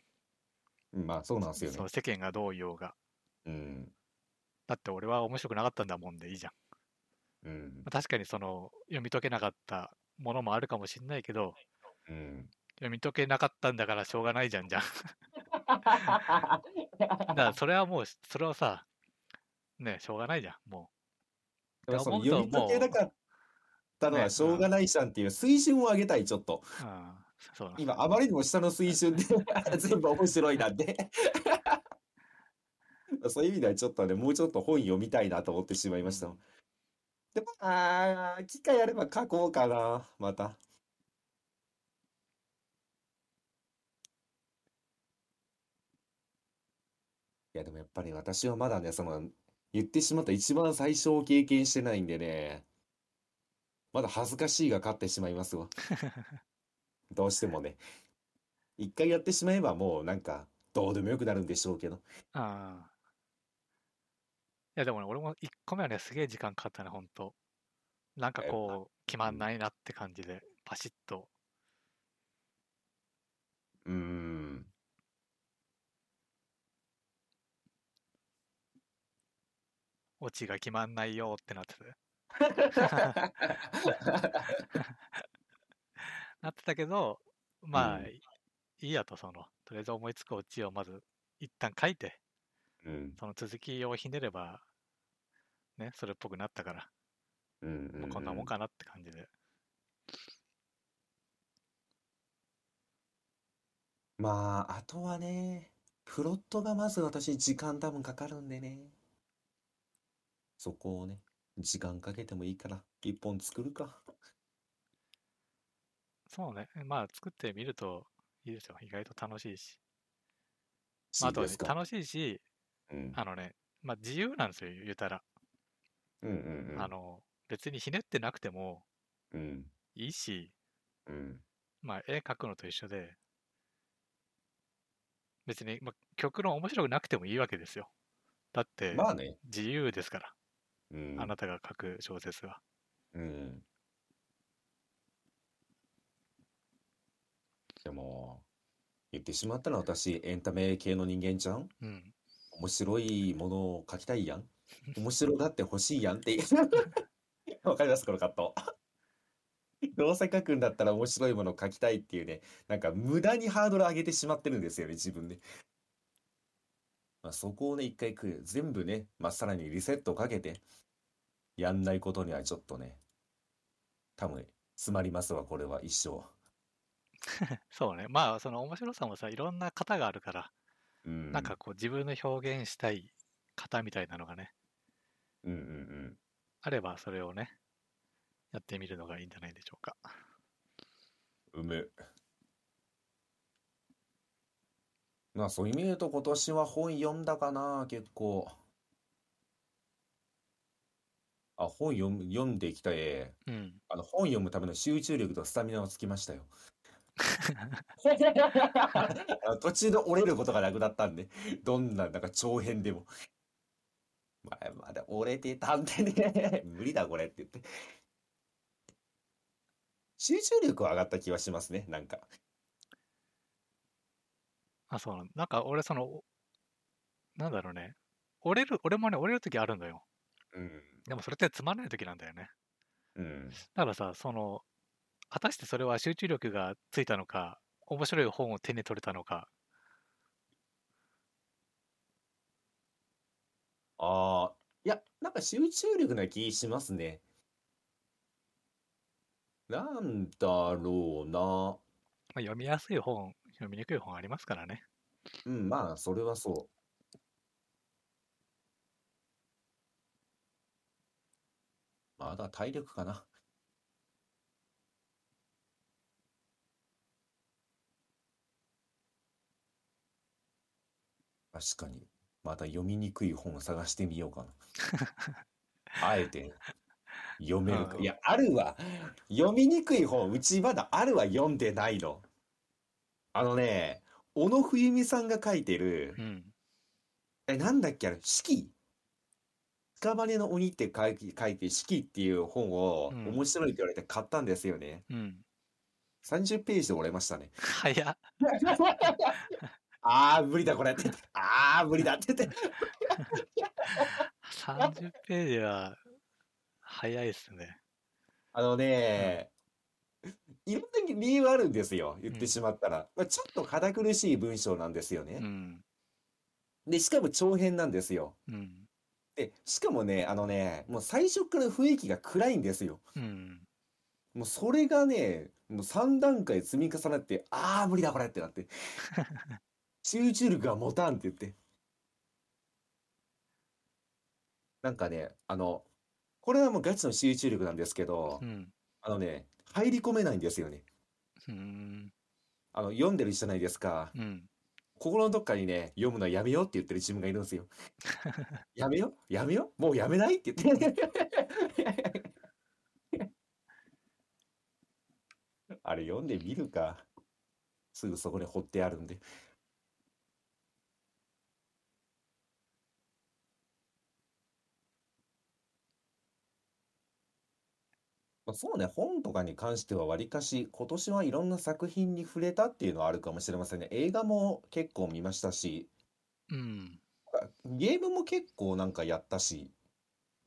[0.94, 1.90] うんまあそうなんですよねその。
[1.90, 2.94] 世間がどう言おうが。
[3.46, 3.92] うん。
[4.68, 6.54] だって俺は面白くなかったんだもんでいいじゃん。
[7.46, 11.56] うんまあ、確かにその読み解けなかったものもあるかもしれないけど、
[12.10, 12.50] うん。
[12.76, 14.82] 読み解けなかったんだからしょうがないじゃんじゃん。
[15.64, 18.86] だからそれはもう、それはさ、
[19.80, 20.90] ね、しょうがないじゃん、も
[21.88, 23.14] でもその読み解けなかっ
[24.00, 26.64] たのはねしょうがないじゃんっていう水準を上げたい、ちょっと。
[26.82, 26.84] う。
[26.84, 27.14] うん、
[27.54, 29.24] そうな今、あまりにも下の水準で
[29.78, 30.96] 全部面白いなんで。
[33.30, 36.28] そういう意味ではちょっとね、もうちょっと本読みたいなと思ってしまいました。
[36.28, 36.40] うん
[37.34, 40.56] でも、あー、機会あれば書こうかな、また。
[47.56, 49.22] いや、でもやっぱり私はまだね、その、
[49.74, 52.64] 言ってしまった一番最初を経験してないんでね、
[53.94, 55.68] まだ恥ずかしいが勝ってしまいますわ。
[57.14, 57.76] どうしてもね。
[58.78, 62.02] 一回やってしまえばもうなんか、どうでもよくなるんでしょうけど。
[62.34, 62.94] ああ。
[64.76, 67.36] いや、でもね、俺も1個目はね、すげえ時間かかったね、ほんと。
[68.18, 71.28] なんかこう、決まんないなって感じで、パシッと。
[73.86, 74.66] うーん。
[80.20, 81.96] オチが決まんないよってなってて。
[86.44, 87.20] なってたけど、
[87.62, 88.22] まあ、うんい
[88.82, 91.02] いいやと、その、とりあえず思いつくオチをまず
[91.40, 92.20] 一旦書いて、
[92.86, 94.60] うん、その続きをひねれば、
[95.78, 96.90] ね、それっぽくなったから、
[97.62, 99.26] うん、うんもうこんなもんかなって感じで。
[104.18, 105.72] まあ、あとはね、
[106.04, 108.92] プロットがまず私時間多分かかるんでね。
[110.58, 111.20] そこをね、
[111.58, 114.04] 時間かけてもいいから、一本作るか。
[116.36, 118.08] そうね、まあ作ってみると
[118.44, 118.76] いいですよ。
[118.82, 119.78] 意外と楽しいし。
[121.22, 121.54] まあ、あとはね。
[121.68, 122.42] 楽しいし、
[122.92, 125.22] うん、あのね、まあ自由なんですよ、言うたら。
[126.24, 128.84] うん、うん、うんあの、別にひねってなくても
[129.34, 129.66] うん、
[129.96, 130.52] いいし、
[131.08, 131.40] うん、
[131.82, 133.16] まあ絵描くのと一緒で、
[135.46, 137.90] 別に、まあ、極論面白くなくてもいいわけですよ。
[138.54, 140.34] だって、まあね、自由ですから、
[140.92, 142.60] うん、あなたが書く小説は。
[143.14, 143.64] うん。
[147.84, 148.42] でも、
[149.12, 151.70] 言ってしまったら私、エンタメ系の人間じゃん？
[151.82, 152.14] うん。
[152.60, 154.44] 面白いものを書きたいやん？
[154.98, 156.38] 面白がってほしいやんって。
[157.64, 158.06] わかります？
[158.06, 158.52] この葛
[159.82, 159.94] 藤。
[159.98, 165.40] どうせ書くんだったら面白いものを書きたいっていうね、なんか無駄にハードル上げてしまってるんですよね、自分で。
[167.22, 170.62] まあ、そこをね、一回く全部ね、まあ、さらにリセットをかけて、
[171.58, 172.98] やんないことにはちょっとね、
[174.16, 176.24] 多分、詰まりますわ、これは一生。
[177.70, 178.08] そうね。
[178.10, 180.54] まあ、その面白さもさ、いろんな型があるから、
[181.06, 181.32] うん。
[181.32, 183.14] なんかこう自分の表現したい
[183.56, 184.56] 型みたいなのがね、
[185.44, 185.62] うんうんう
[186.10, 186.18] ん。
[186.62, 187.60] あればそれをね、
[188.52, 189.98] やってみるのがいいんじゃないでしょうか。
[191.54, 191.92] うむ。
[195.36, 198.48] まあそういう意味で言うと今年は本読んだかな、結構。
[201.56, 203.82] あ、本読む、読んできて、うん。
[203.90, 206.48] あの本読むための集中力とスタミナはつきましたよ。
[209.62, 211.30] 途中で折れることがなくなったんで、
[211.64, 213.06] どんな、なんか長編でも。
[214.44, 217.62] 前まで折れてたんでね、無理だこれって言って。
[220.18, 222.20] 集中力は上がった気はしますね、なんか。
[224.90, 226.24] あ、そうなんなんか俺その、お
[227.38, 227.96] なんだろうね。
[228.42, 230.04] 折れる、俺もね、折れる時あるのよ。
[230.54, 230.84] うん。
[231.06, 232.50] でもそれってつまんない時なんだよね。
[233.16, 233.50] うん。
[233.50, 234.62] だからさ、その、
[235.34, 239.50] 果たしてそれは集中力がついたのか、面白い本を手に取れたのか、
[243.98, 247.22] ああ、いや、なんか集中力な気しますね。
[249.68, 251.78] なんだろうな。
[252.36, 254.86] まあ、読みやすい本、読みにくい本ありますからね。
[255.46, 256.84] うん、まあ、それはそう。
[262.18, 263.24] まだ体力かな。
[271.54, 272.08] 確かに。
[272.44, 274.54] また読みにくい本を探してみようかな。
[276.02, 276.54] あえて
[277.40, 277.96] 読めるか。
[277.96, 278.76] うんいや、あるわ。
[279.30, 282.22] 読みにくい本、うちまだあるわ、読んでないの。
[283.34, 284.04] あのね、
[284.36, 286.54] 小野冬美さんが書いてるう、ん。
[287.48, 288.74] え、なんだっけ、あれ、四季
[290.02, 295.06] 屍の鬼って書いて、書いて、四季っていう本をうん面白いって言われて買ったんですよね。
[295.10, 295.46] うん。
[296.24, 297.52] 30ページで折れましたね。
[297.56, 298.18] 早っ。
[300.04, 301.22] ああ、無理だこれって言って。
[301.34, 302.56] ああ、無理だって言って。
[304.66, 305.96] 30ページは
[306.80, 307.80] 早いっすね。
[308.54, 309.50] あのね、
[310.66, 310.88] いろんな
[311.20, 312.18] 理由あるんですよ。
[312.22, 313.08] 言ってしまったら。
[313.16, 315.40] まあ、ちょっと堅苦しい文章なんですよね。
[315.42, 315.82] うん。
[316.86, 318.36] で、しかも長編なんですよ。
[318.48, 318.72] うん。
[319.36, 323.02] で、しかもね、あのね、もう最初から雰囲気が暗いんですよ。
[323.16, 323.62] うん。
[324.34, 328.68] もうそれがね、もう3段階積み重なって、ああ、無理だこれってなって。
[330.04, 331.56] 集中力が持たんって言って。
[334.82, 335.84] なんかね、あの、
[336.42, 338.68] これはもうガチの集中力なんですけどう、ん。
[339.02, 340.84] あのね、入り込めないんですよね。
[341.48, 342.10] うん。
[342.74, 344.12] あの、読んでるじゃないですか。
[344.16, 344.50] うん。
[345.00, 347.68] 心のどっかにね、読むのやめようって言ってる自分がいるんですよ。
[348.76, 350.96] やめよやめよもうやめないって言って。
[355.84, 357.06] あれ読んでみるか。
[357.94, 359.20] すぐそこに掘ってあるんで。
[368.46, 373.88] まあ、そうね、本とかに関してはわりかし今年はいろんな作品に触れたっていうのはあるかもしれませんね。
[373.92, 375.90] 映画も結構見ましたし、
[376.50, 377.00] うん。
[377.34, 379.72] あゲームも結構なんかやったし、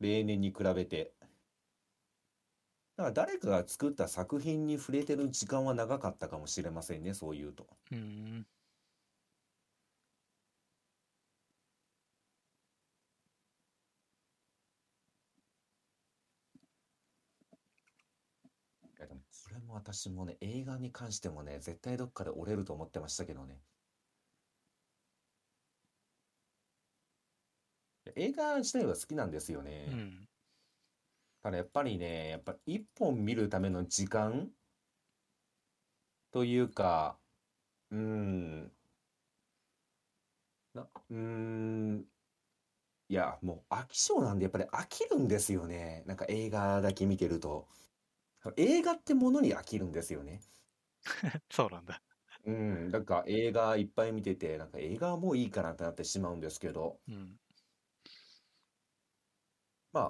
[0.01, 1.14] 例年に比べて。
[2.97, 7.66] だから誰かが作った作品に触れてる時間は長かったかもしれませんね、そういうと。
[7.90, 8.47] うん。
[18.98, 19.14] いやで
[19.67, 23.61] も私もね、映画に関してもね、絶対どっかで折れると思ってましたけどね。
[28.17, 29.87] 映画自体は好きなんですようね。
[29.87, 30.29] ん。
[31.43, 34.51] ただやっぱりね、やっぱ一本見るための時間
[36.31, 37.19] というか、
[37.91, 38.73] うーん、
[40.75, 42.05] な、うーん、
[43.09, 46.03] いや、もう飽き性なんでやっぱり飽きるんですよね。
[46.07, 47.67] なんか映画だけ見てると。
[48.56, 50.40] 映画ってものに飽きるんですよね。
[51.51, 52.02] そうなんだ。
[52.44, 57.39] うん、なんか映画いっぱい見てて、なんか映画はもういいかなってなってしまうんですけど、うん。
[59.93, 60.01] ま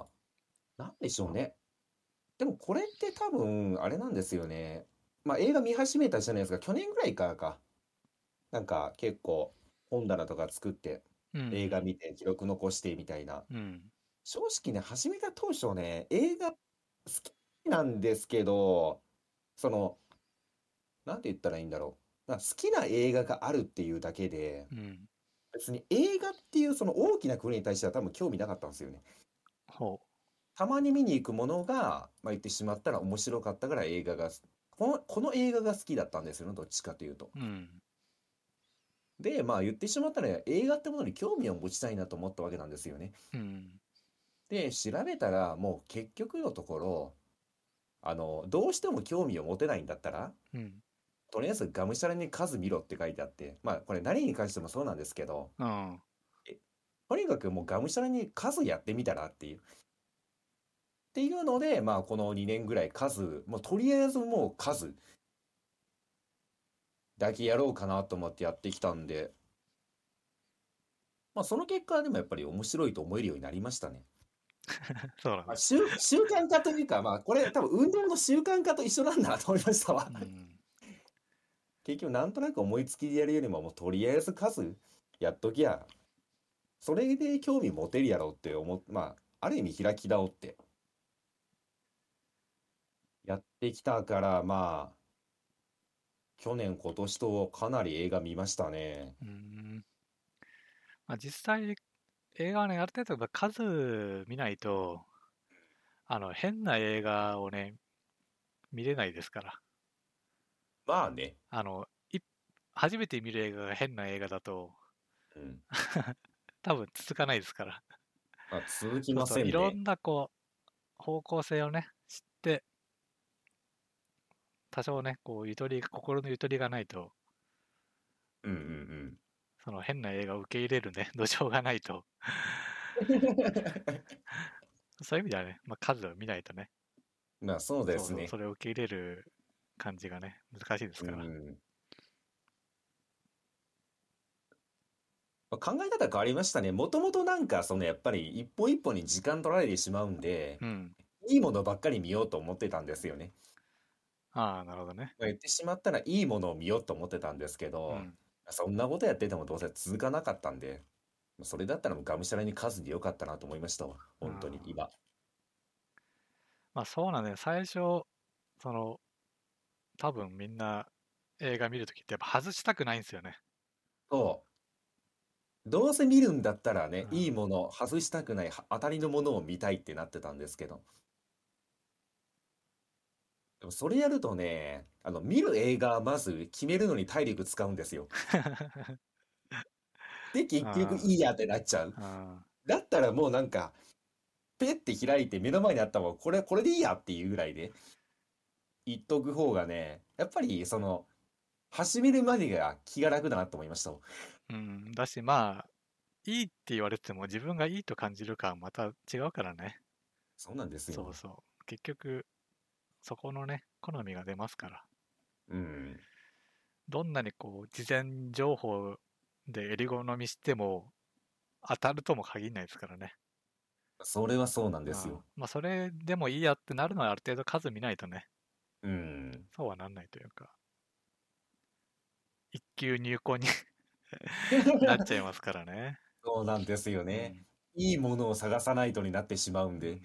[0.79, 1.55] あ、なんでしょうね。
[2.37, 4.87] でもこれって多分、あれなんですよね。
[5.25, 6.59] まあ映画見始めたじゃないですか。
[6.59, 7.59] 去年ぐらいからか。
[8.51, 9.55] なんか結構
[9.89, 11.03] 本棚とか作って
[11.33, 11.53] うん。
[11.53, 13.45] 映画見て記録残してみたいな。
[13.51, 13.91] うん。
[14.23, 16.57] 正直ね、始めた当初ね、映画好
[17.23, 17.33] き
[17.67, 19.03] なんですけど、
[19.55, 19.99] その、
[21.05, 22.33] なんて言ったらいいんだろう。
[22.33, 25.09] 好きな映画があるっていうだけで、うん。
[25.53, 29.03] 別に映画っていうその大きな国に対しては多分興味なかったんですよね。
[29.67, 29.99] ほ
[30.55, 34.29] たまに見に行くものが、まあ、言ってしまったら面白かったから映画が、
[34.71, 37.31] この、この映画が好きだったんですよね、どっちかというと。
[37.35, 37.39] う。
[37.39, 37.81] うん。
[39.19, 43.13] で、まあ言ってしまったら映画ってものに興味を持ちたいなと思ったわけなんですよね。
[43.33, 43.79] うん。
[44.49, 47.15] で、調べたらもう結局のところ、
[48.07, 50.81] あの、どうしても興味を持てないんだったら、うん。
[51.29, 56.01] とりあえずがむしゃらに数見ろって書いてあって、まあこれ何に関してもそうなんですけど、うん。
[57.09, 59.57] とにかくもうがむしゃらに数やってみたらっていう。
[59.57, 59.59] っ
[61.13, 64.93] ていうので、まあこの2年ぐらい数、もうとりあえずもう数
[67.17, 69.33] だけやろうかなと思ってやってきたんで、
[71.35, 74.03] まあその結果でもやっぱり面白いと思えるようになりましたね。
[74.67, 75.55] まあ、そうなんだ。
[75.55, 80.11] 習、習慣化というか、まあこれ多分運動の習慣化と一緒なんだなと思いましたわ。
[80.13, 80.59] うん。
[81.83, 84.75] 結局なんとなく思いつきでやるよりももうとりあえず数
[85.19, 85.87] やっときゃ
[86.79, 90.57] それで興味持てるやろうって思っまあある意味開き直って
[93.25, 94.97] やってきたからまあ
[96.37, 99.85] 去年今年とかなり映画見ましたねうん。
[101.07, 101.73] まあ、実際、
[102.37, 105.05] 映画はね、ある程度数見ないと、
[106.07, 107.75] あの、変な映画をね、
[108.71, 109.61] 見れないですから。
[110.85, 112.19] まあねあの、い
[112.73, 114.73] 初めて見る映画が変な映画だと、
[115.35, 115.61] うん
[116.61, 117.83] 多分続かないですから。
[118.49, 122.63] まあ続きませんいろねんなこう、方向性をね、知って、
[124.71, 127.11] 多少ね、こう、ゆとり、心のゆとりがないと、
[128.43, 128.59] うんうん
[129.67, 132.05] その変な映画を受け入れるね、 土壌がないと、
[133.01, 133.17] う ん
[135.03, 136.71] そういう意味ではね、まあ、数を見ないとね、
[137.41, 139.33] まあそうですねそれを受け入れる
[139.77, 141.17] 感じがね、難しいですから。
[141.17, 141.59] うん
[145.49, 146.71] まあ考え方変わりましたね。
[146.71, 150.95] もともとなんか、そのやっぱり一本一本に時間取られてしまうんで、うん。
[151.29, 153.33] いいものばっかり見ようと思ってたんですよね。
[154.31, 155.17] ああ、なるほどね。
[155.19, 158.17] まあ言ってしまったらいいものを見ようと思ってたんですけうど、ん。
[158.49, 160.85] そんなことやっててもどうせ続かなかったんで、
[161.43, 163.97] それだったらもうがむしゃらに数でよかったなと思いましたわ。
[164.19, 164.89] 本当に今。
[166.73, 167.37] まあそうなんだよ。
[167.37, 167.73] 最初、
[168.57, 169.01] その、
[169.97, 170.87] 多分みんな
[171.39, 173.39] 映画見るときってやっぱ外したくないんですよね。
[174.11, 175.69] そう。
[175.69, 180.83] どうせ見るんだったらね、うんいいもの、外したくない、は当たりのものを見たいってなってたんですけど。
[183.59, 188.07] でもそれやるとね、あの、見る映画まず決めるのに体力使うんですよ。
[190.33, 191.93] で、結局いいやってなっちゃう。
[191.97, 193.71] うんだったらもうなんか、
[194.59, 197.71] ペッて開いて目の前にあったもん、これ、これでいいやっていうぐらいで、
[198.85, 201.05] 言っとく方がね、やっぱりその、
[201.71, 204.01] 始めるまでが気が楽だなと思いましたもん。
[204.49, 205.69] うん、だしまあ、
[206.25, 209.79] いいって言われても自分がいいと感じるかはまた違うからね。
[210.35, 210.95] そうなんですよ。
[210.95, 211.65] そうそう。
[211.65, 212.25] 結局、
[213.07, 214.85] そこのね、好みが出ますから。
[215.47, 215.99] うん。
[216.89, 218.97] どんなにこう、事前情報
[219.47, 220.91] で襟好みしても、
[221.67, 223.17] 当たるとも限らないですからね。
[224.01, 225.23] それはそうなんですうんよ。
[225.35, 228.27] まあ、それでもいいやってなるのはある程度数見ないとね、
[228.81, 229.49] うん。
[229.51, 230.57] そうはなんないというか、
[232.51, 233.47] 一級入魂に
[234.85, 235.99] なっちゃいますからね。
[236.23, 237.45] そうなんですよね。
[237.75, 239.79] いいものを探さないとになってしまうんうん。
[239.79, 240.01] で、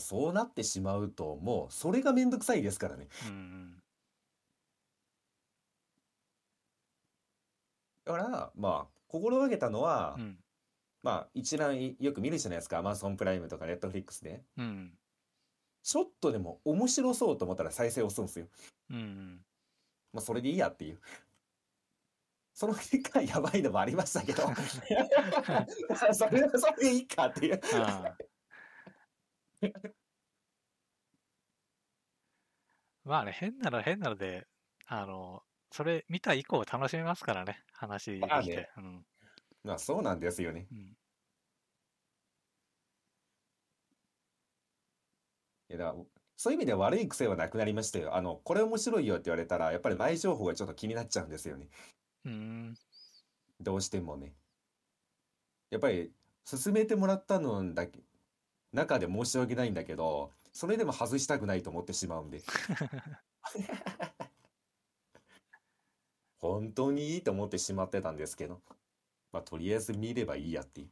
[0.00, 3.08] そうなってしまうと、もうそれがめんどくさいですからね。
[3.28, 3.82] うんうん
[8.04, 10.38] だから、まあ、心がけたのはう、ん
[11.02, 12.80] まあ、一覧よく見るじゃないですか。
[12.80, 14.44] Amazon プライムとか Netflix で。
[14.56, 14.92] うん
[15.82, 18.46] ちょっとでも面白そうと思ったら再生を押すんですよ。
[18.90, 19.40] うんうん
[20.12, 20.98] まあ、それでいいやっていう。
[22.54, 24.42] その結果、やばいのもありましたけど、
[26.12, 27.60] それはそれでいいかっていう。
[33.04, 34.46] まあね、変なの変なので、
[34.86, 38.70] あの、それ見た以降楽しめますからね、話できてまあね。
[38.76, 39.06] うん
[39.64, 40.66] まあ、そうなんですよね。
[40.70, 40.96] うん
[45.68, 46.04] いやだから
[46.36, 48.14] そういう意味では悪い癖はなくなりましたよ。
[48.14, 51.68] あの、これ面白いよって言われたら、やっぱり前情報がちょっと気になっちゃうんですよね。
[52.26, 52.74] うん
[53.60, 54.34] どうしてもね。
[55.70, 56.12] やっぱり、
[56.48, 58.00] 勧めてもらったのだけ、
[58.76, 62.42] 中で申し訳ないんだけど、それでも外したくないと思ってしまうんで。
[66.38, 68.62] 本当にいいと思ってしまってたんですけど。
[69.32, 70.90] まあ、とりあえず見ればいいやっていう。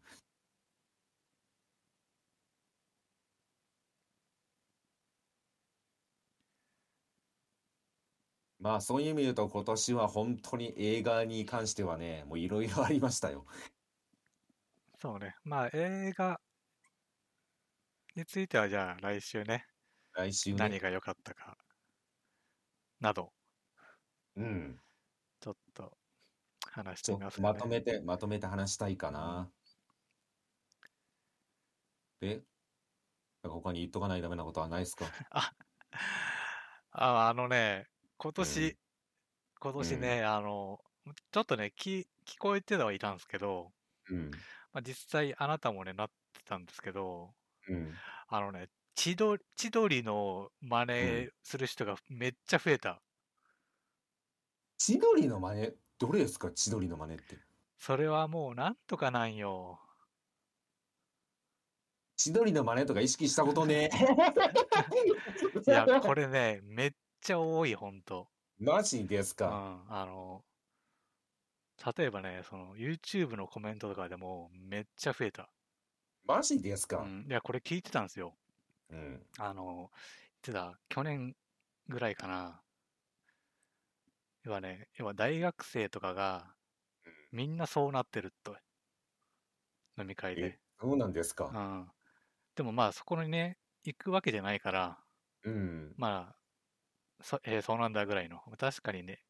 [8.58, 13.44] まあそういう意味で言うと今年は本当に映画に関してはね、もういろいろありましたよ。
[15.00, 15.36] そうね。
[15.44, 16.40] まあ、映画
[18.16, 19.66] については、じゃあ来週ね、
[20.12, 20.70] 来週ね。
[20.70, 21.56] 何が良かったか、
[23.00, 23.32] など、
[24.36, 24.80] うん。
[25.40, 25.96] ちょっと
[26.72, 27.52] 話してみますかね。
[27.52, 29.52] まとめて、まとめて話したいかな。
[32.20, 32.44] で、
[33.42, 35.16] なんか他に言っとかないとダメなことはないですか？
[35.30, 35.50] あ、
[36.90, 37.86] ああのね、
[38.18, 38.78] 今年、うん
[39.60, 40.78] 今年ね、あの、
[41.32, 43.72] ちょっとね、聞聞こえてはいたんですけど、
[44.10, 44.44] うん。
[44.72, 47.34] まあ、実際あなたもね、なってたんですけど、
[47.68, 48.00] うん。
[48.28, 50.84] あのね、千鳥千鳥の真
[51.24, 53.02] 似する人がめっちゃ増えた。
[54.78, 56.52] 千鳥の真似、どれですか？
[56.52, 57.44] 千鳥の真似って。
[57.78, 59.78] それはもうなんとかなんよ。
[62.16, 63.90] 千鳥の真似とか意識したことね。
[65.66, 68.30] いや、これね、めっちゃ多い、ほんと。
[68.58, 69.84] マジですうん、か。
[69.86, 70.44] あの、
[71.96, 75.52] 例えばね、その YouTube のコメントとかでもめっちゃ増えた。
[76.24, 76.98] マジですか？
[76.98, 78.36] うん、いや、これ聞いてたんですよ。
[78.88, 79.26] うん。
[79.38, 79.90] あの、
[80.38, 81.36] いつだ、去年
[81.88, 82.64] ぐらいかな。
[84.44, 86.54] 要はね、要は大学生とかが
[87.32, 88.56] みんなそうなってると。
[89.98, 91.60] 飲み会えで。、そうなんですうか。
[91.60, 91.92] ん。
[92.56, 95.04] でもまあそこにね、行くわけじゃないから、
[95.44, 95.96] うん。
[95.96, 96.36] ま
[97.20, 98.40] あ、そえーそうなんだぐらいの。
[98.58, 99.24] 確かにね、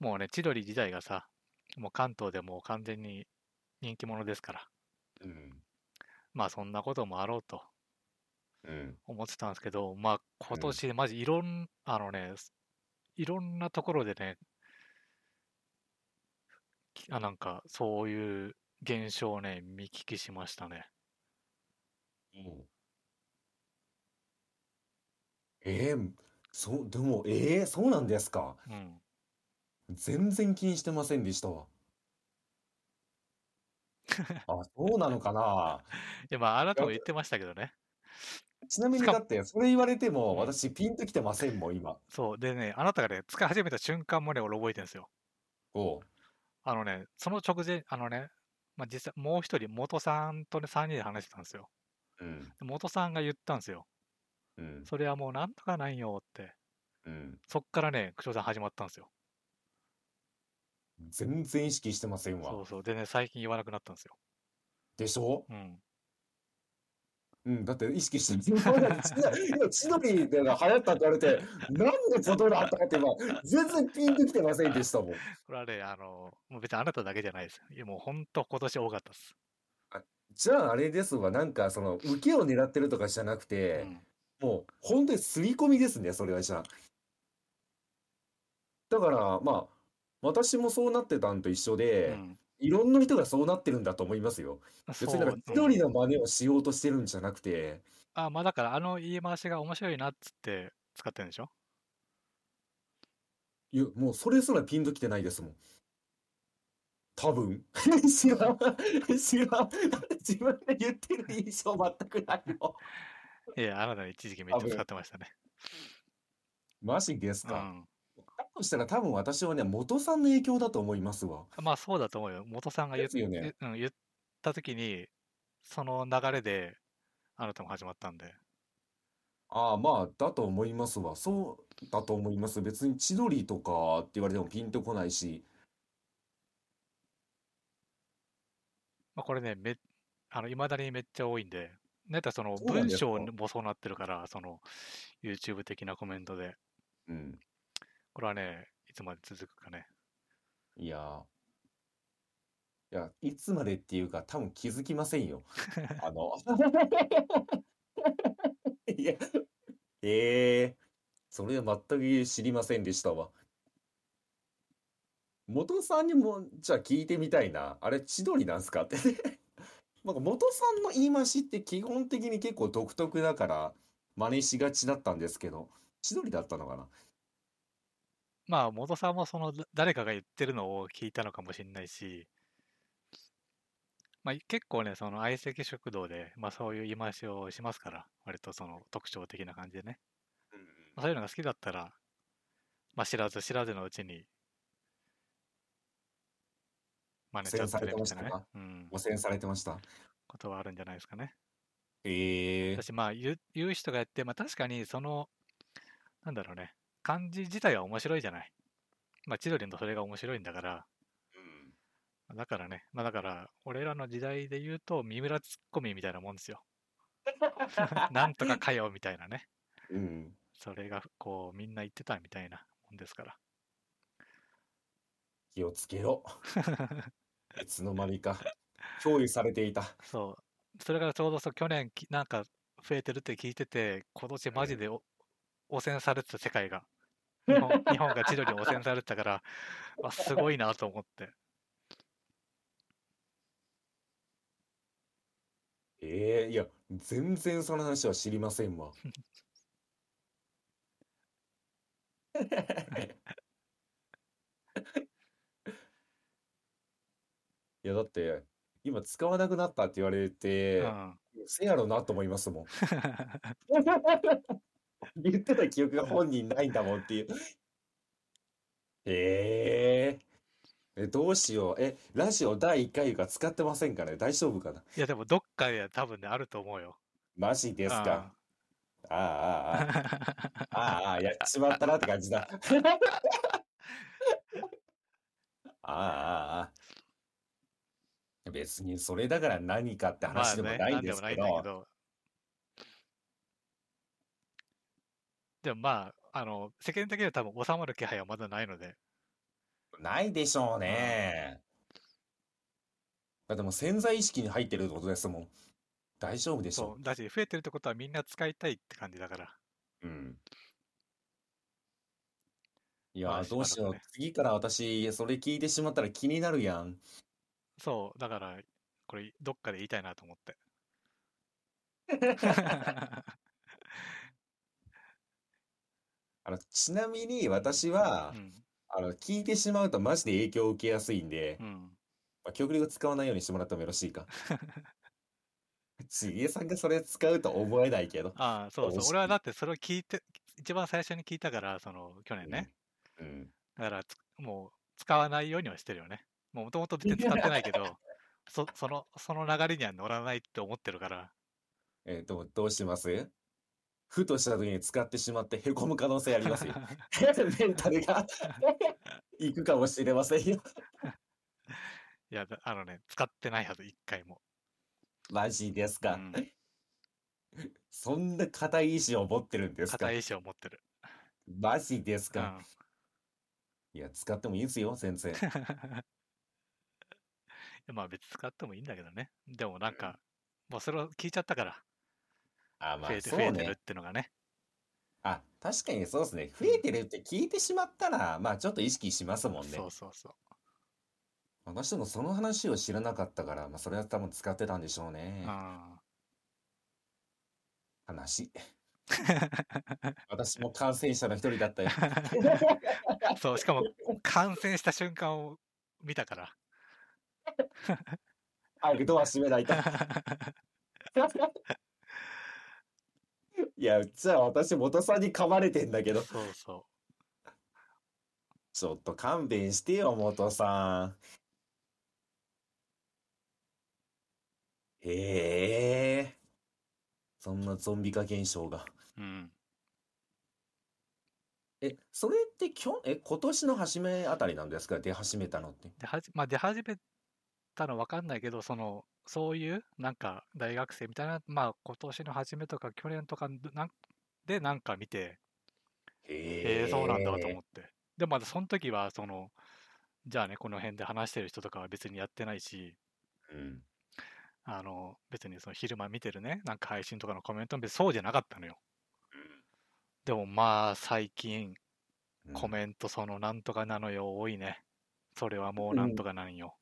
[0.00, 1.28] もうね、千鳥自体がさ、
[1.78, 3.26] もう関東でもう完全に
[3.82, 4.70] 人気者ですから、
[5.20, 5.61] うん。
[6.34, 7.62] まあそんなこともあろうと
[8.64, 8.98] うん。
[9.06, 12.34] 思ってたんですけど、まあ今年、マジいろん、あのね、
[13.16, 14.38] いろんなところでね、
[16.94, 20.86] きあなんかそういう現象をね、見聞きしましたね。
[22.34, 22.68] うん
[25.64, 26.10] えー、
[26.50, 28.56] そう、でも、えー、そうなんですか。
[28.68, 29.00] うん。
[29.90, 31.66] 全然気にしてませんでしたわ。
[34.46, 35.82] あ、そうなのかな。
[36.30, 37.74] いやまああなたも言ってましたけどね。
[38.68, 41.98] ちなみにだって、それ言われても、うん私ピンときてませんもん、今。
[42.08, 42.38] そう。
[42.38, 45.10] でね、あなたがね、使い始めた瞬間もね、俺覚えてるんですよ。
[45.74, 46.00] おう。
[46.64, 48.30] あのね、その直前、あのね、
[48.76, 51.68] まあ、実際もう一人、元さんとね、3人で話してたんですよ。
[52.20, 52.44] うん。
[52.44, 53.86] で元さんが言ったんですよ。
[54.56, 54.84] うん。
[54.86, 56.54] それはもうなんとかないよって。
[57.04, 57.40] うん。
[57.48, 59.10] そっからね、口調さん始まったんですよ。
[61.10, 62.50] 全然意識してませんわ。
[62.50, 62.82] そうそう。
[62.82, 64.16] でね、最近言わなくなったんですよ。
[64.96, 65.44] でしょ？
[65.48, 65.82] うん。
[67.44, 68.56] うん、だって意識してる。
[69.48, 75.08] 今、千鳥でが流行ったって言われて、なんでことがあったかって今、全然ピンときてませんでしたもん。
[75.10, 75.16] こ
[75.48, 77.60] れはね、あの、もう別にあなただけじゃないです。
[77.74, 79.36] いやもう本当今年多かったです。
[80.34, 84.06] じゃああれですわ、なんかその、受けを狙ってるとかじゃなくうて、ん。
[84.40, 86.62] もう本当に刷り込みですね、それはじゃあ。
[88.88, 89.71] だから、まあ、
[90.22, 92.38] 私もそうなってたんと一緒うで、ん。
[92.58, 94.60] いろんな人がそうなってるんだと思いますよ。
[94.86, 97.82] 別になんかそう千鳥の真似をしようとしてるんじゃなくて、
[98.14, 101.50] あ、まあだからあの言い回しが面白いなっつって使ってるんでしょ？
[103.72, 105.56] いや、もうそれすらピンときてないですもん。
[107.16, 107.64] 多分。
[108.08, 108.58] 知らん。
[109.18, 109.68] 知らん。
[110.20, 112.74] 自分で言ってる印象全くないの。
[113.56, 115.28] いや、あなた一時期めっちゃ使ってましたね。
[116.80, 117.54] マジですか。
[117.54, 117.88] うん。
[118.42, 121.44] だとしたら多分私はね、元さんの影響だと思いますわ。
[121.58, 122.44] まあそうだと思うよ。
[122.46, 123.54] 元さんが言っですよね。
[123.60, 123.92] うん、言っ
[124.42, 125.08] た時に、
[125.62, 126.76] その流れで
[127.36, 128.34] あなたも始まったんで。
[129.48, 131.14] ああ、まあ、だと思いますわ。
[131.14, 132.62] そうだと思います。
[132.62, 135.44] 別に千鳥とかって言われてもピンとこないし。
[139.14, 139.76] まあこれね、め、
[140.30, 141.70] あの、未だにめっちゃ多いんで、
[142.08, 143.06] なんかそのそうなんですか？
[143.06, 144.60] 文章もそうなってるから、その
[145.22, 146.56] YouTube 的なコメントで、
[147.08, 147.38] うん。
[148.12, 149.86] これはね、いつまで続くかね。
[150.76, 151.22] いやー。
[152.92, 155.42] いや、いつまでっていうか多分気づきませんよ。
[156.02, 156.32] あの、
[158.86, 159.14] いや、
[160.02, 160.76] ええ
[161.30, 163.30] それは全く知りませんでしたわ。
[165.46, 167.78] 元さんにも、じゃあ聞いてみたいな。
[167.80, 168.82] あれ、千鳥なんすか？
[168.82, 169.40] ってね。
[170.04, 173.74] なんか元さんの言い回しって基本的に結構独特だから
[174.16, 175.70] 真似しがちだったんですけど、
[176.02, 176.88] 千鳥だったのかな
[178.46, 182.28] まあ、元さんもそのだ誰かが言ってるのを聞いたのかもしれないし、
[184.24, 190.00] まあ、結構ね、その相席食堂で、まあそういう言い回しをしますから、割とその特徴的な感じでね。
[190.94, 191.94] まあそういうのが好きだったら、
[192.94, 194.26] まあ知らず知らずのうちに、
[197.32, 198.46] 真似ちゃってるみたいなね汚染されてましたか？
[198.54, 198.92] うん。
[198.92, 199.80] 汚染されてました？
[200.26, 201.36] ことはあるんじゃないですかね。
[202.04, 205.28] ええ私、まあ言う、言う人がやって、まあ確かにその、
[206.24, 208.52] なんだろうね、漢字自体は面白いじゃない。
[209.26, 210.86] まあ千鳥のそれが面白いんだから、
[212.34, 216.62] だからね、まあだから、俺らの時代で言うと、三村ツッコミみたいなもんですよ。
[218.10, 219.48] なんとかかよみたいなね。
[219.90, 220.36] うん。
[220.54, 223.38] それが、こう、みんな言ってたみたいなもんですから。
[225.54, 226.24] 気をつけろ。
[227.60, 228.38] いつの間にか、
[229.02, 229.82] 共有されていた。
[230.02, 230.38] そ
[230.78, 230.82] う。
[230.82, 232.44] それからちょうどそう去年き、なんか
[232.82, 235.02] 増えてるって聞いてて、今年マジでお
[235.68, 236.82] 汚染されてた世界が。
[237.48, 239.42] 日本 日本が千鳥に汚染されてたから、
[240.02, 241.32] あすごいなと思って。
[246.00, 248.92] ええいや、全然その話は知りませんわ。
[257.84, 258.44] いや、だって、
[258.84, 261.18] 今使わなくなったって言われうて、ん。
[261.46, 262.66] せやろなと思いますもん。
[265.16, 267.28] 言ってた記憶が本人ないんだもんっていう。
[269.04, 270.18] え
[270.96, 271.82] ええ、どうしよう。
[271.82, 276.96] え、ラジオ第1回が使ってませんかね大丈夫かないや、でもどっかで多分ね、あると思うよ。
[277.36, 278.32] マジですうんか。
[279.08, 279.88] ああ、ああ、
[280.70, 282.48] あ あ、ああ、やっちまったなって感じだ。
[285.82, 286.72] ああ、ああ。
[288.50, 291.86] 別にそれだから何かってま話でもないんですけど、
[295.62, 298.96] でもまあ、あの、世間的には多分収まる気配はまだないので、
[300.00, 301.60] ないでしょうね。
[303.46, 305.48] だってもう潜在意識に入ってるってことですもん。
[306.18, 309.56] 大丈夫でしょそう、だし、増えてるってことはみんな使いたいって感じだから。
[310.02, 310.08] う。
[310.08, 310.36] うん。
[313.14, 313.94] いやー、まあしどうしよう。
[314.12, 316.96] 次から私、それ聞いてしまったら気になるやん。
[317.78, 318.58] そう、だから、
[319.06, 320.56] これ、どっかで言いたいなと思って。
[326.44, 331.96] あの、ちなみに私はう、ん、あの、聞いてしまうとマジで影響を受けやすいんで、うん。
[332.44, 334.26] まあ、極力使わないようにしてもらってもよろしいか？
[336.08, 338.34] ちげえさんがそれ使うと思えないけど。
[338.34, 339.06] ああ、そうそう。
[339.06, 340.22] 俺はだってそれを聞いて、
[340.58, 342.72] 一番最初に聞いたから、その、去年ね。
[343.18, 343.52] うん。
[343.76, 346.26] だからつ、もう、使わないようにはしてるよね。
[346.52, 347.98] もともと別に使ってないけど、
[348.48, 351.34] そその、その流れには乗らないって思ってるから、
[352.04, 353.32] えっと、どうします？
[354.12, 356.74] ふとした時に使ってしまってへこむ可能性ありますよ。
[357.58, 358.26] メンタルが
[359.38, 360.62] いくかもしれませんよ。
[362.30, 364.42] いや、だあのね、使ってないはず、一回も。
[365.30, 366.14] マジですか。
[366.14, 366.32] うん
[367.90, 370.80] そんな固い意志を持ってるんですか固い意志を持ってる。
[371.46, 372.42] マジですうか。
[372.42, 372.64] ん。
[373.92, 375.30] いや、使ってもいいですよ、先生。
[375.32, 375.34] い
[377.86, 379.30] やまあ別に使ってもいいんだけどね。
[379.46, 380.18] でもなんか、
[380.68, 381.82] もうそれを聞いちゃったから、
[382.82, 383.76] あ、まあ、増えて、そうね増えてるっ。
[383.76, 384.30] てのがね。
[385.22, 386.50] あ、確かにそうですね。
[386.58, 389.76] 増えてるって聞いてしまったら、まあ、ちょっと意識しますもんね。
[389.76, 390.34] そうそうそう。
[391.64, 395.44] 私もその話を知らなかったから、まあ、それは多分使ってたんでしょうね。
[395.46, 396.00] うん。
[398.06, 398.50] 話。
[400.28, 401.90] 私も感染者の一人だったよ。
[403.40, 403.84] そう、しかも
[404.22, 405.60] 感染した瞬間を
[406.02, 406.52] 見たから。
[408.80, 409.74] 早くドア閉めないと。
[413.76, 416.86] いや、じゃあ私、元さんに噛まれてんだけど、そうそ
[418.72, 421.16] ちょっと勘弁してよ、元さん。
[425.00, 426.38] へえ。
[427.40, 428.84] そんなゾンビ化現象が。
[429.16, 429.20] う。
[429.20, 429.52] うん。
[431.80, 435.00] え、それってきょ、え、今年の初めあたりなんですか？
[435.00, 435.88] 出始めたのって。
[435.98, 436.96] ではじまあ、出始め
[437.74, 443.90] たの分かんないけど、その、そういう、なんか、大学生みたいな、まあ、今年の初めとか、去年とかなん
[444.46, 445.40] で、なんか見て、
[446.44, 447.92] えへえそうなんだと思って。
[448.16, 449.50] でも、まだその時は、その、
[450.26, 452.96] じゃあね、この辺で話してる人とかは別にやってないし、
[453.50, 453.84] うん。
[454.64, 458.80] あの、別にその昼間見てるね、なんか配信とかのコメントも別にそうじゃなかったのよ。
[460.24, 461.74] でもまあ、最近、
[462.44, 464.84] うんコメントそのなんとかなのよ多いね。
[465.36, 466.78] それはもうなんとかなんよ。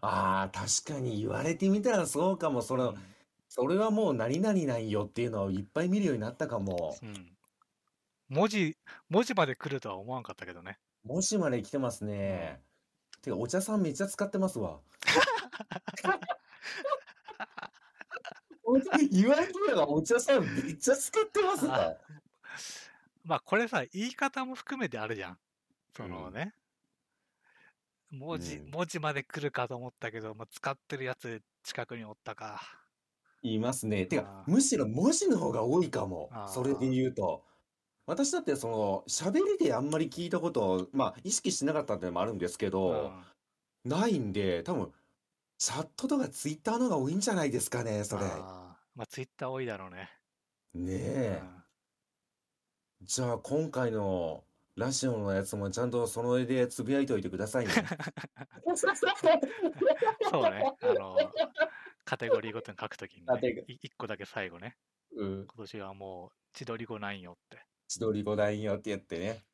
[0.00, 2.62] ああ、確かに言われてみたらそうかも。
[2.62, 2.94] その、
[3.48, 6.96] それはもう何々なんよっていうのをいっぱい見るようになったかも。
[7.02, 7.08] うん。
[7.08, 7.36] うん
[8.28, 8.76] 文字、
[9.08, 10.80] 文字まで来るとは思わんかったけどね。
[11.04, 12.60] もしまで来てますね。
[13.22, 14.80] てか、お茶さんめっちゃ使ってますわ。
[19.12, 21.96] 言われてみればお茶さんめっちゃ使ってますわ。
[23.24, 25.38] まあこれさ、言い方も含めてあるじゃん。
[25.96, 26.52] そのね。
[28.18, 32.60] 文字、うん文字まで来るかと思ったけど、まあ、使ってるやつ近くにおったか。
[33.42, 34.06] 言いますね。
[34.06, 37.44] てかむしろ文字の方が多いかもそれで言うと。
[38.06, 43.12] 私だってその、喋りであんまり聞いたことを、まあ、意識してなかったってのもあるんですけど、
[43.84, 44.92] ないんで、多分、
[45.58, 48.26] チャットとかツイッターの方が多いんじゃないですかね、それ。
[48.26, 48.32] あー
[48.94, 50.08] まあツイッター多いだろうね。
[50.74, 51.42] ねえ。
[53.02, 54.44] じゃあ、今回の
[54.76, 57.72] ラジオのやつもちゃんとその絵でつぶやいておいてくださいね。
[58.66, 60.76] う んそうね。
[60.82, 61.16] あの、
[62.04, 64.76] カテゴリーごとに書くときに、ね、い一個だけ最後ね。
[65.12, 65.46] うん。
[65.46, 67.64] 今年はもう千鳥語ないよって。
[67.88, 69.46] 千鳥五段よって言ってね。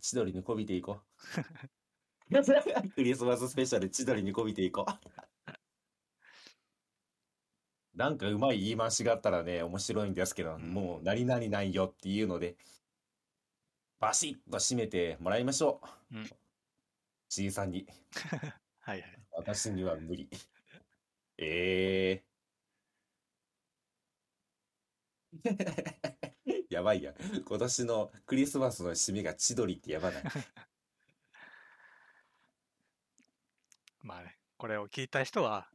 [0.00, 1.04] 千鳥にこびていこう。
[2.94, 4.94] クリスマススペシャル千鳥にこびていこう。
[7.94, 12.56] なんかうまい言い回しがあったらね、面白いんですけど、うんもう何々ないよっていうので、
[14.04, 15.80] バシッと締めてもらいましょ
[16.12, 16.16] う。
[16.18, 16.30] うん
[17.30, 17.86] じいさんに。
[18.80, 19.22] はいはい。
[19.32, 20.28] 私には無理。
[21.38, 22.24] ええ
[26.68, 27.14] やばいや。
[27.46, 30.22] 今年のクリスマスの締めが千鳥ってやばない。
[34.02, 35.70] まあね、これを聞いた人は、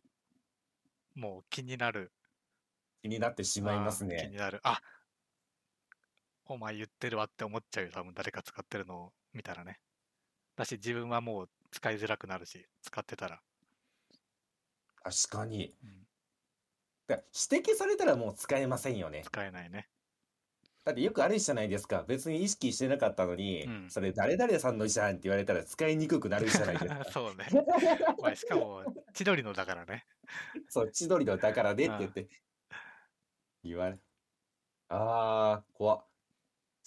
[1.16, 2.14] もう気になる。
[3.02, 4.30] 気になってしまいますあー気ね。
[4.30, 4.60] になる。
[4.64, 4.82] あ
[6.50, 7.92] お前言ってるわって思っちゃうよ。
[7.92, 9.80] 多分誰か使ってるのを見たらね。
[10.56, 13.42] だし自分はもう使いづらくなるし、使ってたら。
[15.04, 15.76] 確かに。
[15.84, 16.10] うん
[17.08, 19.24] だ指摘されたらもう使えませんよね。
[19.26, 19.90] 使えないね。
[20.86, 22.04] だってよくあるじゃないですか。
[22.08, 27.04] 別に意識してなかったのに、うんそれ誰々さんのじゃんって言われたら使いにくくなるじゃないですか。
[27.12, 27.48] そうね。
[28.18, 30.06] お前しかも、千鳥のだからね。
[30.70, 32.30] そう、千鳥のだからねって言って。
[33.64, 34.00] 言われ。
[34.90, 36.09] あー、怖っ。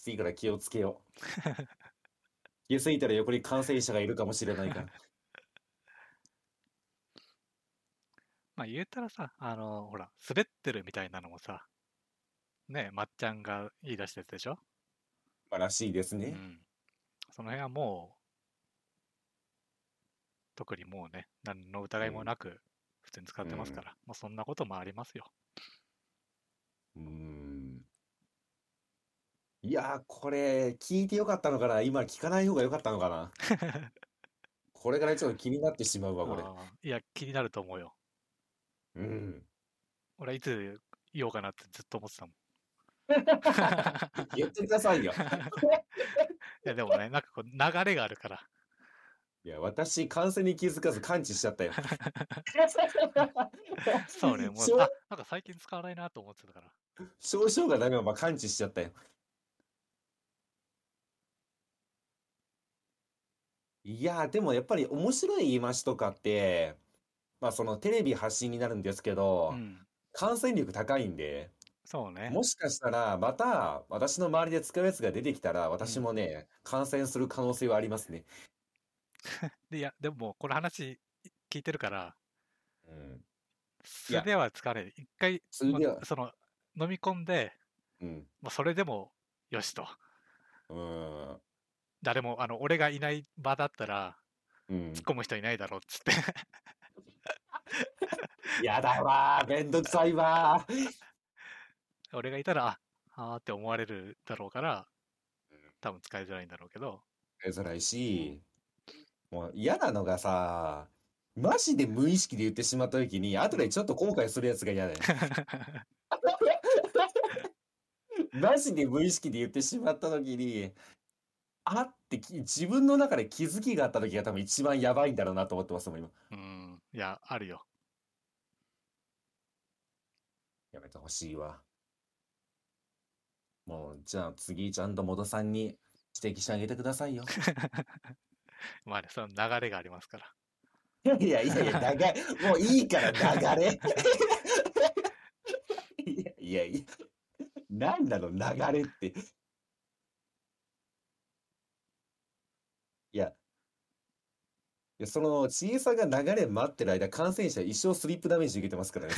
[0.03, 1.13] 次から気をつけよう。
[2.67, 4.87] 気づいたら横に感染者がいるかもしれないから。
[8.57, 11.69] まあ言うたらさ、あの、ほら、滑ってるみたいなのもさ、
[12.69, 14.59] ね、まっちゃんが言い出したやつでしょ？
[15.51, 16.29] まあらしいですね。
[16.29, 16.61] うん。
[17.31, 18.19] その辺はもう、
[20.57, 22.61] 特にもうね、何の疑いもなく、
[23.03, 25.33] 普通に使ってますから、もうそんなこともありますよ。
[26.97, 27.52] うーん。
[29.65, 33.31] いやー、これ、聞いてよかったのかな今聞かない方がよかったのかな
[34.73, 36.43] これからちょっと気になってしまうわ、これ。
[36.43, 37.95] あーいや、気になると思うよ。
[38.97, 39.47] うん。
[40.19, 40.81] 俺はいつ
[41.13, 42.35] 言おうかなってずっと思ってたもん。
[44.35, 45.13] 言ってくださいよ。
[46.65, 47.53] いや、でもね、なんかこう、流
[47.85, 48.51] れがあるから。
[49.45, 51.73] いや、私、完全に気づかず感知しちゃったよ。
[54.09, 56.75] そうね、もう、少あ、なんか最近使わないなと思ってたから。
[57.21, 58.93] 少々がダメまま感知しちゃったよ。
[63.85, 66.77] いやー、でもやっぱり面白い言い回しとかって、
[67.41, 69.87] まあそのテレビ発信になるんですけどう、ん。
[70.13, 71.53] 感染力高いんで、
[71.85, 72.31] そうね。
[72.31, 78.25] もしかしたらまた私の周りで使うやつが出てきたら、私もね、感染する可能性はありますね。
[79.71, 81.01] で、いや、でも、この話
[81.51, 82.17] 聞いてるから、
[82.89, 83.25] うん。
[83.85, 84.95] 素では疲れる。
[84.97, 86.33] 一回、素ではまその、
[86.77, 87.53] 飲み込んで、
[88.01, 88.31] うん。
[88.41, 89.13] まあ、それでも
[89.51, 89.87] よしと。
[90.69, 91.41] うん。
[92.03, 94.17] 誰も、あの、俺がいない場だったら、
[94.69, 95.05] うん突っ。
[95.05, 96.13] 込む人いないだろうっつって。
[98.65, 100.91] やだわー、めんどくさいわー。
[102.13, 102.81] 俺がいたら、あ、
[103.15, 104.87] あーって思われるだろうから、
[105.81, 107.03] 多分使いづらいんだろうけど、
[107.45, 108.43] やりづらいし、
[109.31, 110.89] もう嫌なのがさ、
[111.35, 114.99] マジで無意識で言ってしまった時に、後でちょっと後悔するやつが嫌だよ。
[118.33, 120.73] マジで無意識で言ってしまった時に、
[121.65, 126.11] あってき自分の中で気づきがあった時が多分一番やばいんだろうなと思ってますもん、今。
[126.33, 127.63] うん、いや、あるよ。
[130.73, 131.61] やめてほしいわ。
[133.67, 135.77] もう、じゃあ次ちゃんと元さんに
[136.21, 137.25] 指摘してあげてくださいよ。
[138.85, 140.33] まあね、その流れがありますから。
[141.05, 142.15] いやいやいや、長い。
[142.43, 143.11] もういいから、
[143.57, 143.81] 流れ。
[146.07, 146.81] いやいやいや。
[147.71, 148.39] なんなの、流
[148.79, 149.13] れって。
[153.13, 153.35] いや、
[154.99, 159.15] いやその小さが流れ待ってる間、感染者一生スリップダメージ受けてますからね。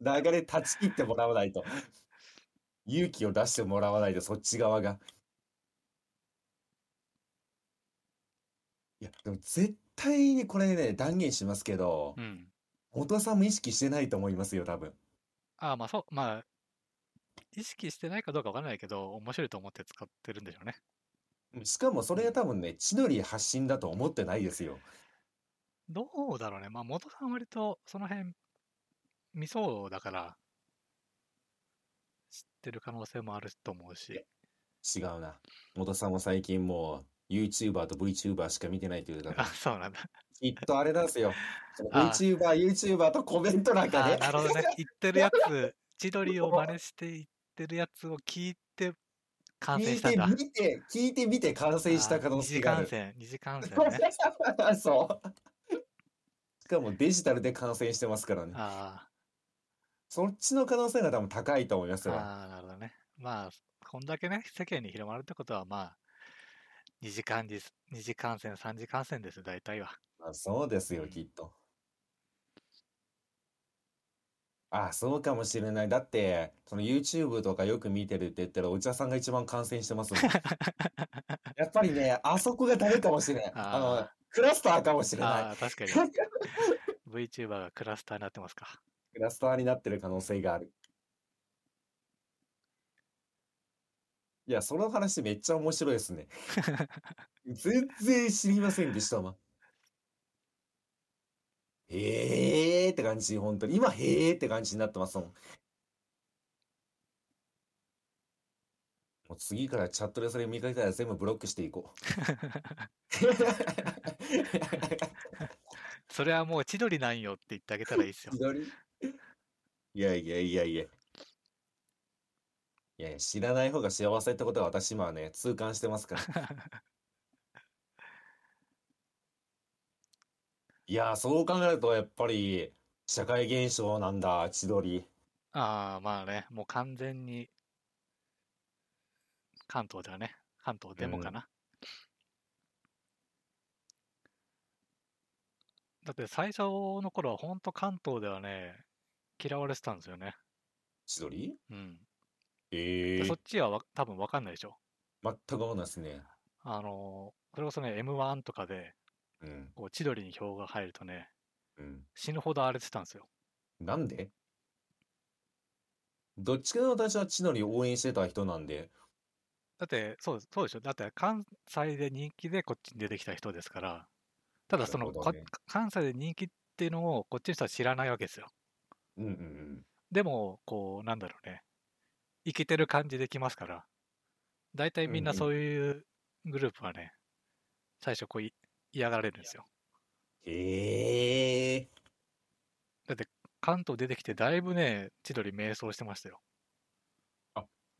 [0.00, 1.68] 流れ断ち切ってもらわないと。
[2.86, 4.98] 勇気を出してもらわないと、そっち側が。
[9.00, 12.52] いや、でも絶対にこれね、断言しますけど、うん。
[12.92, 14.98] 元さんも意識してないと思いますよ、多分。
[15.56, 16.46] ああ、まあそう、まあ、
[17.56, 20.76] 意識してないかどうかわからないけど、面白いと思って使ってるんでしょうね。
[21.64, 24.78] しかもそれが多分ね、千鳥発信だと思ってないですよ。
[25.88, 26.68] どうだろうね。
[26.68, 28.32] まあ、元さん割とその辺、
[29.34, 30.36] 見そうだから、
[32.30, 34.24] 知ってる可能性もあると思うし。
[34.96, 35.38] 違うな。
[35.74, 39.98] 元さんも最近もう YouTuber と VTuber しか見てないというかあ、 そうなんだ。
[40.40, 41.32] きっとあれなんですよ。
[41.92, 44.16] あ VTuber、YouTuber とコメントなんかあね。
[44.18, 44.62] なるほどね。
[44.76, 47.24] 言ってるやつ、千鳥を真似して言っ
[47.56, 48.67] てるやつを聞いて
[49.60, 50.26] 感染聞いしたんだ。
[50.26, 52.76] てみて、聞いてみて感染した可能二次性がある。
[52.76, 54.02] 感染、二次感染ね。
[54.80, 55.28] そう。
[56.60, 58.52] しかもデジタルで感染してますからね。
[58.54, 59.10] あ
[60.08, 62.18] そっちの可能性が多分高いと思いますあ、よ。
[62.18, 62.94] ああ、なるほどね。
[63.16, 63.50] まあ、
[63.86, 65.98] こんだけね、世間に広まるってことは、まあ、
[67.00, 67.60] 二次感染、
[67.90, 69.98] 二次感染、三次感染です、大体は。
[70.18, 71.57] まあ、そうですよ、うんきっと。
[74.70, 75.88] あ、そうかもしれない。
[75.88, 80.22] だって、その YouTube とかよく見てるって言ったら、お茶さんが一番感染してますもん。
[81.56, 83.52] やっぱりね、あそこがダメかもしれない。
[83.54, 85.30] あのあ、クラスターかもしれない。
[85.30, 85.90] ああ、確かに。
[87.08, 88.80] VTuber がクラスターになってますか。
[89.14, 90.70] クラスターになってる可能性がある。
[94.46, 96.28] いや、その話めっちゃ面白いですね。
[97.46, 99.36] 全然知りませんでしたわ。
[101.88, 102.57] へー
[102.98, 103.76] って感じ、本当に。
[103.76, 105.26] 今、へーって感じになってますもん。
[109.28, 111.98] もう次からチャットでそれ見かけたら全部ブロックしていこう。
[116.12, 118.32] それはもう千鳥なんよって言ってあげたらいいですよ。
[118.32, 118.66] 左い
[119.94, 120.84] やいやいやいや。
[120.84, 120.88] い
[123.02, 126.22] やいや、知らない方が幸せってことは私今はね、痛感してますから。
[130.86, 132.72] いやー、そう考えるとやっぱり
[133.10, 135.02] 社会現象なんだ、千鳥。
[135.52, 137.48] ああ、まあね、もう完全に、
[139.66, 141.48] 関東ではね、関東でもかな。
[146.04, 148.74] だって最初の頃は本当関東ではね、
[149.42, 150.34] 嫌われてたんですよね。
[151.06, 151.56] 千鳥？
[151.70, 151.96] うん。
[152.70, 154.76] ええでそっちはわ多分わかんないでしょ。
[155.22, 156.22] 全く思わないですね。
[156.62, 158.92] あのーそれこそね、M1 とかで、
[159.40, 161.30] うん、こう千鳥に票が入るとね、
[161.78, 162.06] うん。
[162.14, 163.28] 死ぬほど荒れてたんですよ。
[163.80, 164.30] なんで？
[166.38, 168.90] どっちかの私は千鳥を応援してた人なんで、
[169.78, 170.80] だって、そうそうでしょ？
[170.80, 174.08] だって関西で人気でこっちに出てきた人ですから、
[174.68, 178.48] ただその、ね関西で人気っていうのをこっちの人は知らないわけですよ。
[179.16, 179.82] うんうんうん。
[180.10, 181.62] でも、こう、なんだろうね、
[182.46, 183.86] 生きてる感じできますから、
[184.74, 186.06] 大体みんなうんうんそういう
[186.46, 187.12] グループはね、
[188.02, 188.54] 最初こうい
[188.92, 189.66] 嫌がられるんですよ。
[190.44, 191.88] へえ。
[193.06, 193.28] だって
[193.60, 196.40] 関東出てきてだいぶね、千鳥迷走してましたよ。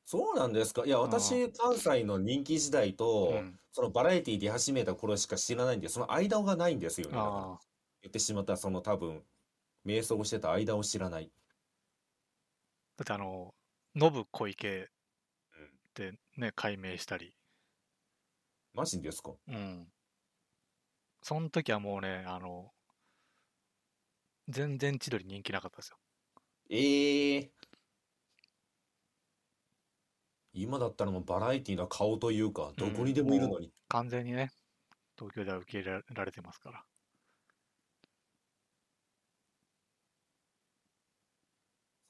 [0.05, 0.86] そうなんですか？
[0.86, 3.59] いや、私、関西の人気時代うと、ん。
[3.73, 7.20] そのバラエティ出始めた頃しか知らないんで、その間がないんですよね。
[7.23, 9.27] だからああ、言ってしまったその多分、
[9.86, 11.32] 瞑想してた間を知らない。
[12.98, 13.55] だってあの、
[13.94, 14.89] ノブ小池っ
[15.56, 15.78] うん。
[15.93, 17.35] てね、解明したり、
[18.73, 19.35] マジですか？
[19.48, 19.93] うん。
[21.22, 22.72] その時はもうね、あの、
[24.48, 25.98] 全然千鳥人気なかったですよ。
[26.70, 27.68] ええ
[30.52, 33.72] 今だったらもうバラエティの顔というか、どこにでもいるのに。
[33.88, 34.50] 完全にね、
[35.18, 36.86] 東京では受け入れられてますから。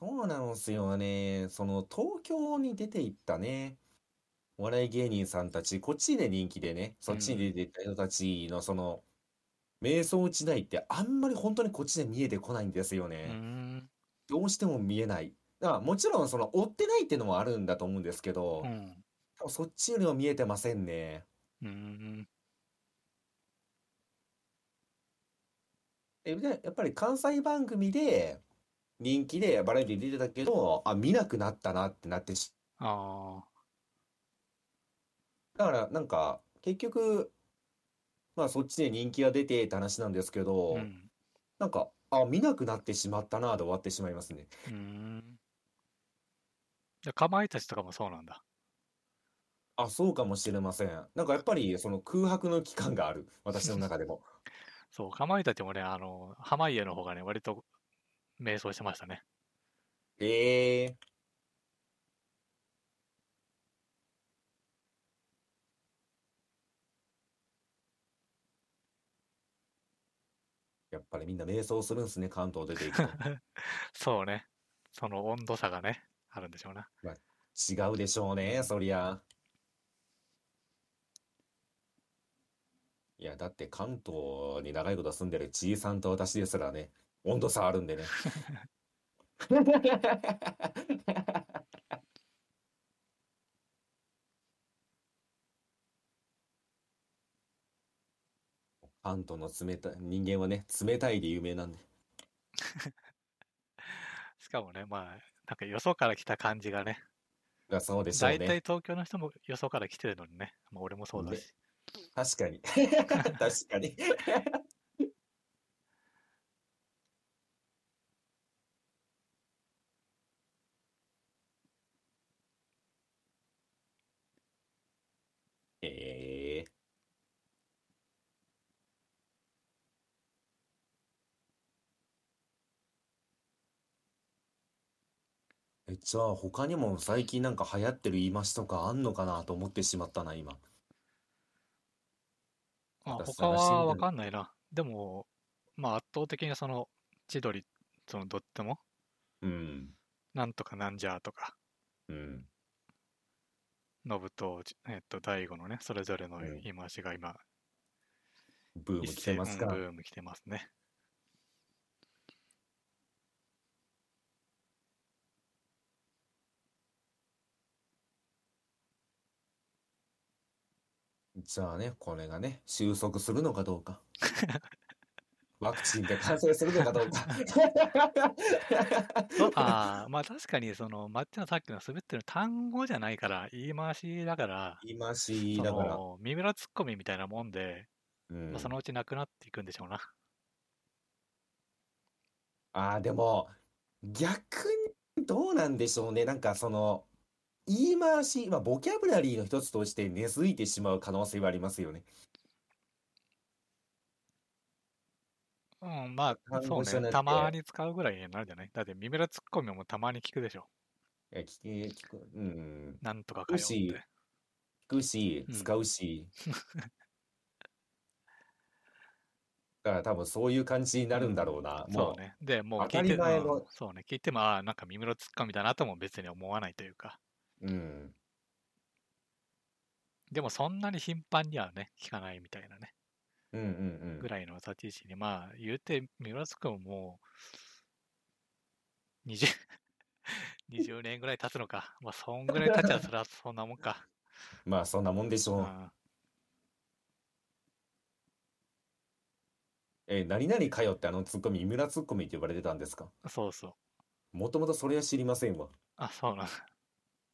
[0.00, 1.48] そうなんですよね。
[1.50, 3.78] その東京に出て行ったね、
[4.60, 9.04] お笑い芸人さんたち、こっちで人気でね、そっちに出てた人たちのその、
[9.82, 13.42] 瞑想時代ってあんまり本当にこっちで見えてこないんですようーね。
[13.80, 13.90] ん。
[14.28, 15.36] どうしても見えない。
[15.60, 19.04] だからもちろんその追ってないっていうのもあるんだと思うんですけどう、ん。
[19.38, 21.26] 多分そっちよりは見えてませんね。
[21.62, 21.68] うー
[22.22, 22.28] ん。
[26.24, 28.42] え、で、やっぱり関西番組で
[29.00, 33.47] 人気でバラエティ出てたけど、あ、見なくなったなってなってし、あ
[35.58, 37.34] だからなんか結局、
[38.36, 41.10] まあそっちで人気が出てって話なんですけあ、ど、うん。
[41.58, 44.48] なんか、あ、見なくなってしまったなで終わってしまいますね。
[44.66, 44.72] うー
[45.18, 45.38] ん。
[47.12, 48.44] かまいたちとかもそうなんだ。
[49.76, 51.08] あ、そうかもしれません。
[51.14, 53.28] なんかやっぱりその空白の期間がある。
[53.44, 54.22] 私の中でも。
[54.90, 57.64] そう、かまいたちもね、あの、濱家の方がね、割と
[58.38, 59.24] 迷走してましたね。
[60.20, 60.26] え
[60.84, 60.96] えや
[71.10, 73.08] ぱりみんな瞑想するんすね、関東出ていくと。
[73.94, 74.46] そうね。
[74.92, 76.88] その温度差がね、あるんでしょうな。
[77.04, 79.20] 違うでしょうね、そりゃ。
[83.18, 86.92] いや、だって関東に長いこと住んでるちいさんと私ですらね、
[87.24, 88.04] 温度差あるんでね。
[99.08, 101.78] 関東の冷たい、人間はね、冷たいで有名なんで。
[104.38, 105.04] しかもね、まあ、
[105.46, 107.02] なんかよそから来た感じがね、
[107.70, 108.60] がそうでしょう大体ね。
[108.62, 111.54] 東京の人もよそから来てるのにね、まあ、俺もそうだし。
[112.14, 112.60] 確かに。
[112.60, 112.90] 確
[113.68, 113.96] かに。
[125.80, 126.64] えええ、
[136.02, 140.52] じゃあ他にも最近なんか流行ってる言い回しとかあんのかなと思ってしまったな、今。
[143.04, 144.52] あ他また探してみはわかんないな。
[144.72, 145.26] でも、
[145.76, 146.88] まあ圧倒的にその
[147.26, 147.64] 千鳥、
[148.06, 148.78] そのどっても、
[149.42, 149.94] うん。
[150.34, 151.56] なんとかなんじゃとか、
[152.08, 152.44] うん。
[154.04, 157.36] ノブと、えっと、大悟のね、それぞれのうん言い回しが今、
[158.76, 160.70] ブーム来てますブーム来てますね。
[171.44, 174.00] じゃあね、これがね、収束するのかどうか。
[175.60, 177.26] ワクチンで感染するのかどうか。
[179.56, 185.90] ああ、まあ確かにその、マッチのさっきの滑ってる単語じゃないから、言い回しだから、言い回しそだから。
[185.96, 187.88] の、三村ツッコミみたいなもんで、
[188.30, 189.98] うんまあそのうちなくなっていくんでしょうな。
[192.72, 193.48] ああ、でも、
[194.02, 194.66] 逆
[195.16, 196.24] にどうなんでしょうね。
[196.24, 197.07] なんかその、
[197.68, 202.04] 言い回し、まあ、ボキャブラリーの一つとして根付いてしまう可能性はありますよね。
[205.80, 207.10] うん、まあ、単そうね。
[207.10, 208.70] たまに使うぐらいになるんじゃない？
[208.72, 210.68] だって、三村ツッコミもたまに聞くでしょ。
[211.32, 213.00] いや、聞け、聞く、うん。
[213.02, 213.70] なんとかかよっ。
[213.70, 214.08] 聞くして
[214.90, 216.30] 聞くしう、ん使うし。
[219.82, 221.86] だから多分そういう感じになるんだろうな。
[221.88, 222.36] もそうね。
[222.40, 224.04] で、もう当た聞いて、り前のうんそうね。
[224.08, 227.20] 聞いても、ああ、なんか三村ツッコミだなとも別に思わないというか。
[227.62, 228.14] う、うん。
[230.30, 232.94] でもそんなに頻繁にはね、聞かないみたいなね。
[233.52, 233.70] うんうんう
[234.16, 234.18] ん。
[234.20, 237.20] ぐらいの立ち位置に、まあ、言うて、三浦津君も、
[239.24, 239.48] 20、
[240.68, 241.96] 20年ぐらい経つのか。
[242.00, 244.06] まあ、そんぐらい経っちゃそりゃそんなもんか。
[244.64, 245.58] まあそんなもんでしょう。
[245.60, 245.90] うん
[250.10, 253.12] え、何々かよってあのツッコミ、井村ツッコミって呼ばれてたんですか？
[253.28, 253.74] そうそう。
[254.32, 255.68] もともとそれは知りませんわ。
[255.96, 256.67] あ、そうなんだ。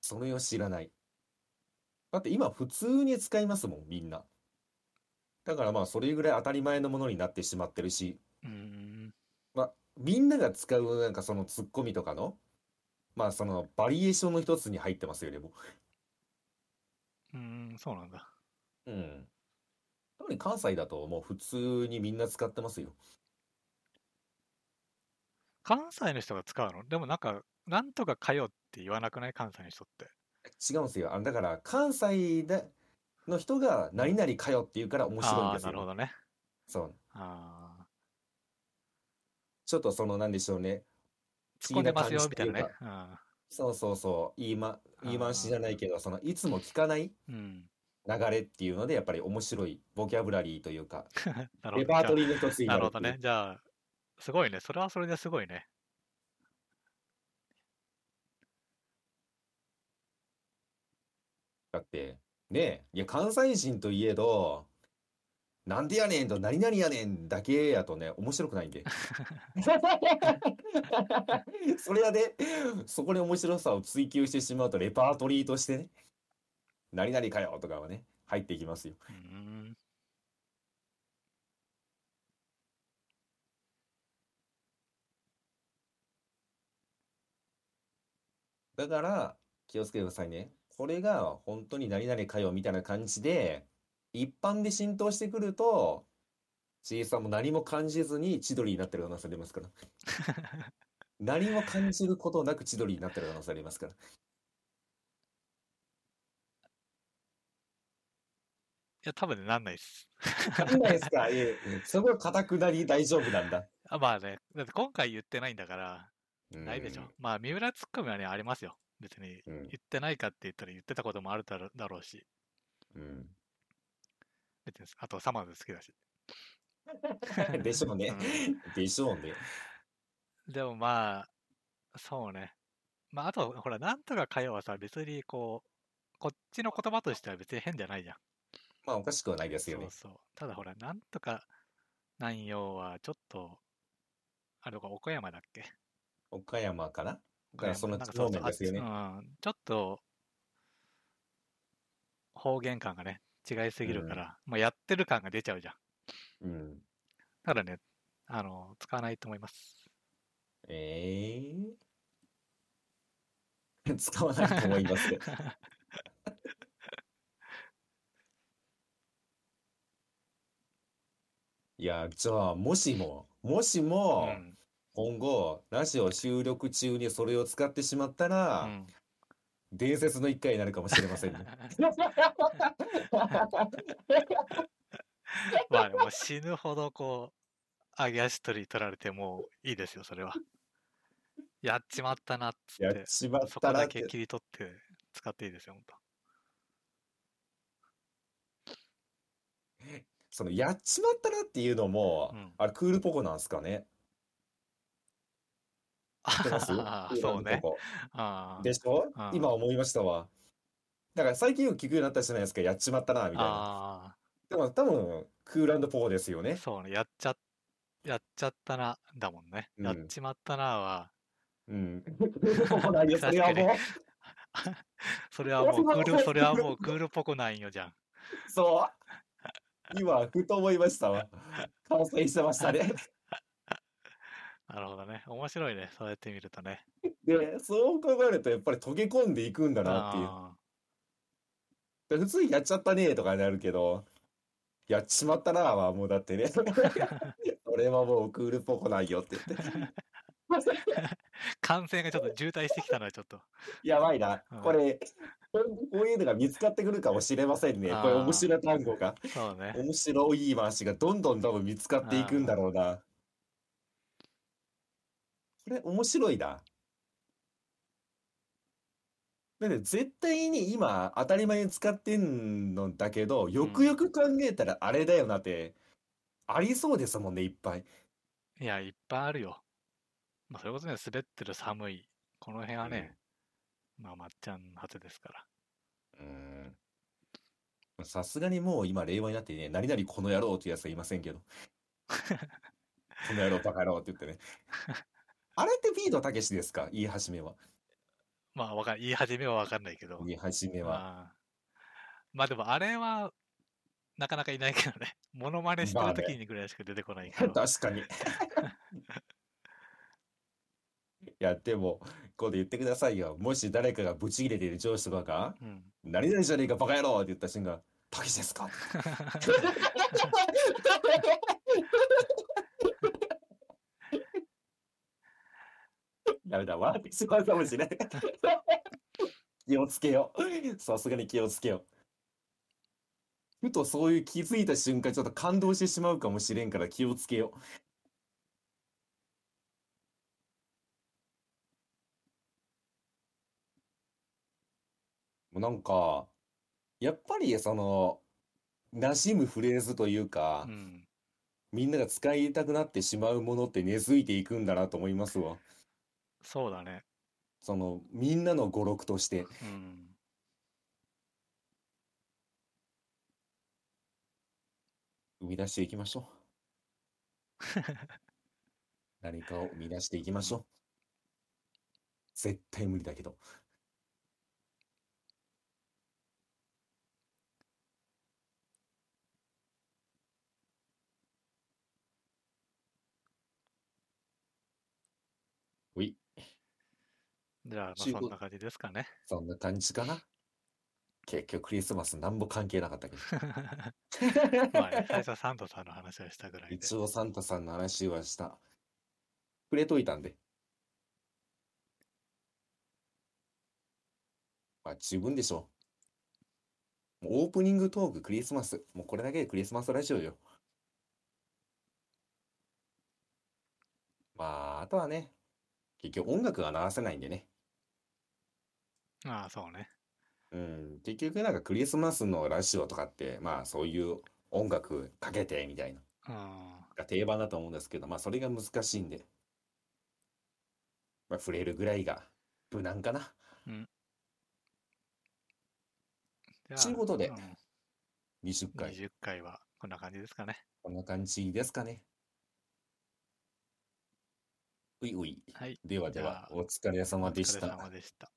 [0.04, 0.90] それを知らない。
[2.12, 4.22] だって今普通に使いますもん、みんな。
[5.44, 9.14] だからまあそれぐらい当たり前のものになってしまってるし、うーん。
[9.54, 12.36] まあみんなが使うなんかそのツッコミとかの、
[13.16, 15.52] まあそのバリエーションの一つに入ってますよね、も
[17.34, 18.26] うーん、そうなんだ。
[18.86, 18.90] う。
[18.92, 19.28] うん。
[20.18, 22.88] 特に関西だともう普通にみんな使ってますよ。
[25.64, 26.86] 関西の人が使うの？
[26.86, 29.32] でもなんか、なんとかかよって言わなくない？
[29.32, 30.10] 関西の人って。
[30.70, 31.12] 違うんですよ。
[31.12, 32.64] あのだから関西で
[33.26, 35.66] の人が何々かよって言うから面白いんですよ。
[35.68, 36.12] なるほどね。
[36.68, 36.94] そう。
[37.14, 37.86] あ
[39.66, 40.84] ちょっとそのなんでしょうね。
[41.62, 42.68] あ、突っ込んでますよ、みたいなね。
[43.48, 44.40] そうそうそう。
[44.40, 47.12] 言いま、言い回しじゃないけど、そのいつも聞かない。
[48.06, 51.06] 流れっていうので、やっぱり面白いボキャブラリーというか。
[51.74, 53.16] レパートじリーの一つになるなるほどね。
[53.18, 53.62] じゃあ、
[54.18, 54.60] すごいね。
[54.60, 55.68] それはそれですごいね。
[61.72, 62.18] だって、
[62.50, 64.66] ねえ、いや、関西人といえど、
[65.66, 68.84] なんでやねんと何々やねんだけやとね、面白くないんで。
[71.78, 72.36] それやで、
[72.86, 75.88] そこに面白さを追求してしまうと、レパートリーとしてね、
[76.92, 78.94] 何々かよとかはね、入っていきますよ。
[79.08, 79.14] うー
[79.70, 79.76] ん。
[88.76, 90.52] だから、気をつけてくださいね。
[90.76, 93.68] これが本当に何々かよみたいな感じで、
[94.12, 96.06] 一般で浸透してくると、
[96.82, 99.70] ちいさんも何も感じずに千鳥になってる可能性ありますから。
[101.20, 103.92] 何も感じることなく千鳥になってる可能性ありますから。
[103.92, 103.96] い
[109.04, 110.08] や、多分ね、なんないっす。
[110.58, 111.28] なんないですか？
[111.28, 113.68] いえ、そこは固くなり大丈夫なんだ。
[113.90, 116.13] あまあね、だって今回言ってないんだから、
[116.62, 117.14] ないでしょうん。
[117.18, 118.76] まあ、三浦ツッコミはね、ありますよ。
[119.00, 119.42] 別に。
[119.46, 122.26] うん言ってないかって言ったら言ってたこともあるだろだろうし、
[122.94, 123.36] うん。
[124.64, 125.94] 別に、あとサマーズ好きだし。
[127.62, 128.12] でしょうね。
[128.74, 129.34] でしょうね。
[130.46, 132.54] でもまあ、そうね。
[133.12, 138.18] まあ、あと、ほら、なんとか会話はさ、別にこう、こっちの言葉としては別に変じゃないじゃん。
[138.86, 139.90] まあおかしくはないですよねそう。
[139.90, 140.20] そう。
[140.34, 141.46] ただほら、なんとか
[142.18, 143.60] 南陽はちょっと、
[144.62, 145.64] あれか、岡山だっけ？
[146.34, 147.20] 岡山かな？
[147.54, 148.80] 岡その山なんか地方面ですよね
[149.40, 150.00] ちょっと、
[152.34, 155.74] 方言感がね、違いすぎるから、まあ、やってる感が出ちゃうじゃん。
[156.42, 156.82] うん。
[157.44, 157.78] だからね、
[158.26, 159.88] あの、使わないと思います。
[160.66, 161.42] え
[163.86, 165.22] え 使わないと思いますけど。
[171.76, 174.53] いや、じゃあ、もしも、もしうも、ん。
[174.94, 178.28] 今後、ラジオ収録中にそれを使ってしまった
[178.60, 178.94] うら、ん。
[179.72, 181.46] 伝説の一回になるかもしれませんね。
[185.68, 187.32] まあ、でも死ぬほどこ
[187.98, 190.40] う、揚げ足取り取られてもいいですよ、それは。
[191.62, 193.88] やっちまったなっつやっって、ちまっそたらって。
[193.88, 194.72] こだけ切り取って
[195.12, 195.94] 使っていいですよ、ほんと。
[200.30, 203.86] その、やっちまったなっていうのもうん、あれ、クールポコなんすかね？
[203.88, 203.93] 知
[206.32, 207.62] ってますそうね。
[208.62, 209.12] でしょ？
[209.14, 210.28] うん今思いましたわ。
[211.14, 212.60] だから最近よく聞くようになったじゃないですか。
[212.60, 213.44] やっちまったな、みたいな。
[213.44, 214.16] あ
[214.48, 216.56] でも多分、クールポコですよー、ね。
[216.56, 217.36] そうね、やっちゃ、
[218.04, 219.70] やっちゃったな、だもんね。
[219.78, 221.10] うんやっちまったなは、
[221.68, 222.04] うん。
[223.20, 223.76] それはもう。
[225.30, 227.94] それはもうクール、それはもうクールポコないんよじゃん。
[228.48, 230.00] そう。
[230.00, 231.28] 今、ふと思いましたわ。
[231.88, 232.92] 完成してましたね。
[234.68, 235.22] なるほどね。
[235.26, 236.80] 面白いね、そうやって見るとね。
[237.24, 240.26] で、そう考えると、やっぱり溶け込んでいくんだなっていう。
[240.26, 240.56] あ
[242.08, 244.04] で普通にやっちゃったねとかになるけど、
[244.88, 246.46] やっちまったなはもうだってね。
[246.54, 246.62] そ
[247.76, 249.62] れはもうクールポコないよって言って。
[249.64, 249.88] ー
[251.60, 253.40] 感染がちょっと渋滞してきたのはちょっと。
[253.82, 254.62] やばいなうん。
[254.62, 255.00] これ、
[255.52, 255.60] こ
[255.92, 257.90] ういうのが見つかってくるかもしれませんね。
[257.90, 259.14] これ面白い単語が。
[259.26, 259.72] そうね。
[259.76, 263.00] 面白い言い回しがどんどん多分見つかっていくんだろうな。
[265.66, 266.62] これ面白いな。
[269.60, 275.74] だって絶対に今当たり前に使ってんのだけど、よくよく考えたらあれだよなって
[276.46, 277.84] ありそうですもんね、いっぱい。
[278.60, 279.62] いや、いっぱいあるよ。
[280.50, 282.08] まあ、それこそね、滑ってる寒い、
[282.38, 283.16] この辺はね、
[283.98, 285.44] まあ、まっちゃん初ですから。
[286.20, 286.76] うん。
[288.04, 291.40] さすがにもう今、令和になってね、何々この野郎っていうやつはいませんけど。
[292.08, 294.38] この野郎、バカ野郎って言ってね。
[295.56, 296.88] あれってビートたけしですか？
[296.92, 297.54] 言い始めは。
[298.54, 300.18] まあ、わかん言い始めはわかんないけど。
[300.24, 300.88] 言い始めは。
[300.88, 300.98] ま
[301.30, 301.34] あ、
[302.32, 303.32] まあでもあれは、
[304.16, 305.16] なかなかいないけどね。
[305.34, 307.52] モノマネしてまあねる時にぐらいしか出てこないけど。
[307.52, 308.00] 確かに。
[311.26, 311.98] いや、でも、
[312.36, 313.36] ここで言ってくださいよ。
[313.38, 315.82] もし誰かがブチ切れている上司とかが、うん。
[316.04, 318.68] 何々じゃねえか、バカ野郎って言った瞬間、たけしですか？
[326.46, 327.98] ダメだ、笑ってしまうかもしれない。
[329.66, 330.78] 気をつけよう。
[330.80, 331.86] さすがに気をつけよう。
[333.60, 337.58] ふとそういう気づいた瞬間、ちょっと感動してしまうかもしれんから気をつけよう。
[345.52, 346.28] もうなんか、
[347.00, 348.22] やっぱりその、
[348.94, 351.08] 馴染むフレーズというかう、ん。
[351.72, 355.58] みんなが使いたくなってしまうものって根付いていくんだなと思いますわ。
[356.44, 357.04] そうだね。
[357.60, 359.46] その、みんなの語録として。
[359.62, 360.14] うん。
[365.40, 366.44] 生み出していきましょう。
[369.22, 370.66] 何かを生み出していきましょう。
[372.34, 373.38] 絶対無理だけど。
[387.66, 389.06] じゃあ、まあそんな感じですかね。
[389.26, 390.18] そんな感じかな。
[391.26, 393.22] 結局クリスマスなんも関係なかったけど。
[394.78, 396.76] まあね、最初はサンドさんの話をしたぐらいで。
[396.76, 398.58] 一応サンタさんの話はした。
[399.66, 400.36] 触れといたんで。
[404.82, 405.70] まあ自分でしょ。
[407.20, 408.84] もうオープニングトーククリスマス。
[408.92, 410.38] もうこれだけでクリスマスラジオよ。
[414.36, 415.32] まあ、あとはね、
[415.98, 417.46] 結局音楽が流せないんでね。
[419.26, 419.90] ああ、そうね。
[420.52, 424.20] うん、結局なんかクリスマスのラジオとかって、まあそういう
[424.50, 426.00] 音楽かけてみたいな。
[426.28, 426.74] うん。
[426.96, 429.26] が定番だと思うんですけど、まあそれが難しいんで、
[431.28, 432.22] まあ触れるぐらいが
[432.70, 433.32] 無難かな。
[436.68, 437.56] じゃちゅうことでうん
[438.44, 438.94] 20回。
[438.94, 440.56] 20回はこんな感じですかね。
[440.82, 442.02] こんな感じですかね。
[445.02, 445.42] ういうい。
[445.52, 445.78] はい。
[445.84, 447.76] ではではお疲れ様でしお疲れた。
[447.76, 448.30] 様でした。